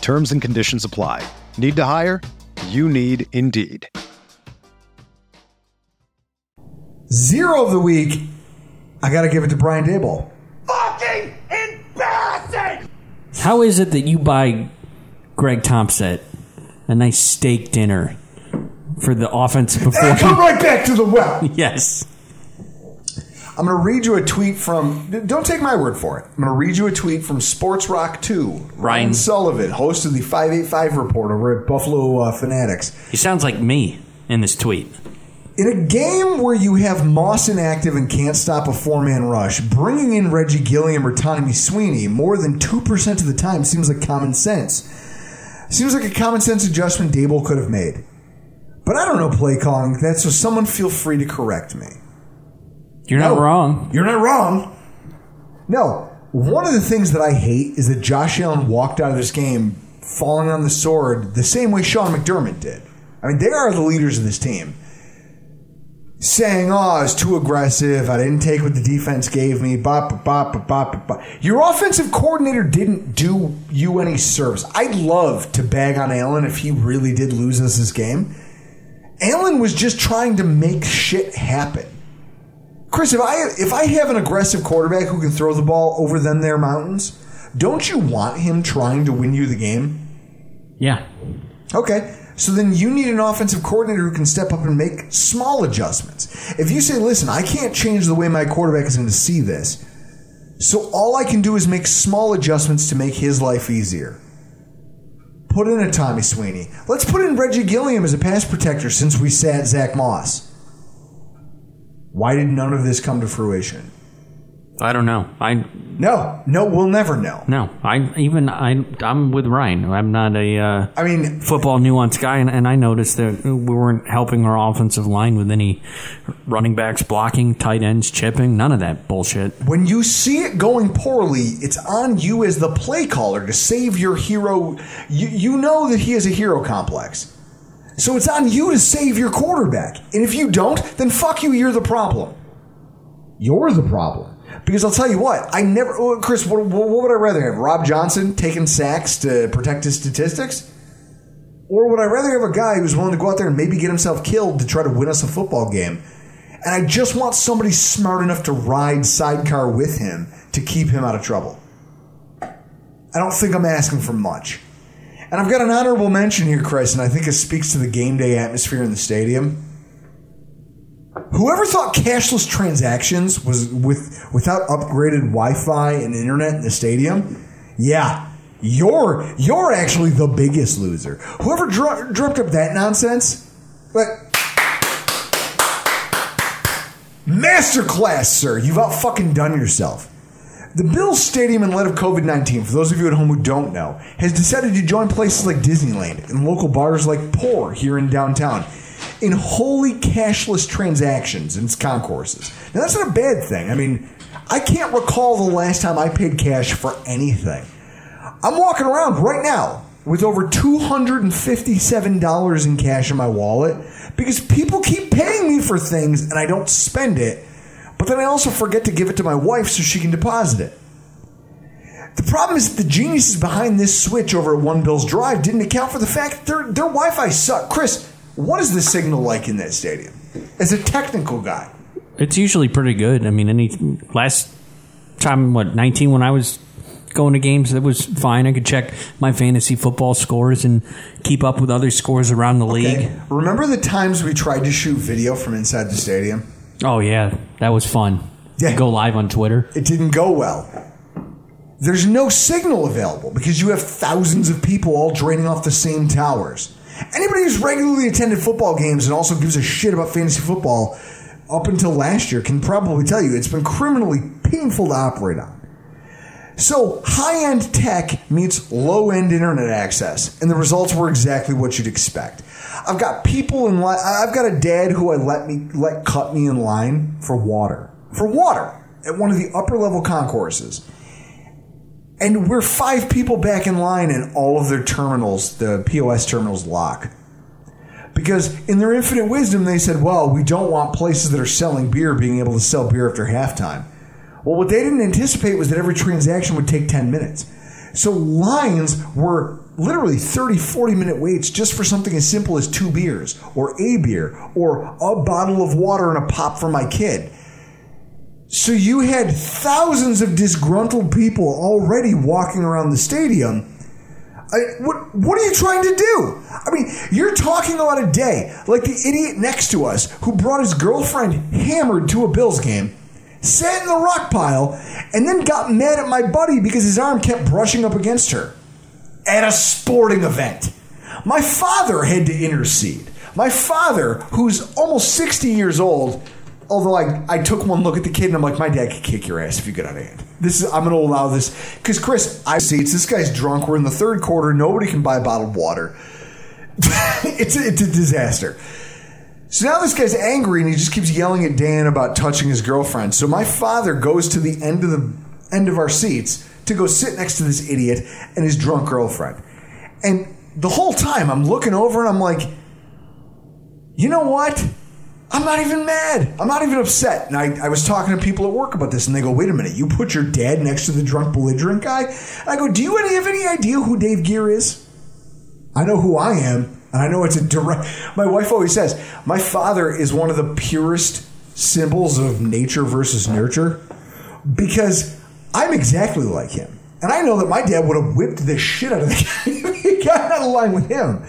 Terms 0.00 0.32
and 0.32 0.42
conditions 0.42 0.84
apply. 0.84 1.26
Need 1.58 1.76
to 1.76 1.84
hire? 1.84 2.20
You 2.68 2.88
need 2.88 3.26
Indeed. 3.32 3.88
Zero 7.12 7.64
of 7.64 7.72
the 7.72 7.80
week, 7.80 8.20
I 9.02 9.10
got 9.10 9.22
to 9.22 9.28
give 9.28 9.42
it 9.42 9.48
to 9.50 9.56
Brian 9.56 9.84
Daboll. 9.84 10.30
Fucking 10.66 11.34
embarrassing! 11.50 12.88
How 13.38 13.62
is 13.62 13.78
it 13.80 13.90
that 13.90 14.02
you 14.02 14.18
buy 14.18 14.68
Greg 15.36 15.62
Thompson 15.62 16.20
a 16.86 16.94
nice 16.94 17.18
steak 17.18 17.72
dinner 17.72 18.16
for 19.00 19.14
the 19.14 19.28
offense 19.30 19.74
And 19.76 19.86
before? 19.86 20.14
come 20.16 20.38
right 20.38 20.60
back 20.60 20.84
to 20.86 20.94
the 20.94 21.04
well. 21.04 21.44
yes. 21.54 22.06
I'm 23.58 23.66
going 23.66 23.76
to 23.76 23.82
read 23.82 24.06
you 24.06 24.14
a 24.14 24.22
tweet 24.22 24.56
from. 24.56 25.24
Don't 25.26 25.44
take 25.44 25.60
my 25.60 25.76
word 25.76 25.96
for 25.96 26.18
it. 26.18 26.24
I'm 26.24 26.44
going 26.44 26.48
to 26.48 26.52
read 26.52 26.76
you 26.76 26.86
a 26.86 26.92
tweet 26.92 27.24
from 27.24 27.40
Sports 27.40 27.88
Rock 27.88 28.22
2. 28.22 28.70
Ryan. 28.76 29.12
Sullivan, 29.12 29.70
host 29.70 30.06
of 30.06 30.14
the 30.14 30.20
585 30.20 30.96
report 30.96 31.32
over 31.32 31.60
at 31.60 31.66
Buffalo 31.66 32.20
uh, 32.20 32.32
Fanatics. 32.32 32.96
He 33.10 33.16
sounds 33.16 33.42
like 33.42 33.58
me 33.58 33.98
in 34.28 34.40
this 34.40 34.54
tweet. 34.56 34.86
In 35.58 35.66
a 35.66 35.86
game 35.86 36.38
where 36.38 36.54
you 36.54 36.76
have 36.76 37.04
Moss 37.04 37.48
inactive 37.48 37.96
and 37.96 38.08
can't 38.08 38.36
stop 38.36 38.68
a 38.68 38.72
four 38.72 39.02
man 39.02 39.24
rush, 39.24 39.60
bringing 39.60 40.14
in 40.14 40.30
Reggie 40.30 40.62
Gilliam 40.62 41.06
or 41.06 41.14
Tommy 41.14 41.52
Sweeney 41.52 42.08
more 42.08 42.38
than 42.38 42.58
2% 42.58 43.20
of 43.20 43.26
the 43.26 43.34
time 43.34 43.64
seems 43.64 43.88
like 43.88 44.06
common 44.06 44.32
sense. 44.32 44.88
Seems 45.68 45.94
like 45.94 46.04
a 46.04 46.14
common 46.14 46.40
sense 46.40 46.66
adjustment 46.66 47.12
Daboll 47.12 47.44
could 47.44 47.58
have 47.58 47.68
made. 47.68 48.04
But 48.86 48.96
I 48.96 49.04
don't 49.04 49.18
know 49.18 49.36
play 49.36 49.58
calling 49.58 49.92
like 49.92 50.02
that, 50.02 50.16
so 50.16 50.30
someone 50.30 50.66
feel 50.66 50.88
free 50.88 51.18
to 51.18 51.26
correct 51.26 51.74
me. 51.74 51.88
You're 53.10 53.18
No. 53.18 53.34
not 53.34 53.42
wrong. 53.42 53.90
You're 53.92 54.06
not 54.06 54.20
wrong. 54.22 54.72
No. 55.66 56.08
One 56.30 56.64
of 56.64 56.72
the 56.72 56.80
things 56.80 57.10
that 57.10 57.20
I 57.20 57.32
hate 57.32 57.76
is 57.76 57.88
that 57.88 58.00
Josh 58.00 58.40
Allen 58.40 58.68
walked 58.68 59.00
out 59.00 59.10
of 59.10 59.16
this 59.16 59.32
game 59.32 59.74
falling 60.00 60.48
on 60.48 60.62
the 60.62 60.70
sword 60.70 61.34
the 61.34 61.42
same 61.42 61.72
way 61.72 61.82
Sean 61.82 62.12
McDermott 62.14 62.60
did. 62.60 62.82
I 63.20 63.26
mean, 63.28 63.38
they 63.38 63.48
are 63.50 63.72
the 63.72 63.80
leaders 63.82 64.16
of 64.18 64.24
this 64.24 64.38
team. 64.38 64.74
Saying, 66.20 66.70
oh, 66.70 66.76
I 66.76 67.02
was 67.02 67.14
too 67.14 67.36
aggressive. 67.36 68.08
I 68.10 68.18
didn't 68.18 68.40
take 68.40 68.62
what 68.62 68.74
the 68.74 68.82
defense 68.82 69.28
gave 69.28 69.60
me. 69.60 69.76
Bop, 69.76 70.22
bop, 70.24 70.52
bop, 70.52 70.68
bop, 70.68 71.06
bop. 71.08 71.22
Your 71.40 71.68
offensive 71.68 72.12
coordinator 72.12 72.62
didn't 72.62 73.16
do 73.16 73.56
you 73.70 73.98
any 74.00 74.18
service. 74.18 74.64
I'd 74.74 74.94
love 74.94 75.50
to 75.52 75.62
bag 75.64 75.96
on 75.98 76.12
Allen 76.12 76.44
if 76.44 76.58
he 76.58 76.70
really 76.70 77.14
did 77.14 77.32
lose 77.32 77.60
us 77.60 77.78
this 77.78 77.90
game. 77.90 78.36
Allen 79.20 79.58
was 79.58 79.74
just 79.74 79.98
trying 79.98 80.36
to 80.36 80.44
make 80.44 80.84
shit 80.84 81.34
happen. 81.34 81.86
Chris, 82.90 83.12
if 83.12 83.20
I 83.20 83.36
if 83.58 83.72
I 83.72 83.86
have 83.86 84.10
an 84.10 84.16
aggressive 84.16 84.64
quarterback 84.64 85.08
who 85.08 85.20
can 85.20 85.30
throw 85.30 85.54
the 85.54 85.62
ball 85.62 85.96
over 85.98 86.18
them 86.18 86.40
their 86.40 86.58
mountains, 86.58 87.12
don't 87.56 87.88
you 87.88 87.98
want 87.98 88.38
him 88.38 88.62
trying 88.62 89.04
to 89.04 89.12
win 89.12 89.32
you 89.32 89.46
the 89.46 89.56
game? 89.56 90.74
Yeah. 90.78 91.06
Okay. 91.74 92.16
So 92.36 92.52
then 92.52 92.72
you 92.72 92.90
need 92.90 93.08
an 93.08 93.20
offensive 93.20 93.62
coordinator 93.62 94.08
who 94.08 94.14
can 94.14 94.24
step 94.24 94.50
up 94.52 94.60
and 94.60 94.76
make 94.76 95.12
small 95.12 95.62
adjustments. 95.62 96.58
If 96.58 96.70
you 96.70 96.80
say, 96.80 96.98
listen, 96.98 97.28
I 97.28 97.42
can't 97.42 97.74
change 97.74 98.06
the 98.06 98.14
way 98.14 98.28
my 98.28 98.46
quarterback 98.46 98.86
is 98.86 98.96
going 98.96 99.08
to 99.08 99.14
see 99.14 99.40
this, 99.40 99.84
so 100.58 100.90
all 100.92 101.16
I 101.16 101.24
can 101.24 101.42
do 101.42 101.56
is 101.56 101.68
make 101.68 101.86
small 101.86 102.32
adjustments 102.32 102.88
to 102.88 102.96
make 102.96 103.14
his 103.14 103.42
life 103.42 103.68
easier. 103.68 104.18
Put 105.50 105.68
in 105.68 105.80
a 105.80 105.90
Tommy 105.90 106.22
Sweeney. 106.22 106.68
Let's 106.88 107.04
put 107.04 107.22
in 107.22 107.36
Reggie 107.36 107.64
Gilliam 107.64 108.04
as 108.04 108.14
a 108.14 108.18
pass 108.18 108.44
protector 108.44 108.88
since 108.88 109.20
we 109.20 109.28
sat 109.30 109.66
Zack 109.66 109.94
Moss. 109.94 110.49
Why 112.12 112.34
did 112.34 112.48
none 112.48 112.72
of 112.72 112.84
this 112.84 113.00
come 113.00 113.20
to 113.20 113.28
fruition? 113.28 113.90
I 114.82 114.94
don't 114.94 115.04
know. 115.04 115.28
I 115.38 115.66
No, 115.98 116.42
no, 116.46 116.64
we'll 116.64 116.86
never 116.88 117.14
know. 117.14 117.44
no. 117.46 117.68
I 117.84 118.14
even 118.16 118.48
I 118.48 118.82
I'm 119.02 119.30
with 119.30 119.46
Ryan. 119.46 119.84
I'm 119.92 120.10
not 120.10 120.34
a 120.34 120.58
uh, 120.58 120.86
I 120.96 121.04
mean, 121.04 121.40
football 121.40 121.78
nuance 121.78 122.16
guy, 122.16 122.38
and, 122.38 122.48
and 122.48 122.66
I 122.66 122.76
noticed 122.76 123.18
that 123.18 123.44
we 123.44 123.52
weren't 123.52 124.08
helping 124.08 124.46
our 124.46 124.70
offensive 124.70 125.06
line 125.06 125.36
with 125.36 125.50
any 125.50 125.82
running 126.46 126.74
backs 126.74 127.02
blocking, 127.02 127.54
tight 127.54 127.82
ends 127.82 128.10
chipping, 128.10 128.56
none 128.56 128.72
of 128.72 128.80
that 128.80 129.06
bullshit. 129.06 129.52
when 129.66 129.86
you 129.86 130.02
see 130.02 130.38
it 130.44 130.56
going 130.56 130.94
poorly, 130.94 131.58
it's 131.60 131.76
on 131.84 132.16
you 132.16 132.44
as 132.44 132.58
the 132.58 132.72
play 132.74 133.06
caller 133.06 133.46
to 133.46 133.52
save 133.52 133.98
your 133.98 134.16
hero. 134.16 134.78
You, 135.10 135.28
you 135.28 135.58
know 135.58 135.90
that 135.90 136.00
he 136.00 136.12
has 136.12 136.24
a 136.24 136.30
hero 136.30 136.64
complex. 136.64 137.36
So 137.96 138.16
it's 138.16 138.28
on 138.28 138.48
you 138.48 138.70
to 138.70 138.78
save 138.78 139.18
your 139.18 139.30
quarterback. 139.30 139.96
And 140.14 140.22
if 140.22 140.34
you 140.34 140.50
don't, 140.50 140.82
then 140.96 141.10
fuck 141.10 141.42
you, 141.42 141.52
you're 141.52 141.72
the 141.72 141.80
problem. 141.80 142.34
You're 143.38 143.72
the 143.72 143.82
problem. 143.82 144.36
Because 144.64 144.84
I'll 144.84 144.90
tell 144.90 145.10
you 145.10 145.18
what, 145.18 145.48
I 145.54 145.62
never, 145.62 145.94
oh, 145.96 146.20
Chris, 146.20 146.46
what, 146.46 146.64
what 146.64 146.88
would 146.88 147.10
I 147.10 147.20
rather 147.20 147.40
have? 147.40 147.56
Rob 147.56 147.84
Johnson 147.84 148.34
taking 148.34 148.66
sacks 148.66 149.18
to 149.18 149.48
protect 149.52 149.84
his 149.84 149.98
statistics? 149.98 150.72
Or 151.68 151.88
would 151.88 152.00
I 152.00 152.04
rather 152.04 152.30
have 152.30 152.50
a 152.50 152.52
guy 152.52 152.76
who's 152.76 152.96
willing 152.96 153.12
to 153.12 153.18
go 153.18 153.30
out 153.30 153.38
there 153.38 153.46
and 153.46 153.56
maybe 153.56 153.78
get 153.78 153.88
himself 153.88 154.24
killed 154.24 154.60
to 154.60 154.66
try 154.66 154.82
to 154.82 154.90
win 154.90 155.08
us 155.08 155.22
a 155.22 155.28
football 155.28 155.70
game? 155.70 156.02
And 156.64 156.84
I 156.84 156.86
just 156.86 157.14
want 157.14 157.34
somebody 157.34 157.70
smart 157.70 158.22
enough 158.22 158.42
to 158.44 158.52
ride 158.52 159.06
sidecar 159.06 159.70
with 159.70 159.98
him 159.98 160.26
to 160.52 160.60
keep 160.60 160.88
him 160.88 161.04
out 161.04 161.14
of 161.14 161.22
trouble. 161.22 161.58
I 162.42 163.18
don't 163.18 163.32
think 163.32 163.54
I'm 163.54 163.64
asking 163.64 164.00
for 164.00 164.12
much. 164.12 164.60
And 165.30 165.40
I've 165.40 165.50
got 165.50 165.60
an 165.60 165.70
honorable 165.70 166.10
mention 166.10 166.48
here, 166.48 166.62
Chris, 166.62 166.92
and 166.92 167.00
I 167.00 167.08
think 167.08 167.28
it 167.28 167.32
speaks 167.32 167.72
to 167.72 167.78
the 167.78 167.86
game 167.86 168.16
day 168.16 168.36
atmosphere 168.36 168.82
in 168.82 168.90
the 168.90 168.96
stadium. 168.96 169.64
Whoever 171.32 171.64
thought 171.64 171.94
cashless 171.94 172.48
transactions 172.48 173.44
was 173.44 173.68
with 173.68 174.26
without 174.32 174.68
upgraded 174.68 175.20
Wi-Fi 175.28 175.92
and 175.92 176.14
internet 176.14 176.54
in 176.54 176.62
the 176.62 176.70
stadium, 176.70 177.46
yeah, 177.78 178.32
you're 178.60 179.32
you're 179.38 179.72
actually 179.72 180.10
the 180.10 180.26
biggest 180.26 180.80
loser. 180.80 181.16
Whoever 181.42 181.66
dr- 181.68 182.40
up 182.40 182.52
that 182.52 182.74
nonsense, 182.74 183.54
but 183.92 184.08
masterclass, 187.26 188.26
sir, 188.26 188.58
you've 188.58 188.78
out 188.78 188.92
fucking 188.94 189.32
done 189.32 189.58
yourself. 189.58 190.09
The 190.72 190.84
Bills 190.84 191.20
Stadium, 191.20 191.64
in 191.64 191.72
light 191.72 191.88
of 191.88 191.96
COVID 191.96 192.22
19, 192.22 192.62
for 192.62 192.72
those 192.72 192.92
of 192.92 192.98
you 192.98 193.08
at 193.08 193.12
home 193.12 193.26
who 193.26 193.42
don't 193.42 193.72
know, 193.72 193.94
has 194.18 194.32
decided 194.32 194.72
to 194.74 194.82
join 194.82 195.08
places 195.08 195.44
like 195.44 195.56
Disneyland 195.56 196.30
and 196.30 196.44
local 196.44 196.68
bars 196.68 197.08
like 197.08 197.32
Pour 197.32 197.72
here 197.72 197.98
in 197.98 198.08
downtown 198.08 198.64
in 199.20 199.32
wholly 199.32 199.94
cashless 199.94 200.68
transactions 200.68 201.56
its 201.56 201.74
concourses. 201.74 202.52
Now, 202.72 202.82
that's 202.82 202.94
not 202.94 203.08
a 203.08 203.12
bad 203.12 203.42
thing. 203.42 203.68
I 203.68 203.74
mean, 203.74 204.08
I 204.48 204.60
can't 204.60 204.94
recall 204.94 205.48
the 205.48 205.54
last 205.54 205.82
time 205.82 205.98
I 205.98 206.08
paid 206.08 206.38
cash 206.38 206.72
for 206.72 206.96
anything. 207.04 207.64
I'm 208.44 208.56
walking 208.56 208.86
around 208.86 209.20
right 209.20 209.42
now 209.42 209.86
with 210.04 210.22
over 210.22 210.46
$257 210.46 212.66
in 212.66 212.76
cash 212.76 213.10
in 213.10 213.16
my 213.16 213.28
wallet 213.28 213.76
because 214.16 214.38
people 214.38 214.82
keep 214.82 215.10
paying 215.10 215.48
me 215.48 215.60
for 215.60 215.80
things 215.80 216.30
and 216.30 216.38
I 216.38 216.46
don't 216.46 216.68
spend 216.68 217.18
it, 217.18 217.44
but 218.00 218.08
then 218.08 218.18
I 218.18 218.24
also 218.24 218.48
forget 218.48 218.86
to 218.86 218.90
give 218.90 219.10
it 219.10 219.18
to 219.18 219.22
my 219.22 219.34
wife 219.34 219.68
so 219.68 219.82
she 219.82 220.00
can 220.00 220.10
deposit 220.10 220.72
it. 220.72 220.78
The 222.16 222.22
problem 222.22 222.56
is 222.56 222.74
that 222.74 222.82
the 222.82 222.88
geniuses 222.88 223.38
behind 223.38 223.78
this 223.78 224.02
switch 224.02 224.34
over 224.34 224.56
at 224.56 224.62
One 224.62 224.82
Bills 224.82 225.04
Drive 225.04 225.42
didn't 225.42 225.60
account 225.60 225.92
for 225.92 225.98
the 225.98 226.06
fact 226.06 226.32
that 226.32 226.46
their, 226.46 226.62
their 226.62 226.86
Wi 226.86 227.10
Fi 227.10 227.28
sucked. 227.28 227.70
Chris, 227.70 228.10
what 228.36 228.58
is 228.58 228.72
the 228.72 228.80
signal 228.80 229.20
like 229.20 229.48
in 229.48 229.58
that 229.58 229.74
stadium? 229.74 230.14
As 230.58 230.72
a 230.72 230.82
technical 230.82 231.42
guy, 231.42 231.70
It's 232.16 232.38
usually 232.38 232.68
pretty 232.68 232.94
good. 232.94 233.26
I 233.26 233.30
mean, 233.30 233.50
any 233.50 233.68
last 234.14 234.50
time, 235.18 235.52
what 235.52 235.74
nineteen 235.74 236.10
when 236.10 236.22
I 236.22 236.30
was 236.30 236.58
going 237.12 237.34
to 237.34 237.38
games, 237.38 237.74
it 237.74 237.82
was 237.82 238.06
fine. 238.06 238.46
I 238.46 238.52
could 238.54 238.64
check 238.64 238.94
my 239.20 239.32
fantasy 239.32 239.76
football 239.76 240.14
scores 240.14 240.64
and 240.64 240.82
keep 241.22 241.44
up 241.44 241.60
with 241.60 241.70
other 241.70 241.90
scores 241.90 242.30
around 242.30 242.60
the 242.60 242.66
league. 242.66 242.98
Okay. 242.98 243.20
Remember 243.28 243.66
the 243.66 243.76
times 243.76 244.22
we 244.24 244.32
tried 244.32 244.64
to 244.64 244.72
shoot 244.72 244.96
video 244.96 245.34
from 245.34 245.52
inside 245.54 245.84
the 245.84 245.96
stadium? 245.96 246.50
Oh 246.82 247.00
yeah, 247.00 247.36
that 247.58 247.68
was 247.68 247.86
fun. 247.86 248.20
Yeah. 248.58 248.76
Go 248.76 248.88
live 248.88 249.16
on 249.16 249.28
Twitter. 249.28 249.70
It 249.74 249.84
didn't 249.84 250.10
go 250.10 250.30
well. 250.32 250.86
There's 251.80 252.06
no 252.06 252.28
signal 252.28 252.86
available 252.86 253.32
because 253.32 253.60
you 253.60 253.70
have 253.70 253.80
thousands 253.80 254.50
of 254.50 254.62
people 254.62 254.96
all 254.96 255.12
draining 255.12 255.46
off 255.46 255.64
the 255.64 255.70
same 255.70 256.08
towers. 256.08 256.76
Anybody 257.14 257.44
who's 257.44 257.58
regularly 257.58 258.08
attended 258.08 258.38
football 258.38 258.76
games 258.76 259.06
and 259.06 259.14
also 259.14 259.38
gives 259.38 259.56
a 259.56 259.62
shit 259.62 259.94
about 259.94 260.10
fantasy 260.10 260.42
football 260.42 260.98
up 261.50 261.66
until 261.68 261.92
last 261.92 262.30
year 262.30 262.42
can 262.42 262.60
probably 262.60 263.04
tell 263.04 263.22
you 263.22 263.34
it's 263.34 263.48
been 263.48 263.64
criminally 263.64 264.18
painful 264.44 264.88
to 264.88 264.92
operate 264.92 265.38
on. 265.38 265.58
So, 266.56 267.00
high 267.06 267.50
end 267.50 267.72
tech 267.72 268.30
meets 268.30 268.70
low 268.70 269.10
end 269.10 269.32
internet 269.32 269.70
access, 269.70 270.40
and 270.42 270.50
the 270.50 270.54
results 270.54 270.94
were 270.94 271.08
exactly 271.08 271.54
what 271.54 271.78
you'd 271.78 271.86
expect. 271.86 272.42
I've 272.86 272.98
got 272.98 273.24
people 273.24 273.68
in 273.68 273.80
line. 273.80 273.98
I've 274.04 274.34
got 274.34 274.46
a 274.46 274.58
dad 274.58 274.92
who 274.92 275.10
I 275.10 275.16
let 275.16 275.46
me 275.46 275.68
let 275.74 276.04
cut 276.04 276.34
me 276.34 276.46
in 276.46 276.58
line 276.58 277.16
for 277.20 277.36
water, 277.36 277.90
for 278.12 278.26
water 278.26 278.76
at 279.06 279.18
one 279.18 279.30
of 279.30 279.36
the 279.36 279.50
upper 279.54 279.78
level 279.78 280.02
concourses, 280.02 280.86
and 282.20 282.48
we're 282.48 282.62
five 282.62 283.08
people 283.08 283.36
back 283.36 283.66
in 283.66 283.78
line, 283.78 284.10
and 284.10 284.34
all 284.36 284.60
of 284.60 284.68
their 284.68 284.84
terminals, 284.84 285.56
the 285.58 285.82
POS 285.86 286.26
terminals, 286.26 286.66
lock. 286.66 287.10
Because 288.14 288.58
in 288.68 288.78
their 288.78 288.92
infinite 288.92 289.28
wisdom, 289.28 289.64
they 289.64 289.78
said, 289.78 290.02
"Well, 290.02 290.28
we 290.28 290.42
don't 290.42 290.70
want 290.70 290.92
places 290.92 291.30
that 291.30 291.40
are 291.40 291.46
selling 291.46 291.90
beer 291.90 292.14
being 292.14 292.38
able 292.38 292.52
to 292.54 292.60
sell 292.60 292.90
beer 292.90 293.08
after 293.08 293.26
halftime." 293.26 293.84
Well, 294.44 294.56
what 294.56 294.68
they 294.68 294.82
didn't 294.82 295.02
anticipate 295.02 295.58
was 295.58 295.68
that 295.70 295.78
every 295.78 295.94
transaction 295.94 296.56
would 296.56 296.68
take 296.68 296.88
10 296.88 297.10
minutes. 297.10 297.46
So 297.92 298.10
lines 298.10 299.02
were 299.14 299.59
literally 299.80 300.16
30, 300.16 300.58
40 300.58 300.94
minute 300.94 301.18
waits 301.18 301.50
just 301.50 301.74
for 301.74 301.84
something 301.84 302.14
as 302.14 302.28
simple 302.28 302.58
as 302.58 302.68
two 302.68 302.90
beers, 302.90 303.40
or 303.54 303.80
a 303.80 303.96
beer, 303.96 304.36
or 304.54 304.84
a 305.00 305.22
bottle 305.22 305.62
of 305.62 305.74
water 305.74 306.14
and 306.14 306.22
a 306.22 306.26
pop 306.26 306.58
for 306.58 306.68
my 306.68 306.86
kid. 306.88 307.32
So 308.48 308.72
you 308.72 309.00
had 309.00 309.30
thousands 309.30 310.20
of 310.22 310.36
disgruntled 310.36 311.12
people 311.12 311.46
already 311.48 312.14
walking 312.14 312.62
around 312.62 312.90
the 312.90 312.96
stadium. 312.96 313.72
I, 314.52 314.58
what, 314.80 315.14
what 315.14 315.38
are 315.38 315.44
you 315.44 315.54
trying 315.54 315.84
to 315.84 315.94
do? 315.94 316.42
I 316.50 316.70
mean, 316.72 316.92
you're 317.12 317.36
talking 317.36 317.76
about 317.76 318.02
a 318.02 318.10
day 318.10 318.54
like 318.66 318.82
the 318.82 319.00
idiot 319.06 319.36
next 319.36 319.70
to 319.70 319.84
us 319.84 320.10
who 320.22 320.34
brought 320.34 320.60
his 320.60 320.74
girlfriend 320.74 321.54
hammered 321.54 322.08
to 322.10 322.24
a 322.24 322.28
Bills 322.28 322.60
game 322.60 322.96
sat 323.42 323.80
in 323.80 323.88
the 323.88 323.96
rock 323.96 324.30
pile, 324.30 324.78
and 325.14 325.26
then 325.26 325.42
got 325.44 325.72
mad 325.72 325.98
at 325.98 326.06
my 326.08 326.20
buddy 326.20 326.60
because 326.60 326.84
his 326.84 326.98
arm 326.98 327.18
kept 327.20 327.48
brushing 327.48 327.86
up 327.86 327.94
against 327.94 328.32
her 328.32 328.54
at 329.26 329.44
a 329.44 329.52
sporting 329.52 330.22
event. 330.22 330.72
My 331.24 331.40
father 331.40 332.02
had 332.02 332.26
to 332.26 332.32
intercede. 332.32 333.10
My 333.36 333.50
father, 333.50 334.14
who's 334.32 334.74
almost 334.76 335.14
60 335.14 335.48
years 335.48 335.80
old, 335.80 336.22
although 336.68 336.94
I, 336.94 337.24
I 337.28 337.42
took 337.42 337.66
one 337.66 337.82
look 337.82 337.96
at 337.96 338.04
the 338.04 338.10
kid 338.10 338.26
and 338.26 338.34
I'm 338.34 338.42
like, 338.42 338.58
my 338.58 338.68
dad 338.68 338.92
could 338.92 339.02
kick 339.02 339.26
your 339.26 339.40
ass 339.40 339.58
if 339.58 339.66
you 339.66 339.72
get 339.72 339.86
out 339.86 339.96
of 339.96 340.04
hand. 340.04 340.22
This 340.40 340.62
is 340.62 340.72
I'm 340.72 340.84
gonna 340.84 340.96
allow 340.96 341.28
this 341.28 341.76
because 341.76 341.98
Chris, 341.98 342.42
I 342.46 342.58
see 342.58 342.78
it's 342.78 342.92
this 342.92 343.06
guy's 343.06 343.34
drunk. 343.34 343.68
We're 343.68 343.76
in 343.76 343.82
the 343.82 343.90
third 343.90 344.22
quarter. 344.22 344.54
Nobody 344.54 344.86
can 344.86 345.02
buy 345.02 345.20
bottled 345.20 345.54
water. 345.54 345.96
it's 346.78 347.56
a, 347.56 347.66
it's 347.66 347.82
a 347.82 347.86
disaster. 347.86 348.58
So 349.48 349.66
now 349.66 349.80
this 349.80 349.94
guy's 349.94 350.14
angry 350.14 350.60
and 350.60 350.70
he 350.70 350.76
just 350.76 350.92
keeps 350.92 351.10
yelling 351.10 351.44
at 351.44 351.56
Dan 351.56 351.86
about 351.86 352.16
touching 352.16 352.48
his 352.48 352.62
girlfriend. 352.62 353.14
So 353.14 353.26
my 353.26 353.44
father 353.44 353.94
goes 353.94 354.28
to 354.28 354.40
the 354.40 354.62
end 354.62 354.84
of 354.84 354.90
the 354.90 355.12
end 355.52 355.68
of 355.68 355.76
our 355.76 355.88
seats 355.88 356.48
to 356.66 356.74
go 356.74 356.86
sit 356.86 357.16
next 357.16 357.38
to 357.38 357.44
this 357.44 357.68
idiot 357.68 358.04
and 358.36 358.44
his 358.44 358.56
drunk 358.56 358.88
girlfriend. 358.88 359.42
And 360.02 360.34
the 360.56 360.68
whole 360.68 360.92
time 360.92 361.30
I'm 361.30 361.44
looking 361.44 361.74
over 361.74 362.00
and 362.00 362.08
I'm 362.08 362.20
like, 362.20 362.48
you 363.96 364.08
know 364.08 364.28
what? 364.28 364.64
I'm 365.32 365.44
not 365.44 365.60
even 365.60 365.86
mad. 365.86 366.34
I'm 366.40 366.48
not 366.48 366.62
even 366.62 366.78
upset. 366.78 367.28
And 367.28 367.36
I, 367.36 367.66
I 367.66 367.68
was 367.68 367.86
talking 367.86 368.16
to 368.16 368.22
people 368.22 368.46
at 368.46 368.52
work 368.52 368.74
about 368.74 368.90
this, 368.90 369.06
and 369.06 369.14
they 369.14 369.20
go, 369.20 369.30
wait 369.30 369.48
a 369.48 369.52
minute, 369.52 369.76
you 369.76 369.86
put 369.86 370.12
your 370.12 370.24
dad 370.24 370.60
next 370.60 370.86
to 370.86 370.92
the 370.92 371.04
drunk 371.04 371.34
belligerent 371.34 371.82
guy? 371.82 372.02
And 372.02 372.48
I 372.48 372.56
go, 372.56 372.72
do 372.72 372.82
you 372.82 372.96
have 372.96 373.26
any 373.26 373.46
idea 373.46 373.78
who 373.80 373.96
Dave 373.96 374.24
Gear 374.24 374.50
is? 374.50 374.88
I 375.76 375.84
know 375.84 376.00
who 376.00 376.16
I 376.16 376.32
am. 376.32 376.80
And 376.92 377.00
I 377.02 377.08
know 377.08 377.22
it's 377.22 377.36
a 377.36 377.46
direct. 377.46 377.86
My 378.16 378.26
wife 378.26 378.50
always 378.50 378.72
says, 378.72 379.00
my 379.24 379.38
father 379.38 379.90
is 379.90 380.12
one 380.12 380.30
of 380.30 380.36
the 380.36 380.54
purest 380.54 381.26
symbols 381.56 382.18
of 382.18 382.40
nature 382.40 382.82
versus 382.82 383.28
nurture 383.28 383.80
because 384.52 385.19
I'm 385.54 385.72
exactly 385.72 386.24
like 386.24 386.50
him. 386.50 386.78
And 387.02 387.12
I 387.12 387.22
know 387.22 387.38
that 387.38 387.48
my 387.48 387.62
dad 387.62 387.86
would 387.88 387.96
have 387.96 388.14
whipped 388.14 388.46
the 388.46 388.58
shit 388.58 388.92
out 388.92 389.02
of 389.02 389.08
the 389.08 389.14
guy 389.44 389.52
if 389.52 389.82
he 389.82 390.04
got 390.04 390.32
out 390.32 390.42
of 390.42 390.52
line 390.52 390.72
with 390.72 390.88
him. 390.88 391.24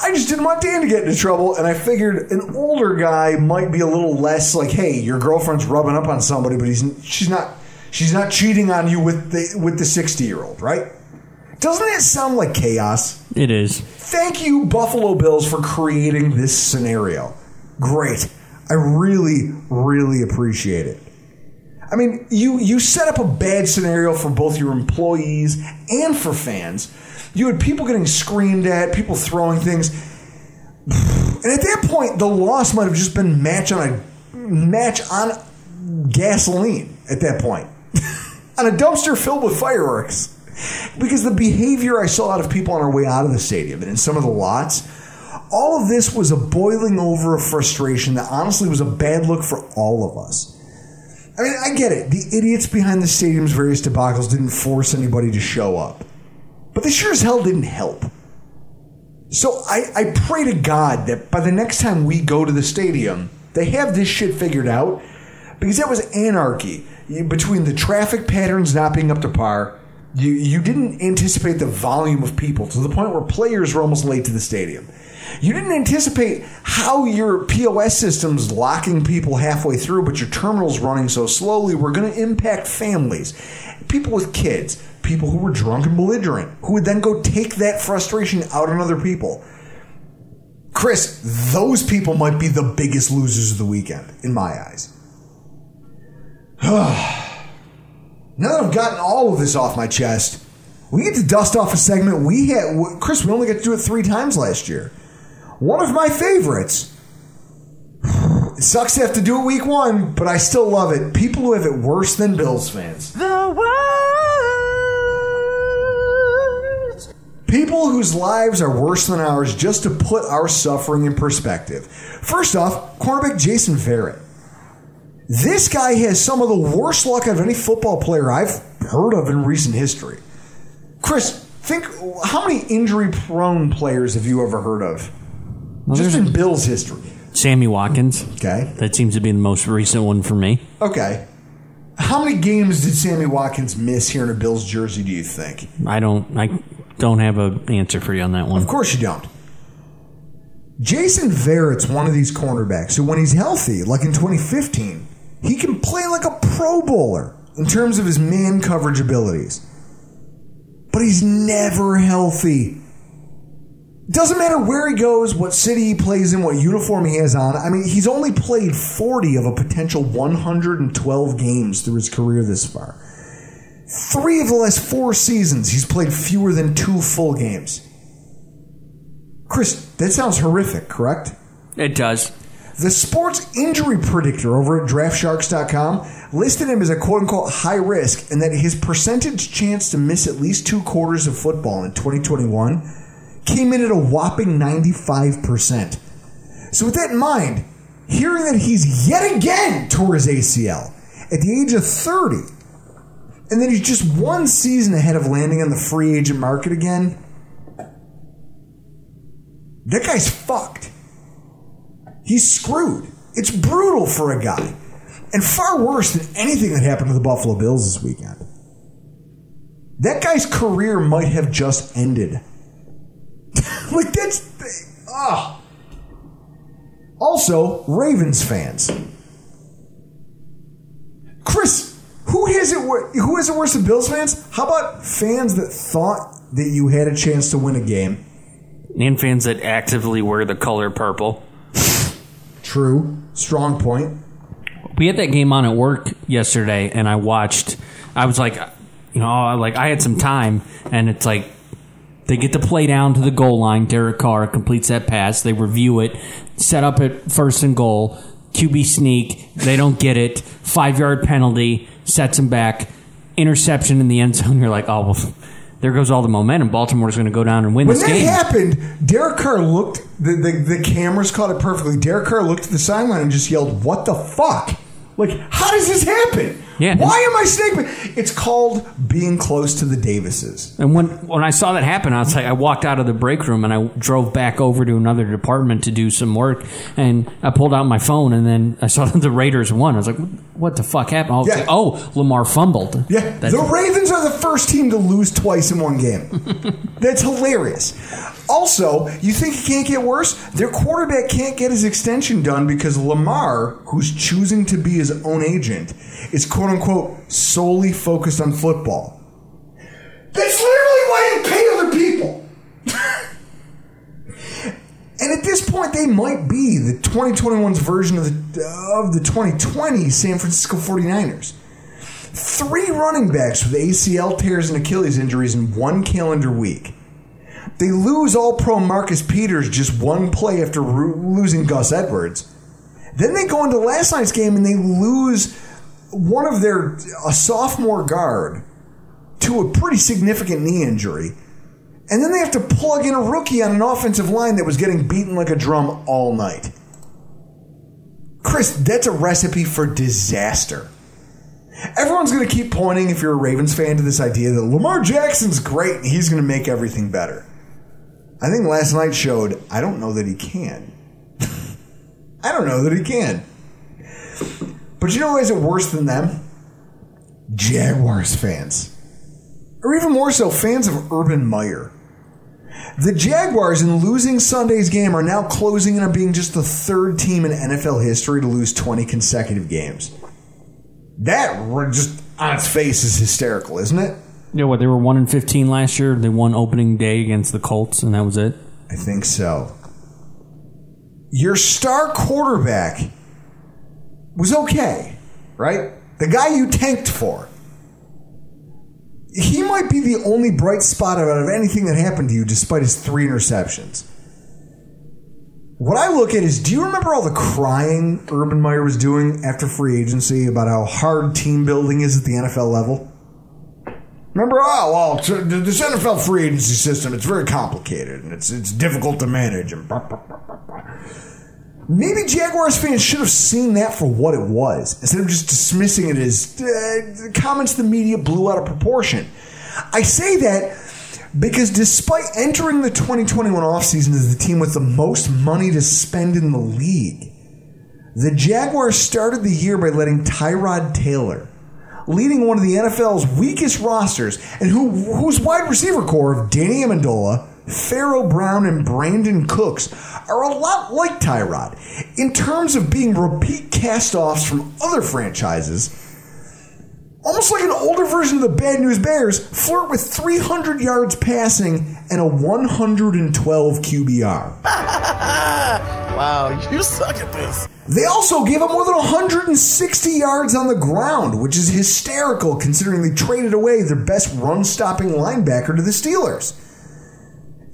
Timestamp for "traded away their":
473.14-473.94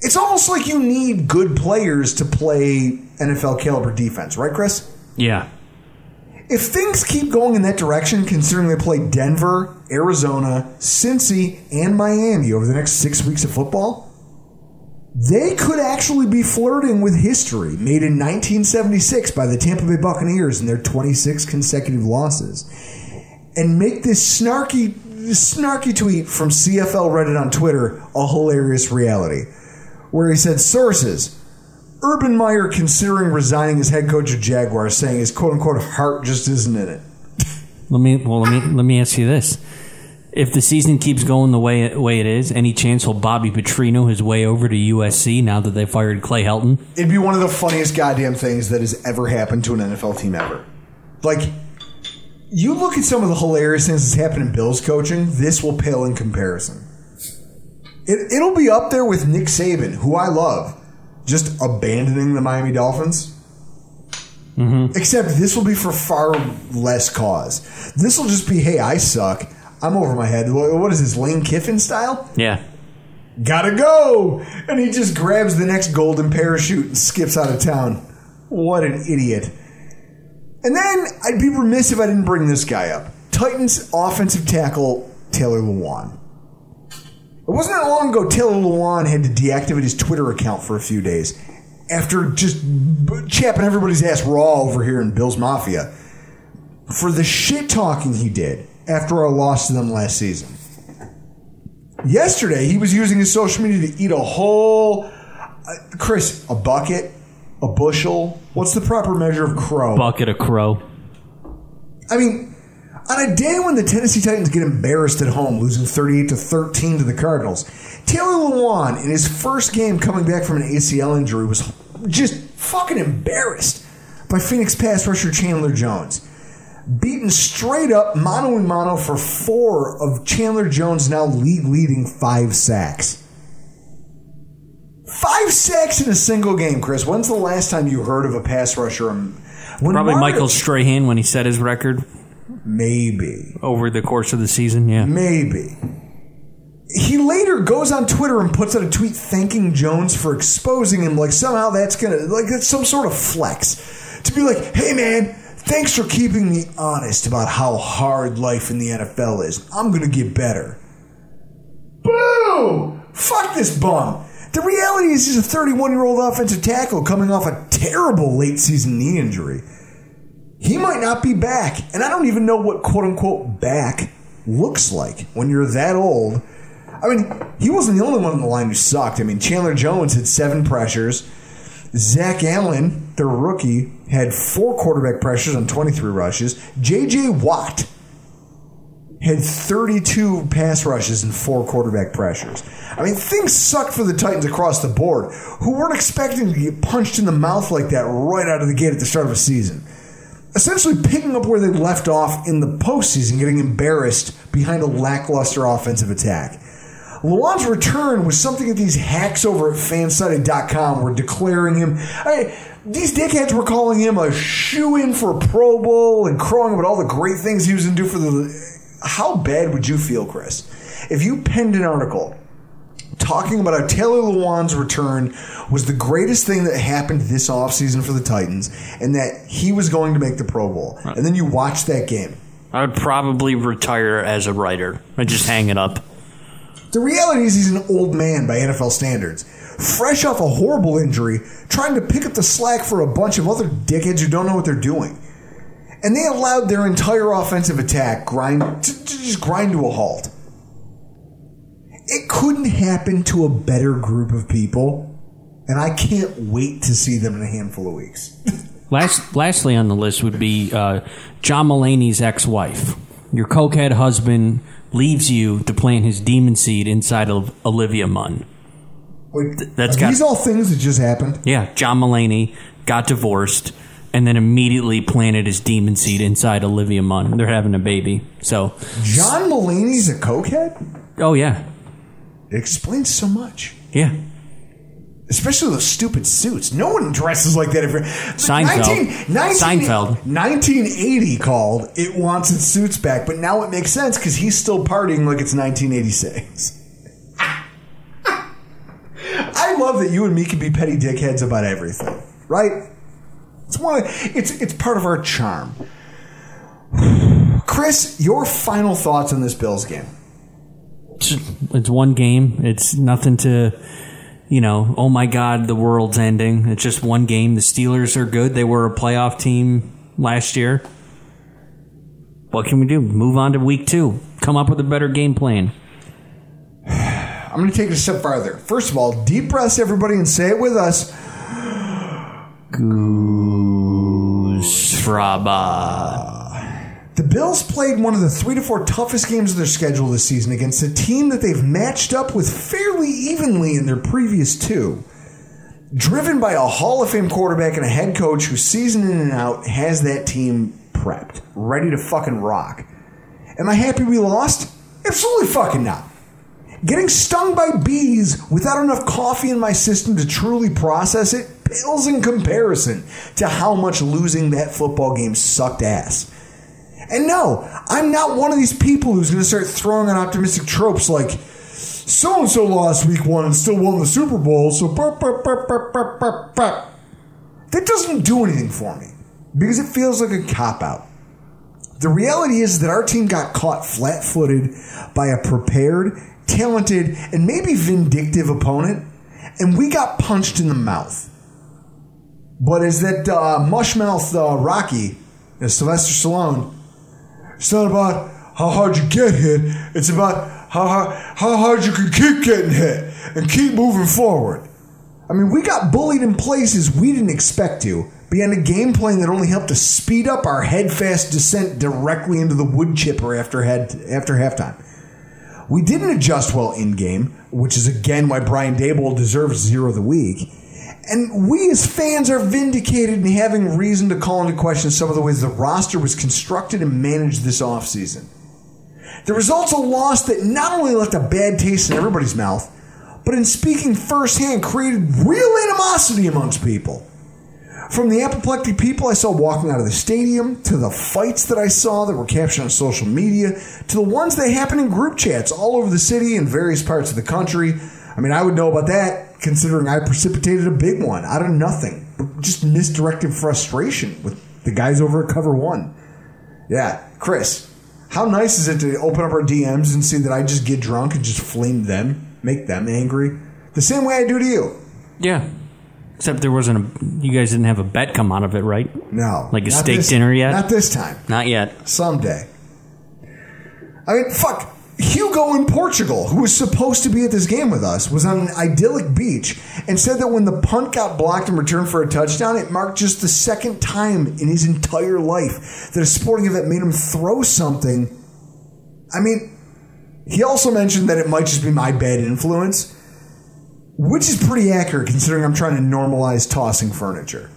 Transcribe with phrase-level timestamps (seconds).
[0.01, 4.95] It's almost like you need good players to play NFL caliber defense, right, Chris?
[5.17, 5.49] Yeah.
[6.51, 12.55] If things keep going in that direction, considering they play Denver, Arizona, Cincy, and Miami
[12.55, 14.11] over the next six weeks of football,
[15.15, 20.61] they could actually be flirting with history made in 1976 by the Tampa Bay Buccaneers
[20.61, 22.65] in their 26 consecutive losses.
[23.55, 24.91] And make this snarky,
[25.31, 29.43] snarky tweet from CFL Reddit on Twitter a hilarious reality,
[30.13, 31.38] where he said, Sources.
[32.03, 36.49] Urban Meyer considering resigning as head coach of Jaguars, saying his quote unquote heart just
[36.49, 37.01] isn't in it.
[37.91, 39.59] Let me well let me let me ask you this:
[40.33, 44.09] If the season keeps going the way way it is, any chance will Bobby Petrino
[44.09, 46.79] his way over to USC now that they fired Clay Helton?
[46.97, 50.19] It'd be one of the funniest goddamn things that has ever happened to an NFL
[50.19, 50.65] team ever.
[51.23, 51.51] Like,
[52.51, 55.77] you look at some of the hilarious things that's happened in Bills coaching, this will
[55.77, 56.85] pale in comparison.
[58.07, 60.81] It, it'll be up there with Nick Saban, who I love,
[61.29, 63.35] just abandoning the Miami Dolphins.
[64.57, 64.97] Mm-hmm.
[64.97, 66.35] Except this will be for far
[66.73, 67.93] less cause.
[67.95, 69.45] This will just be, hey, I suck.
[69.81, 70.53] I'm over my head.
[70.53, 72.29] What what is this, Lane Kiffin style?
[72.37, 72.65] Yeah.
[73.41, 74.41] Gotta go!
[74.69, 77.97] And he just grabs the next golden parachute and skips out of town.
[78.49, 79.49] What an idiot.
[80.65, 83.13] And then I'd be remiss if I didn't bring this guy up.
[83.31, 86.19] Titans offensive tackle Taylor Lewan.
[87.49, 90.81] It wasn't that long ago Taylor Lewan had to deactivate his Twitter account for a
[90.81, 91.41] few days
[91.91, 95.95] after just b- chapping everybody's ass raw over here in Bill's Mafia
[96.93, 100.55] for the shit talking he did after our loss to them last season.
[102.07, 107.11] Yesterday, he was using his social media to eat a whole, uh, Chris, a bucket,
[107.63, 108.41] a bushel.
[108.53, 109.97] What's the proper measure of crow?
[109.97, 110.83] Bucket of crow.
[112.11, 112.55] I mean,
[113.09, 116.99] on a day when the Tennessee Titans get embarrassed at home, losing 38 to 13
[116.99, 117.65] to the Cardinals,
[118.07, 121.73] Taylor Lewan, in his first game coming back from an ACL injury, was
[122.07, 123.85] just fucking embarrassed
[124.29, 126.27] by Phoenix pass rusher Chandler Jones.
[127.01, 132.55] Beaten straight up mano and mano for four of Chandler Jones' now league leading five
[132.55, 133.23] sacks.
[135.07, 137.07] Five sacks in a single game, Chris.
[137.07, 139.11] When's the last time you heard of a pass rusher?
[139.11, 142.05] When Probably Marcus- Michael Strahan when he set his record
[142.65, 143.57] Maybe.
[143.63, 144.89] over the course of the season.
[144.89, 145.05] Yeah.
[145.05, 145.77] Maybe.
[146.91, 151.17] He later goes on Twitter and puts out a tweet thanking Jones for exposing him.
[151.17, 155.35] Like somehow that's gonna like that's some sort of flex to be like, hey man,
[155.35, 159.69] thanks for keeping me honest about how hard life in the NFL is.
[159.73, 160.79] I'm gonna get better.
[162.03, 163.01] Boo!
[163.13, 164.25] Fuck this bum.
[164.53, 168.59] The reality is he's a 31 year old offensive tackle coming off a terrible late
[168.59, 169.61] season knee injury.
[170.61, 174.11] He might not be back, and I don't even know what quote unquote back
[174.47, 176.43] looks like when you're that old.
[177.03, 179.21] I mean, he wasn't the only one on the line who sucked.
[179.21, 181.29] I mean, Chandler Jones had seven pressures.
[181.97, 186.63] Zach Allen, the rookie, had four quarterback pressures on 23 rushes.
[186.81, 187.31] J.J.
[187.31, 187.87] Watt
[189.23, 192.63] had 32 pass rushes and four quarterback pressures.
[192.97, 196.83] I mean, things sucked for the Titans across the board, who weren't expecting to get
[196.83, 199.33] punched in the mouth like that right out of the gate at the start of
[199.33, 199.83] a season.
[200.55, 205.65] Essentially picking up where they left off in the postseason, getting embarrassed behind a lackluster
[205.67, 206.61] offensive attack.
[207.23, 211.97] Lewan's return was something that these hacks over at fansided.com were declaring him.
[211.99, 216.75] I, these dickheads were calling him a shoe in for a Pro Bowl and crowing
[216.75, 218.79] about all the great things he was going to do for the.
[219.03, 220.69] How bad would you feel, Chris,
[221.11, 222.37] if you penned an article
[223.19, 225.35] talking about how Taylor Lewan's return
[225.71, 229.89] was the greatest thing that happened this offseason for the Titans and that he was
[229.89, 230.99] going to make the Pro Bowl?
[231.05, 232.37] And then you watch that game.
[232.73, 235.01] I would probably retire as a writer.
[235.17, 236.05] I'd just hang it up.
[236.93, 239.45] The reality is he's an old man by NFL standards.
[239.99, 243.47] Fresh off a horrible injury, trying to pick up the slack for a bunch of
[243.49, 245.19] other dickheads who don't know what they're doing.
[246.03, 250.31] And they allowed their entire offensive attack grind to, to just grind to a halt.
[252.09, 255.15] It couldn't happen to a better group of people,
[255.69, 258.35] and I can't wait to see them in a handful of weeks.
[258.91, 261.01] Last, lastly on the list would be uh,
[261.43, 262.95] John Mulaney's ex-wife.
[263.33, 264.61] Your cokehead husband
[264.93, 268.47] leaves you to plant his demon seed inside of Olivia Munn.
[269.33, 271.41] Wait, That's got- these all things that just happened?
[271.45, 272.57] Yeah, John Mulaney
[272.87, 273.75] got divorced
[274.15, 277.37] and then immediately planted his demon seed inside Olivia Munn.
[277.37, 278.23] They're having a baby.
[278.41, 281.03] So, John Mulaney's a cokehead?
[281.19, 281.63] oh yeah,
[282.51, 283.75] It explains so much.
[283.93, 284.13] yeah.
[285.31, 286.73] Especially those stupid suits.
[286.73, 287.85] No one dresses like that.
[287.85, 289.27] If you're, Seinfeld.
[289.29, 290.25] Seinfeld.
[290.27, 294.87] 1980 called It Wants Its Suits Back, but now it makes sense because he's still
[294.87, 296.83] partying like it's 1986.
[298.25, 302.91] I love that you and me can be petty dickheads about everything, right?
[303.67, 304.03] It's one.
[304.05, 305.75] Of, it's it's part of our charm.
[307.67, 310.07] Chris, your final thoughts on this Bills game?
[311.33, 312.65] It's, it's one game.
[312.65, 313.73] It's nothing to,
[314.49, 316.69] you know, oh my God, the world's ending.
[316.69, 317.55] It's just one game.
[317.55, 318.55] The Steelers are good.
[318.55, 320.83] They were a playoff team last year.
[322.51, 323.01] What can we do?
[323.01, 324.21] Move on to week two.
[324.41, 325.73] Come up with a better game plan.
[326.87, 328.57] I'm going to take it a step farther.
[328.57, 331.11] First of all, deep breaths, everybody, and say it with us.
[332.73, 333.69] Goose
[335.03, 336.28] Fraba.
[337.19, 340.25] The Bills played one of the three to four toughest games of their schedule this
[340.25, 345.03] season against a team that they've matched up with fairly evenly in their previous two.
[345.93, 349.33] Driven by a Hall of Fame quarterback and a head coach who season in and
[349.33, 352.87] out has that team prepped, ready to fucking rock.
[353.59, 354.73] Am I happy we lost?
[355.05, 356.05] Absolutely fucking not.
[356.87, 362.07] Getting stung by bees without enough coffee in my system to truly process it pales
[362.07, 363.03] in comparison
[363.35, 366.33] to how much losing that football game sucked ass.
[367.11, 370.67] And no, I'm not one of these people who's going to start throwing on optimistic
[370.67, 374.89] tropes like so and so lost week one and still won the Super Bowl, so
[374.89, 376.87] burp, burp, burp, burp, burp, burp, burp.
[377.71, 379.09] that doesn't do anything for me
[379.57, 381.07] because it feels like a cop out.
[382.01, 384.71] The reality is that our team got caught flat footed
[385.15, 389.05] by a prepared, talented, and maybe vindictive opponent,
[389.59, 391.29] and we got punched in the mouth.
[392.61, 395.17] But as that uh, mushmouth uh, Rocky,
[395.61, 396.78] as Sylvester Stallone,
[397.59, 399.61] it's not about how hard you get hit,
[399.95, 404.69] it's about how hard, how hard you can keep getting hit and keep moving forward.
[405.29, 409.21] I mean, we got bullied in places we didn't expect to, behind a game plan
[409.21, 413.63] that only helped to speed up our headfast descent directly into the wood chipper after
[413.63, 414.83] head after halftime.
[415.69, 419.97] We didn't adjust well in game, which is again why Brian Daboll deserves zero of
[419.97, 420.49] the week.
[421.11, 425.15] And we as fans are vindicated in having reason to call into question some of
[425.15, 428.27] the ways the roster was constructed and managed this offseason.
[429.25, 432.71] The result's a loss that not only left a bad taste in everybody's mouth,
[433.25, 437.07] but in speaking firsthand created real animosity amongst people.
[437.91, 441.57] From the apoplectic people I saw walking out of the stadium, to the fights that
[441.57, 445.17] I saw that were captured on social media, to the ones that happened in group
[445.17, 447.75] chats all over the city and various parts of the country.
[448.15, 451.51] I mean, I would know about that considering I precipitated a big one out of
[451.51, 452.07] nothing.
[452.41, 455.95] Just misdirected frustration with the guys over at Cover One.
[456.69, 457.73] Yeah, Chris,
[458.11, 460.81] how nice is it to open up our DMs and see that I just get
[460.81, 463.39] drunk and just flame them, make them angry?
[463.75, 464.77] The same way I do to you.
[465.21, 465.49] Yeah.
[466.17, 467.25] Except there wasn't a.
[467.25, 468.91] You guys didn't have a bet come out of it, right?
[469.13, 469.49] No.
[469.53, 470.51] Like a steak this- dinner yet?
[470.51, 471.17] Not this time.
[471.29, 471.89] Not yet.
[471.89, 472.49] Someday.
[474.07, 474.75] I mean, fuck.
[474.99, 478.41] Hugo in Portugal, who was supposed to be at this game with us, was on
[478.41, 482.09] an idyllic beach and said that when the punt got blocked and returned for a
[482.09, 486.67] touchdown, it marked just the second time in his entire life that a sporting event
[486.67, 488.09] made him throw something.
[489.15, 489.57] I mean,
[490.27, 492.93] he also mentioned that it might just be my bad influence,
[493.97, 497.51] which is pretty accurate considering I'm trying to normalize tossing furniture.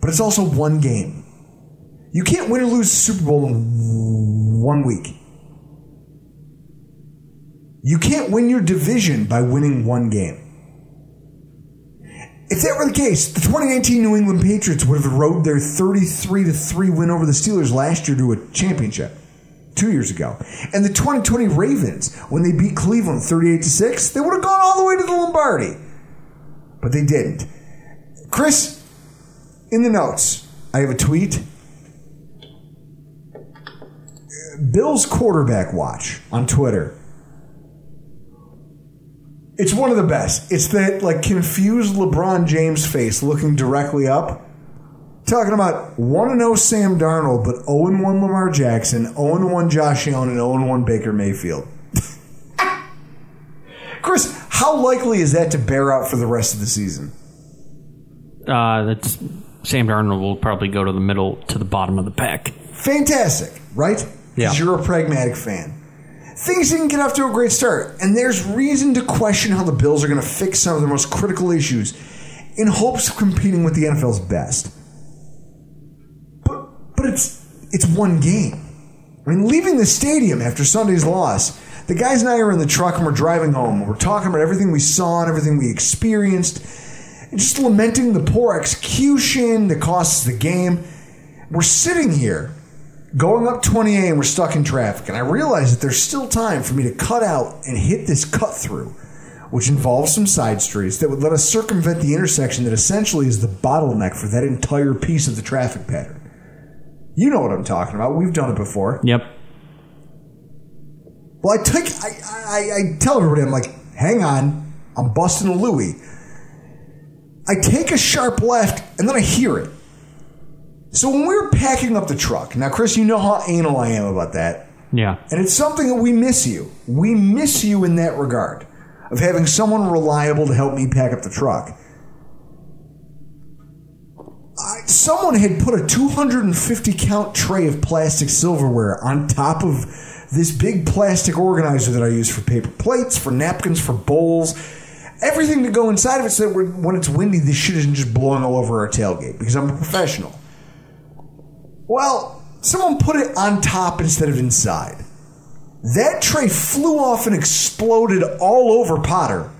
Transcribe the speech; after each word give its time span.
But 0.00 0.08
it's 0.08 0.20
also 0.20 0.44
one 0.44 0.80
game. 0.80 1.24
You 2.12 2.22
can't 2.22 2.48
win 2.48 2.62
or 2.62 2.66
lose 2.66 2.92
Super 2.92 3.24
Bowl 3.24 3.46
in 3.46 4.62
one 4.62 4.86
week. 4.86 5.16
You 7.82 7.98
can't 7.98 8.30
win 8.30 8.48
your 8.48 8.60
division 8.60 9.24
by 9.24 9.42
winning 9.42 9.84
one 9.84 10.08
game. 10.08 10.38
If 12.48 12.62
that 12.62 12.76
were 12.78 12.86
the 12.86 12.92
case, 12.92 13.32
the 13.32 13.40
2019 13.40 14.02
New 14.02 14.14
England 14.14 14.42
Patriots 14.42 14.84
would 14.84 15.02
have 15.02 15.12
rode 15.12 15.44
their 15.44 15.58
33 15.58 16.44
to 16.44 16.52
3 16.52 16.90
win 16.90 17.10
over 17.10 17.26
the 17.26 17.32
Steelers 17.32 17.72
last 17.72 18.06
year 18.06 18.16
to 18.16 18.32
a 18.32 18.46
championship. 18.52 19.16
Two 19.74 19.90
years 19.90 20.10
ago. 20.10 20.36
And 20.74 20.84
the 20.84 20.90
2020 20.90 21.48
Ravens, 21.48 22.14
when 22.28 22.42
they 22.42 22.52
beat 22.52 22.76
Cleveland 22.76 23.22
38 23.22 23.62
to 23.62 23.70
6, 23.70 24.10
they 24.10 24.20
would 24.20 24.34
have 24.34 24.42
gone 24.42 24.60
all 24.62 24.78
the 24.78 24.84
way 24.84 24.96
to 24.98 25.02
the 25.02 25.12
Lombardi. 25.12 25.76
But 26.82 26.92
they 26.92 27.04
didn't. 27.04 27.46
Chris, 28.30 28.84
in 29.70 29.82
the 29.82 29.90
notes, 29.90 30.46
I 30.74 30.80
have 30.80 30.90
a 30.90 30.94
tweet. 30.94 31.40
Bill's 34.70 35.06
quarterback 35.06 35.72
watch 35.72 36.20
on 36.30 36.46
Twitter. 36.46 36.98
It's 39.58 39.74
one 39.74 39.90
of 39.90 39.96
the 39.96 40.02
best. 40.02 40.50
It's 40.50 40.68
that 40.68 41.02
like 41.02 41.22
confused 41.22 41.94
LeBron 41.94 42.46
James 42.46 42.86
face 42.86 43.22
looking 43.22 43.54
directly 43.54 44.08
up. 44.08 44.42
Talking 45.26 45.52
about 45.52 45.98
1 45.98 46.38
0 46.38 46.54
Sam 46.56 46.98
Darnold, 46.98 47.44
but 47.44 47.64
0 47.64 48.02
1 48.02 48.02
Lamar 48.02 48.50
Jackson, 48.50 49.06
0 49.14 49.52
1 49.52 49.70
Josh 49.70 50.08
Allen, 50.08 50.30
and 50.30 50.38
0 50.38 50.66
1 50.66 50.84
Baker 50.84 51.12
Mayfield. 51.12 51.68
Chris, 54.02 54.36
how 54.48 54.76
likely 54.76 55.20
is 55.20 55.32
that 55.32 55.52
to 55.52 55.58
bear 55.58 55.92
out 55.92 56.10
for 56.10 56.16
the 56.16 56.26
rest 56.26 56.54
of 56.54 56.60
the 56.60 56.66
season? 56.66 57.12
Uh, 58.48 58.84
that's 58.84 59.18
Sam 59.62 59.86
Darnold 59.86 60.20
will 60.20 60.36
probably 60.36 60.68
go 60.68 60.82
to 60.82 60.92
the 60.92 61.00
middle 61.00 61.36
to 61.44 61.58
the 61.58 61.64
bottom 61.64 61.98
of 61.98 62.04
the 62.04 62.10
pack. 62.10 62.48
Fantastic, 62.72 63.62
right? 63.74 64.04
Yeah. 64.34 64.52
You're 64.54 64.80
a 64.80 64.82
pragmatic 64.82 65.36
fan. 65.36 65.81
Things 66.42 66.70
didn't 66.70 66.88
get 66.88 66.98
off 66.98 67.14
to 67.14 67.26
a 67.28 67.30
great 67.30 67.52
start, 67.52 67.98
and 68.00 68.16
there's 68.16 68.44
reason 68.44 68.94
to 68.94 69.02
question 69.04 69.52
how 69.52 69.62
the 69.62 69.70
Bills 69.70 70.02
are 70.02 70.08
going 70.08 70.20
to 70.20 70.26
fix 70.26 70.58
some 70.58 70.74
of 70.74 70.80
their 70.80 70.90
most 70.90 71.08
critical 71.08 71.52
issues 71.52 71.94
in 72.56 72.66
hopes 72.66 73.08
of 73.08 73.16
competing 73.16 73.62
with 73.62 73.76
the 73.76 73.84
NFL's 73.84 74.18
best. 74.18 74.74
But 76.44 76.96
but 76.96 77.06
it's 77.06 77.46
it's 77.70 77.86
one 77.86 78.18
game. 78.18 78.54
I 79.24 79.30
mean, 79.30 79.46
leaving 79.46 79.76
the 79.76 79.86
stadium 79.86 80.42
after 80.42 80.64
Sunday's 80.64 81.04
loss, 81.04 81.56
the 81.86 81.94
guys 81.94 82.22
and 82.22 82.28
I 82.28 82.38
are 82.38 82.50
in 82.50 82.58
the 82.58 82.66
truck 82.66 82.96
and 82.96 83.06
we're 83.06 83.12
driving 83.12 83.52
home. 83.52 83.86
We're 83.86 83.94
talking 83.94 84.28
about 84.28 84.40
everything 84.40 84.72
we 84.72 84.80
saw 84.80 85.20
and 85.20 85.28
everything 85.28 85.58
we 85.58 85.70
experienced, 85.70 86.58
and 87.30 87.38
just 87.38 87.60
lamenting 87.60 88.14
the 88.14 88.32
poor 88.32 88.58
execution 88.58 89.68
that 89.68 89.80
costs 89.80 90.26
of 90.26 90.32
the 90.32 90.38
game. 90.38 90.82
We're 91.52 91.62
sitting 91.62 92.10
here 92.10 92.52
going 93.16 93.46
up 93.46 93.62
28 93.62 94.08
and 94.08 94.16
we're 94.16 94.24
stuck 94.24 94.56
in 94.56 94.64
traffic, 94.64 95.08
and 95.08 95.16
I 95.16 95.20
realize 95.20 95.74
that 95.74 95.80
there's 95.80 96.02
still 96.02 96.28
time 96.28 96.62
for 96.62 96.74
me 96.74 96.82
to 96.84 96.92
cut 96.92 97.22
out 97.22 97.66
and 97.66 97.76
hit 97.76 98.06
this 98.06 98.24
cut 98.24 98.54
through, 98.54 98.90
which 99.50 99.68
involves 99.68 100.14
some 100.14 100.26
side 100.26 100.62
streets 100.62 100.98
that 100.98 101.10
would 101.10 101.20
let 101.20 101.32
us 101.32 101.48
circumvent 101.48 102.00
the 102.00 102.14
intersection 102.14 102.64
that 102.64 102.72
essentially 102.72 103.26
is 103.26 103.40
the 103.40 103.48
bottleneck 103.48 104.14
for 104.16 104.28
that 104.28 104.44
entire 104.44 104.94
piece 104.94 105.28
of 105.28 105.36
the 105.36 105.42
traffic 105.42 105.86
pattern. 105.86 106.18
You 107.14 107.28
know 107.28 107.40
what 107.40 107.52
I'm 107.52 107.64
talking 107.64 107.94
about. 107.94 108.16
We've 108.16 108.32
done 108.32 108.50
it 108.50 108.56
before. 108.56 109.00
Yep. 109.04 109.20
Well, 111.42 111.58
I 111.58 111.62
take, 111.62 111.84
I, 112.02 112.08
I, 112.24 112.58
I 112.76 112.98
tell 112.98 113.18
everybody, 113.18 113.42
I'm 113.42 113.50
like, 113.50 113.94
hang 113.94 114.22
on, 114.22 114.72
I'm 114.96 115.12
busting 115.12 115.48
a 115.48 115.54
Louie. 115.54 115.94
I 117.48 117.54
take 117.60 117.90
a 117.90 117.98
sharp 117.98 118.40
left, 118.40 118.98
and 118.98 119.08
then 119.08 119.16
I 119.16 119.20
hear 119.20 119.58
it. 119.58 119.70
So 120.92 121.08
when 121.08 121.26
we 121.26 121.34
were 121.34 121.48
packing 121.50 121.96
up 121.96 122.06
the 122.06 122.14
truck, 122.14 122.54
now 122.54 122.68
Chris, 122.68 122.96
you 122.98 123.04
know 123.04 123.18
how 123.18 123.42
anal 123.48 123.78
I 123.78 123.88
am 123.88 124.04
about 124.04 124.34
that, 124.34 124.66
Yeah. 124.92 125.16
and 125.30 125.40
it's 125.40 125.54
something 125.54 125.88
that 125.88 125.94
we 125.94 126.12
miss 126.12 126.46
you. 126.46 126.70
We 126.86 127.14
miss 127.14 127.64
you 127.64 127.84
in 127.84 127.96
that 127.96 128.18
regard 128.18 128.66
of 129.10 129.18
having 129.18 129.46
someone 129.46 129.90
reliable 129.90 130.46
to 130.46 130.54
help 130.54 130.74
me 130.74 130.86
pack 130.88 131.12
up 131.14 131.22
the 131.22 131.30
truck. 131.30 131.72
I, 134.58 134.80
someone 134.86 135.34
had 135.34 135.60
put 135.60 135.80
a 135.80 135.86
250 135.86 136.92
count 136.92 137.34
tray 137.34 137.66
of 137.66 137.80
plastic 137.80 138.28
silverware 138.28 139.02
on 139.02 139.28
top 139.28 139.64
of 139.64 139.86
this 140.30 140.52
big 140.52 140.86
plastic 140.86 141.38
organizer 141.38 141.90
that 141.92 142.02
I 142.02 142.08
use 142.08 142.28
for 142.34 142.42
paper 142.42 142.68
plates, 142.68 143.16
for 143.18 143.30
napkins, 143.30 143.80
for 143.80 143.94
bowls, 143.94 144.54
everything 145.22 145.62
to 145.64 145.70
go 145.70 145.88
inside 145.88 146.20
of 146.20 146.26
it 146.26 146.30
so 146.30 146.48
that 146.50 146.54
when 146.76 146.96
it's 146.96 147.08
windy, 147.08 147.38
this 147.38 147.56
shit 147.56 147.76
isn't 147.76 147.94
just 147.94 148.12
blowing 148.12 148.42
all 148.44 148.56
over 148.56 148.80
our 148.80 148.88
tailgate 148.88 149.38
because 149.38 149.56
I'm 149.56 149.70
a 149.70 149.76
professional. 149.76 150.38
Well, 151.92 152.42
someone 152.62 152.96
put 152.96 153.16
it 153.16 153.36
on 153.36 153.60
top 153.60 154.00
instead 154.00 154.30
of 154.30 154.38
inside. 154.38 155.04
That 155.94 156.22
tray 156.22 156.48
flew 156.48 156.98
off 156.98 157.26
and 157.26 157.36
exploded 157.36 158.22
all 158.40 158.72
over 158.80 158.98
Potter. 158.98 159.50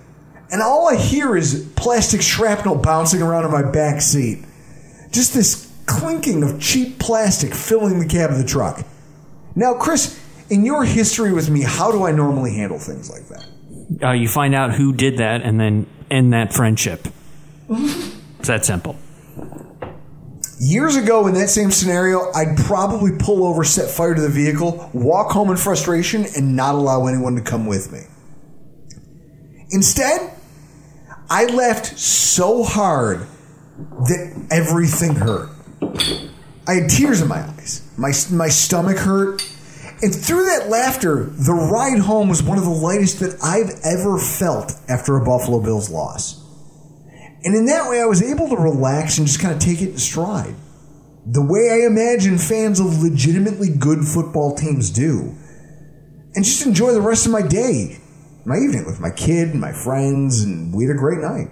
And 0.50 0.62
all 0.62 0.88
I 0.88 0.96
hear 0.96 1.36
is 1.36 1.70
plastic 1.76 2.22
shrapnel 2.22 2.76
bouncing 2.76 3.20
around 3.20 3.44
in 3.44 3.50
my 3.50 3.70
back 3.70 4.00
seat. 4.00 4.46
Just 5.10 5.34
this 5.34 5.70
clinking 5.84 6.42
of 6.42 6.58
cheap 6.58 6.98
plastic 6.98 7.52
filling 7.52 7.98
the 7.98 8.08
cab 8.08 8.30
of 8.30 8.38
the 8.38 8.46
truck. 8.46 8.82
Now, 9.54 9.74
Chris, 9.74 10.18
in 10.48 10.64
your 10.64 10.84
history 10.84 11.34
with 11.34 11.50
me, 11.50 11.60
how 11.60 11.92
do 11.92 12.02
I 12.06 12.12
normally 12.12 12.54
handle 12.54 12.78
things 12.78 13.10
like 13.10 13.28
that? 13.28 14.06
Uh, 14.08 14.12
you 14.12 14.26
find 14.26 14.54
out 14.54 14.72
who 14.72 14.94
did 14.94 15.18
that 15.18 15.42
and 15.42 15.60
then 15.60 15.86
end 16.10 16.32
that 16.32 16.54
friendship. 16.54 17.08
it's 17.68 18.48
that 18.48 18.64
simple. 18.64 18.96
Years 20.64 20.94
ago, 20.94 21.26
in 21.26 21.34
that 21.34 21.50
same 21.50 21.72
scenario, 21.72 22.30
I'd 22.36 22.56
probably 22.56 23.10
pull 23.18 23.44
over, 23.44 23.64
set 23.64 23.90
fire 23.90 24.14
to 24.14 24.20
the 24.20 24.28
vehicle, 24.28 24.88
walk 24.92 25.32
home 25.32 25.50
in 25.50 25.56
frustration, 25.56 26.24
and 26.36 26.54
not 26.54 26.76
allow 26.76 27.08
anyone 27.08 27.34
to 27.34 27.40
come 27.40 27.66
with 27.66 27.90
me. 27.90 28.02
Instead, 29.70 30.20
I 31.28 31.46
laughed 31.46 31.98
so 31.98 32.62
hard 32.62 33.26
that 34.06 34.46
everything 34.52 35.16
hurt. 35.16 35.50
I 36.68 36.74
had 36.74 36.88
tears 36.88 37.22
in 37.22 37.26
my 37.26 37.40
eyes. 37.40 37.82
My, 37.98 38.12
my 38.30 38.48
stomach 38.48 38.98
hurt. 38.98 39.42
And 40.00 40.14
through 40.14 40.44
that 40.44 40.68
laughter, 40.68 41.24
the 41.24 41.54
ride 41.54 41.98
home 41.98 42.28
was 42.28 42.40
one 42.40 42.58
of 42.58 42.62
the 42.62 42.70
lightest 42.70 43.18
that 43.18 43.36
I've 43.42 43.80
ever 43.82 44.16
felt 44.16 44.74
after 44.88 45.16
a 45.16 45.24
Buffalo 45.24 45.60
Bills 45.60 45.90
loss. 45.90 46.41
And 47.44 47.56
in 47.56 47.66
that 47.66 47.88
way, 47.88 48.00
I 48.00 48.04
was 48.04 48.22
able 48.22 48.48
to 48.48 48.56
relax 48.56 49.18
and 49.18 49.26
just 49.26 49.40
kind 49.40 49.54
of 49.54 49.60
take 49.60 49.82
it 49.82 49.90
in 49.90 49.98
stride. 49.98 50.54
The 51.26 51.44
way 51.44 51.70
I 51.70 51.86
imagine 51.86 52.38
fans 52.38 52.78
of 52.78 53.02
legitimately 53.02 53.70
good 53.70 54.04
football 54.04 54.54
teams 54.54 54.90
do. 54.90 55.34
And 56.34 56.44
just 56.44 56.64
enjoy 56.64 56.92
the 56.92 57.00
rest 57.00 57.26
of 57.26 57.32
my 57.32 57.42
day, 57.42 57.98
my 58.44 58.56
evening 58.56 58.86
with 58.86 59.00
my 59.00 59.10
kid 59.10 59.50
and 59.50 59.60
my 59.60 59.72
friends, 59.72 60.42
and 60.42 60.74
we 60.74 60.84
had 60.84 60.94
a 60.94 60.98
great 60.98 61.18
night. 61.18 61.48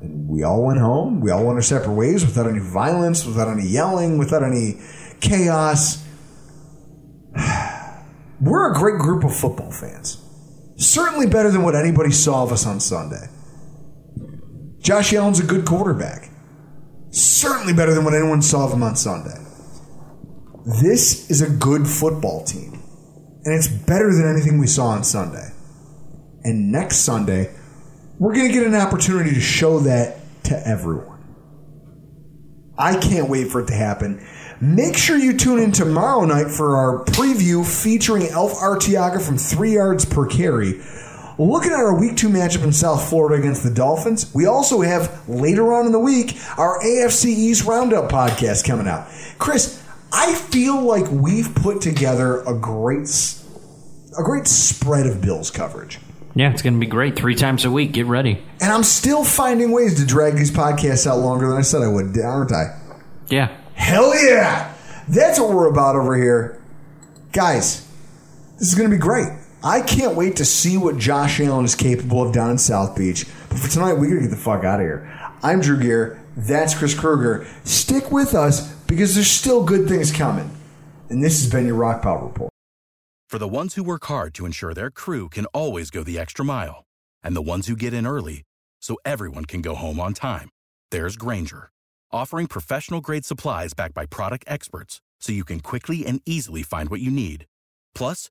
And 0.00 0.28
we 0.28 0.42
all 0.42 0.64
went 0.64 0.80
home. 0.80 1.20
We 1.20 1.30
all 1.30 1.44
went 1.44 1.56
our 1.56 1.62
separate 1.62 1.94
ways 1.94 2.24
without 2.24 2.46
any 2.46 2.58
violence, 2.58 3.24
without 3.24 3.48
any 3.48 3.66
yelling, 3.66 4.18
without 4.18 4.42
any 4.42 4.80
chaos. 5.20 6.04
We're 8.40 8.72
a 8.72 8.74
great 8.74 8.98
group 8.98 9.24
of 9.24 9.34
football 9.34 9.70
fans. 9.70 10.22
Certainly 10.76 11.28
better 11.28 11.50
than 11.50 11.62
what 11.62 11.74
anybody 11.74 12.10
saw 12.10 12.42
of 12.42 12.52
us 12.52 12.66
on 12.66 12.80
Sunday. 12.80 13.28
Josh 14.86 15.12
Allen's 15.14 15.40
a 15.40 15.42
good 15.42 15.64
quarterback. 15.64 16.30
Certainly 17.10 17.72
better 17.72 17.92
than 17.92 18.04
what 18.04 18.14
anyone 18.14 18.40
saw 18.40 18.66
of 18.66 18.72
him 18.72 18.84
on 18.84 18.94
Sunday. 18.94 19.36
This 20.80 21.28
is 21.28 21.42
a 21.42 21.50
good 21.50 21.88
football 21.88 22.44
team. 22.44 22.80
And 23.44 23.52
it's 23.52 23.66
better 23.66 24.14
than 24.14 24.28
anything 24.28 24.60
we 24.60 24.68
saw 24.68 24.90
on 24.90 25.02
Sunday. 25.02 25.50
And 26.44 26.70
next 26.70 26.98
Sunday, 26.98 27.52
we're 28.20 28.32
going 28.32 28.46
to 28.46 28.52
get 28.52 28.64
an 28.64 28.76
opportunity 28.76 29.34
to 29.34 29.40
show 29.40 29.80
that 29.80 30.18
to 30.44 30.68
everyone. 30.68 31.18
I 32.78 32.96
can't 32.96 33.28
wait 33.28 33.48
for 33.48 33.62
it 33.62 33.66
to 33.66 33.74
happen. 33.74 34.24
Make 34.60 34.96
sure 34.96 35.18
you 35.18 35.36
tune 35.36 35.58
in 35.58 35.72
tomorrow 35.72 36.24
night 36.26 36.48
for 36.48 36.76
our 36.76 37.04
preview 37.06 37.66
featuring 37.66 38.28
Elf 38.28 38.52
Artiaga 38.52 39.20
from 39.20 39.36
Three 39.36 39.74
Yards 39.74 40.04
Per 40.04 40.26
Carry. 40.26 40.80
Looking 41.38 41.72
at 41.72 41.78
our 41.78 41.98
week 41.98 42.16
two 42.16 42.30
matchup 42.30 42.64
in 42.64 42.72
South 42.72 43.10
Florida 43.10 43.38
against 43.42 43.62
the 43.62 43.70
Dolphins, 43.70 44.34
we 44.34 44.46
also 44.46 44.80
have 44.80 45.28
later 45.28 45.70
on 45.74 45.84
in 45.84 45.92
the 45.92 45.98
week 45.98 46.34
our 46.56 46.80
AFC 46.80 47.26
East 47.26 47.64
Roundup 47.64 48.10
podcast 48.10 48.66
coming 48.66 48.88
out. 48.88 49.06
Chris, 49.36 49.82
I 50.10 50.34
feel 50.34 50.80
like 50.80 51.10
we've 51.10 51.54
put 51.54 51.82
together 51.82 52.40
a 52.40 52.54
great, 52.54 53.08
a 54.18 54.22
great 54.22 54.46
spread 54.46 55.06
of 55.06 55.20
Bills 55.20 55.50
coverage. 55.50 55.98
Yeah, 56.34 56.50
it's 56.52 56.62
going 56.62 56.72
to 56.72 56.80
be 56.80 56.86
great. 56.86 57.16
Three 57.16 57.34
times 57.34 57.66
a 57.66 57.70
week. 57.70 57.92
Get 57.92 58.06
ready. 58.06 58.42
And 58.62 58.72
I'm 58.72 58.82
still 58.82 59.22
finding 59.22 59.72
ways 59.72 60.00
to 60.00 60.06
drag 60.06 60.36
these 60.36 60.50
podcasts 60.50 61.06
out 61.06 61.18
longer 61.18 61.48
than 61.48 61.58
I 61.58 61.62
said 61.62 61.82
I 61.82 61.88
would, 61.88 62.18
aren't 62.18 62.52
I? 62.52 62.78
Yeah. 63.28 63.54
Hell 63.74 64.14
yeah! 64.24 64.72
That's 65.06 65.38
what 65.38 65.50
we're 65.50 65.68
about 65.68 65.96
over 65.96 66.16
here. 66.16 66.62
Guys, 67.32 67.86
this 68.58 68.68
is 68.68 68.74
going 68.74 68.88
to 68.90 68.96
be 68.96 69.00
great. 69.00 69.28
I 69.64 69.80
can't 69.80 70.16
wait 70.16 70.36
to 70.36 70.44
see 70.44 70.76
what 70.76 70.98
Josh 70.98 71.40
Allen 71.40 71.64
is 71.64 71.74
capable 71.74 72.22
of 72.22 72.32
down 72.32 72.50
in 72.50 72.58
South 72.58 72.96
Beach. 72.96 73.26
But 73.48 73.58
for 73.58 73.70
tonight, 73.70 73.94
we 73.94 74.08
got 74.08 74.14
to 74.16 74.20
get 74.22 74.30
the 74.30 74.36
fuck 74.36 74.64
out 74.64 74.80
of 74.80 74.86
here. 74.86 75.10
I'm 75.42 75.60
Drew 75.60 75.80
Gear. 75.80 76.22
That's 76.36 76.74
Chris 76.74 76.94
Kruger. 76.94 77.46
Stick 77.64 78.12
with 78.12 78.34
us 78.34 78.72
because 78.86 79.14
there's 79.14 79.30
still 79.30 79.64
good 79.64 79.88
things 79.88 80.12
coming. 80.12 80.50
And 81.08 81.22
this 81.22 81.42
has 81.42 81.50
been 81.50 81.66
your 81.66 81.78
Rockpile 81.78 82.22
Report. 82.22 82.50
For 83.28 83.38
the 83.38 83.48
ones 83.48 83.74
who 83.74 83.82
work 83.82 84.04
hard 84.04 84.34
to 84.34 84.46
ensure 84.46 84.72
their 84.72 84.90
crew 84.90 85.28
can 85.28 85.46
always 85.46 85.90
go 85.90 86.04
the 86.04 86.18
extra 86.18 86.44
mile, 86.44 86.84
and 87.22 87.34
the 87.34 87.42
ones 87.42 87.66
who 87.66 87.74
get 87.76 87.92
in 87.92 88.06
early 88.06 88.42
so 88.80 88.96
everyone 89.04 89.46
can 89.46 89.62
go 89.62 89.74
home 89.74 89.98
on 89.98 90.14
time, 90.14 90.48
there's 90.90 91.16
Grainger, 91.16 91.70
offering 92.12 92.46
professional 92.46 93.00
grade 93.00 93.24
supplies 93.24 93.74
backed 93.74 93.94
by 93.94 94.06
product 94.06 94.44
experts 94.46 95.00
so 95.20 95.32
you 95.32 95.44
can 95.44 95.60
quickly 95.60 96.06
and 96.06 96.20
easily 96.24 96.62
find 96.62 96.88
what 96.88 97.00
you 97.00 97.10
need. 97.10 97.46
Plus, 97.94 98.30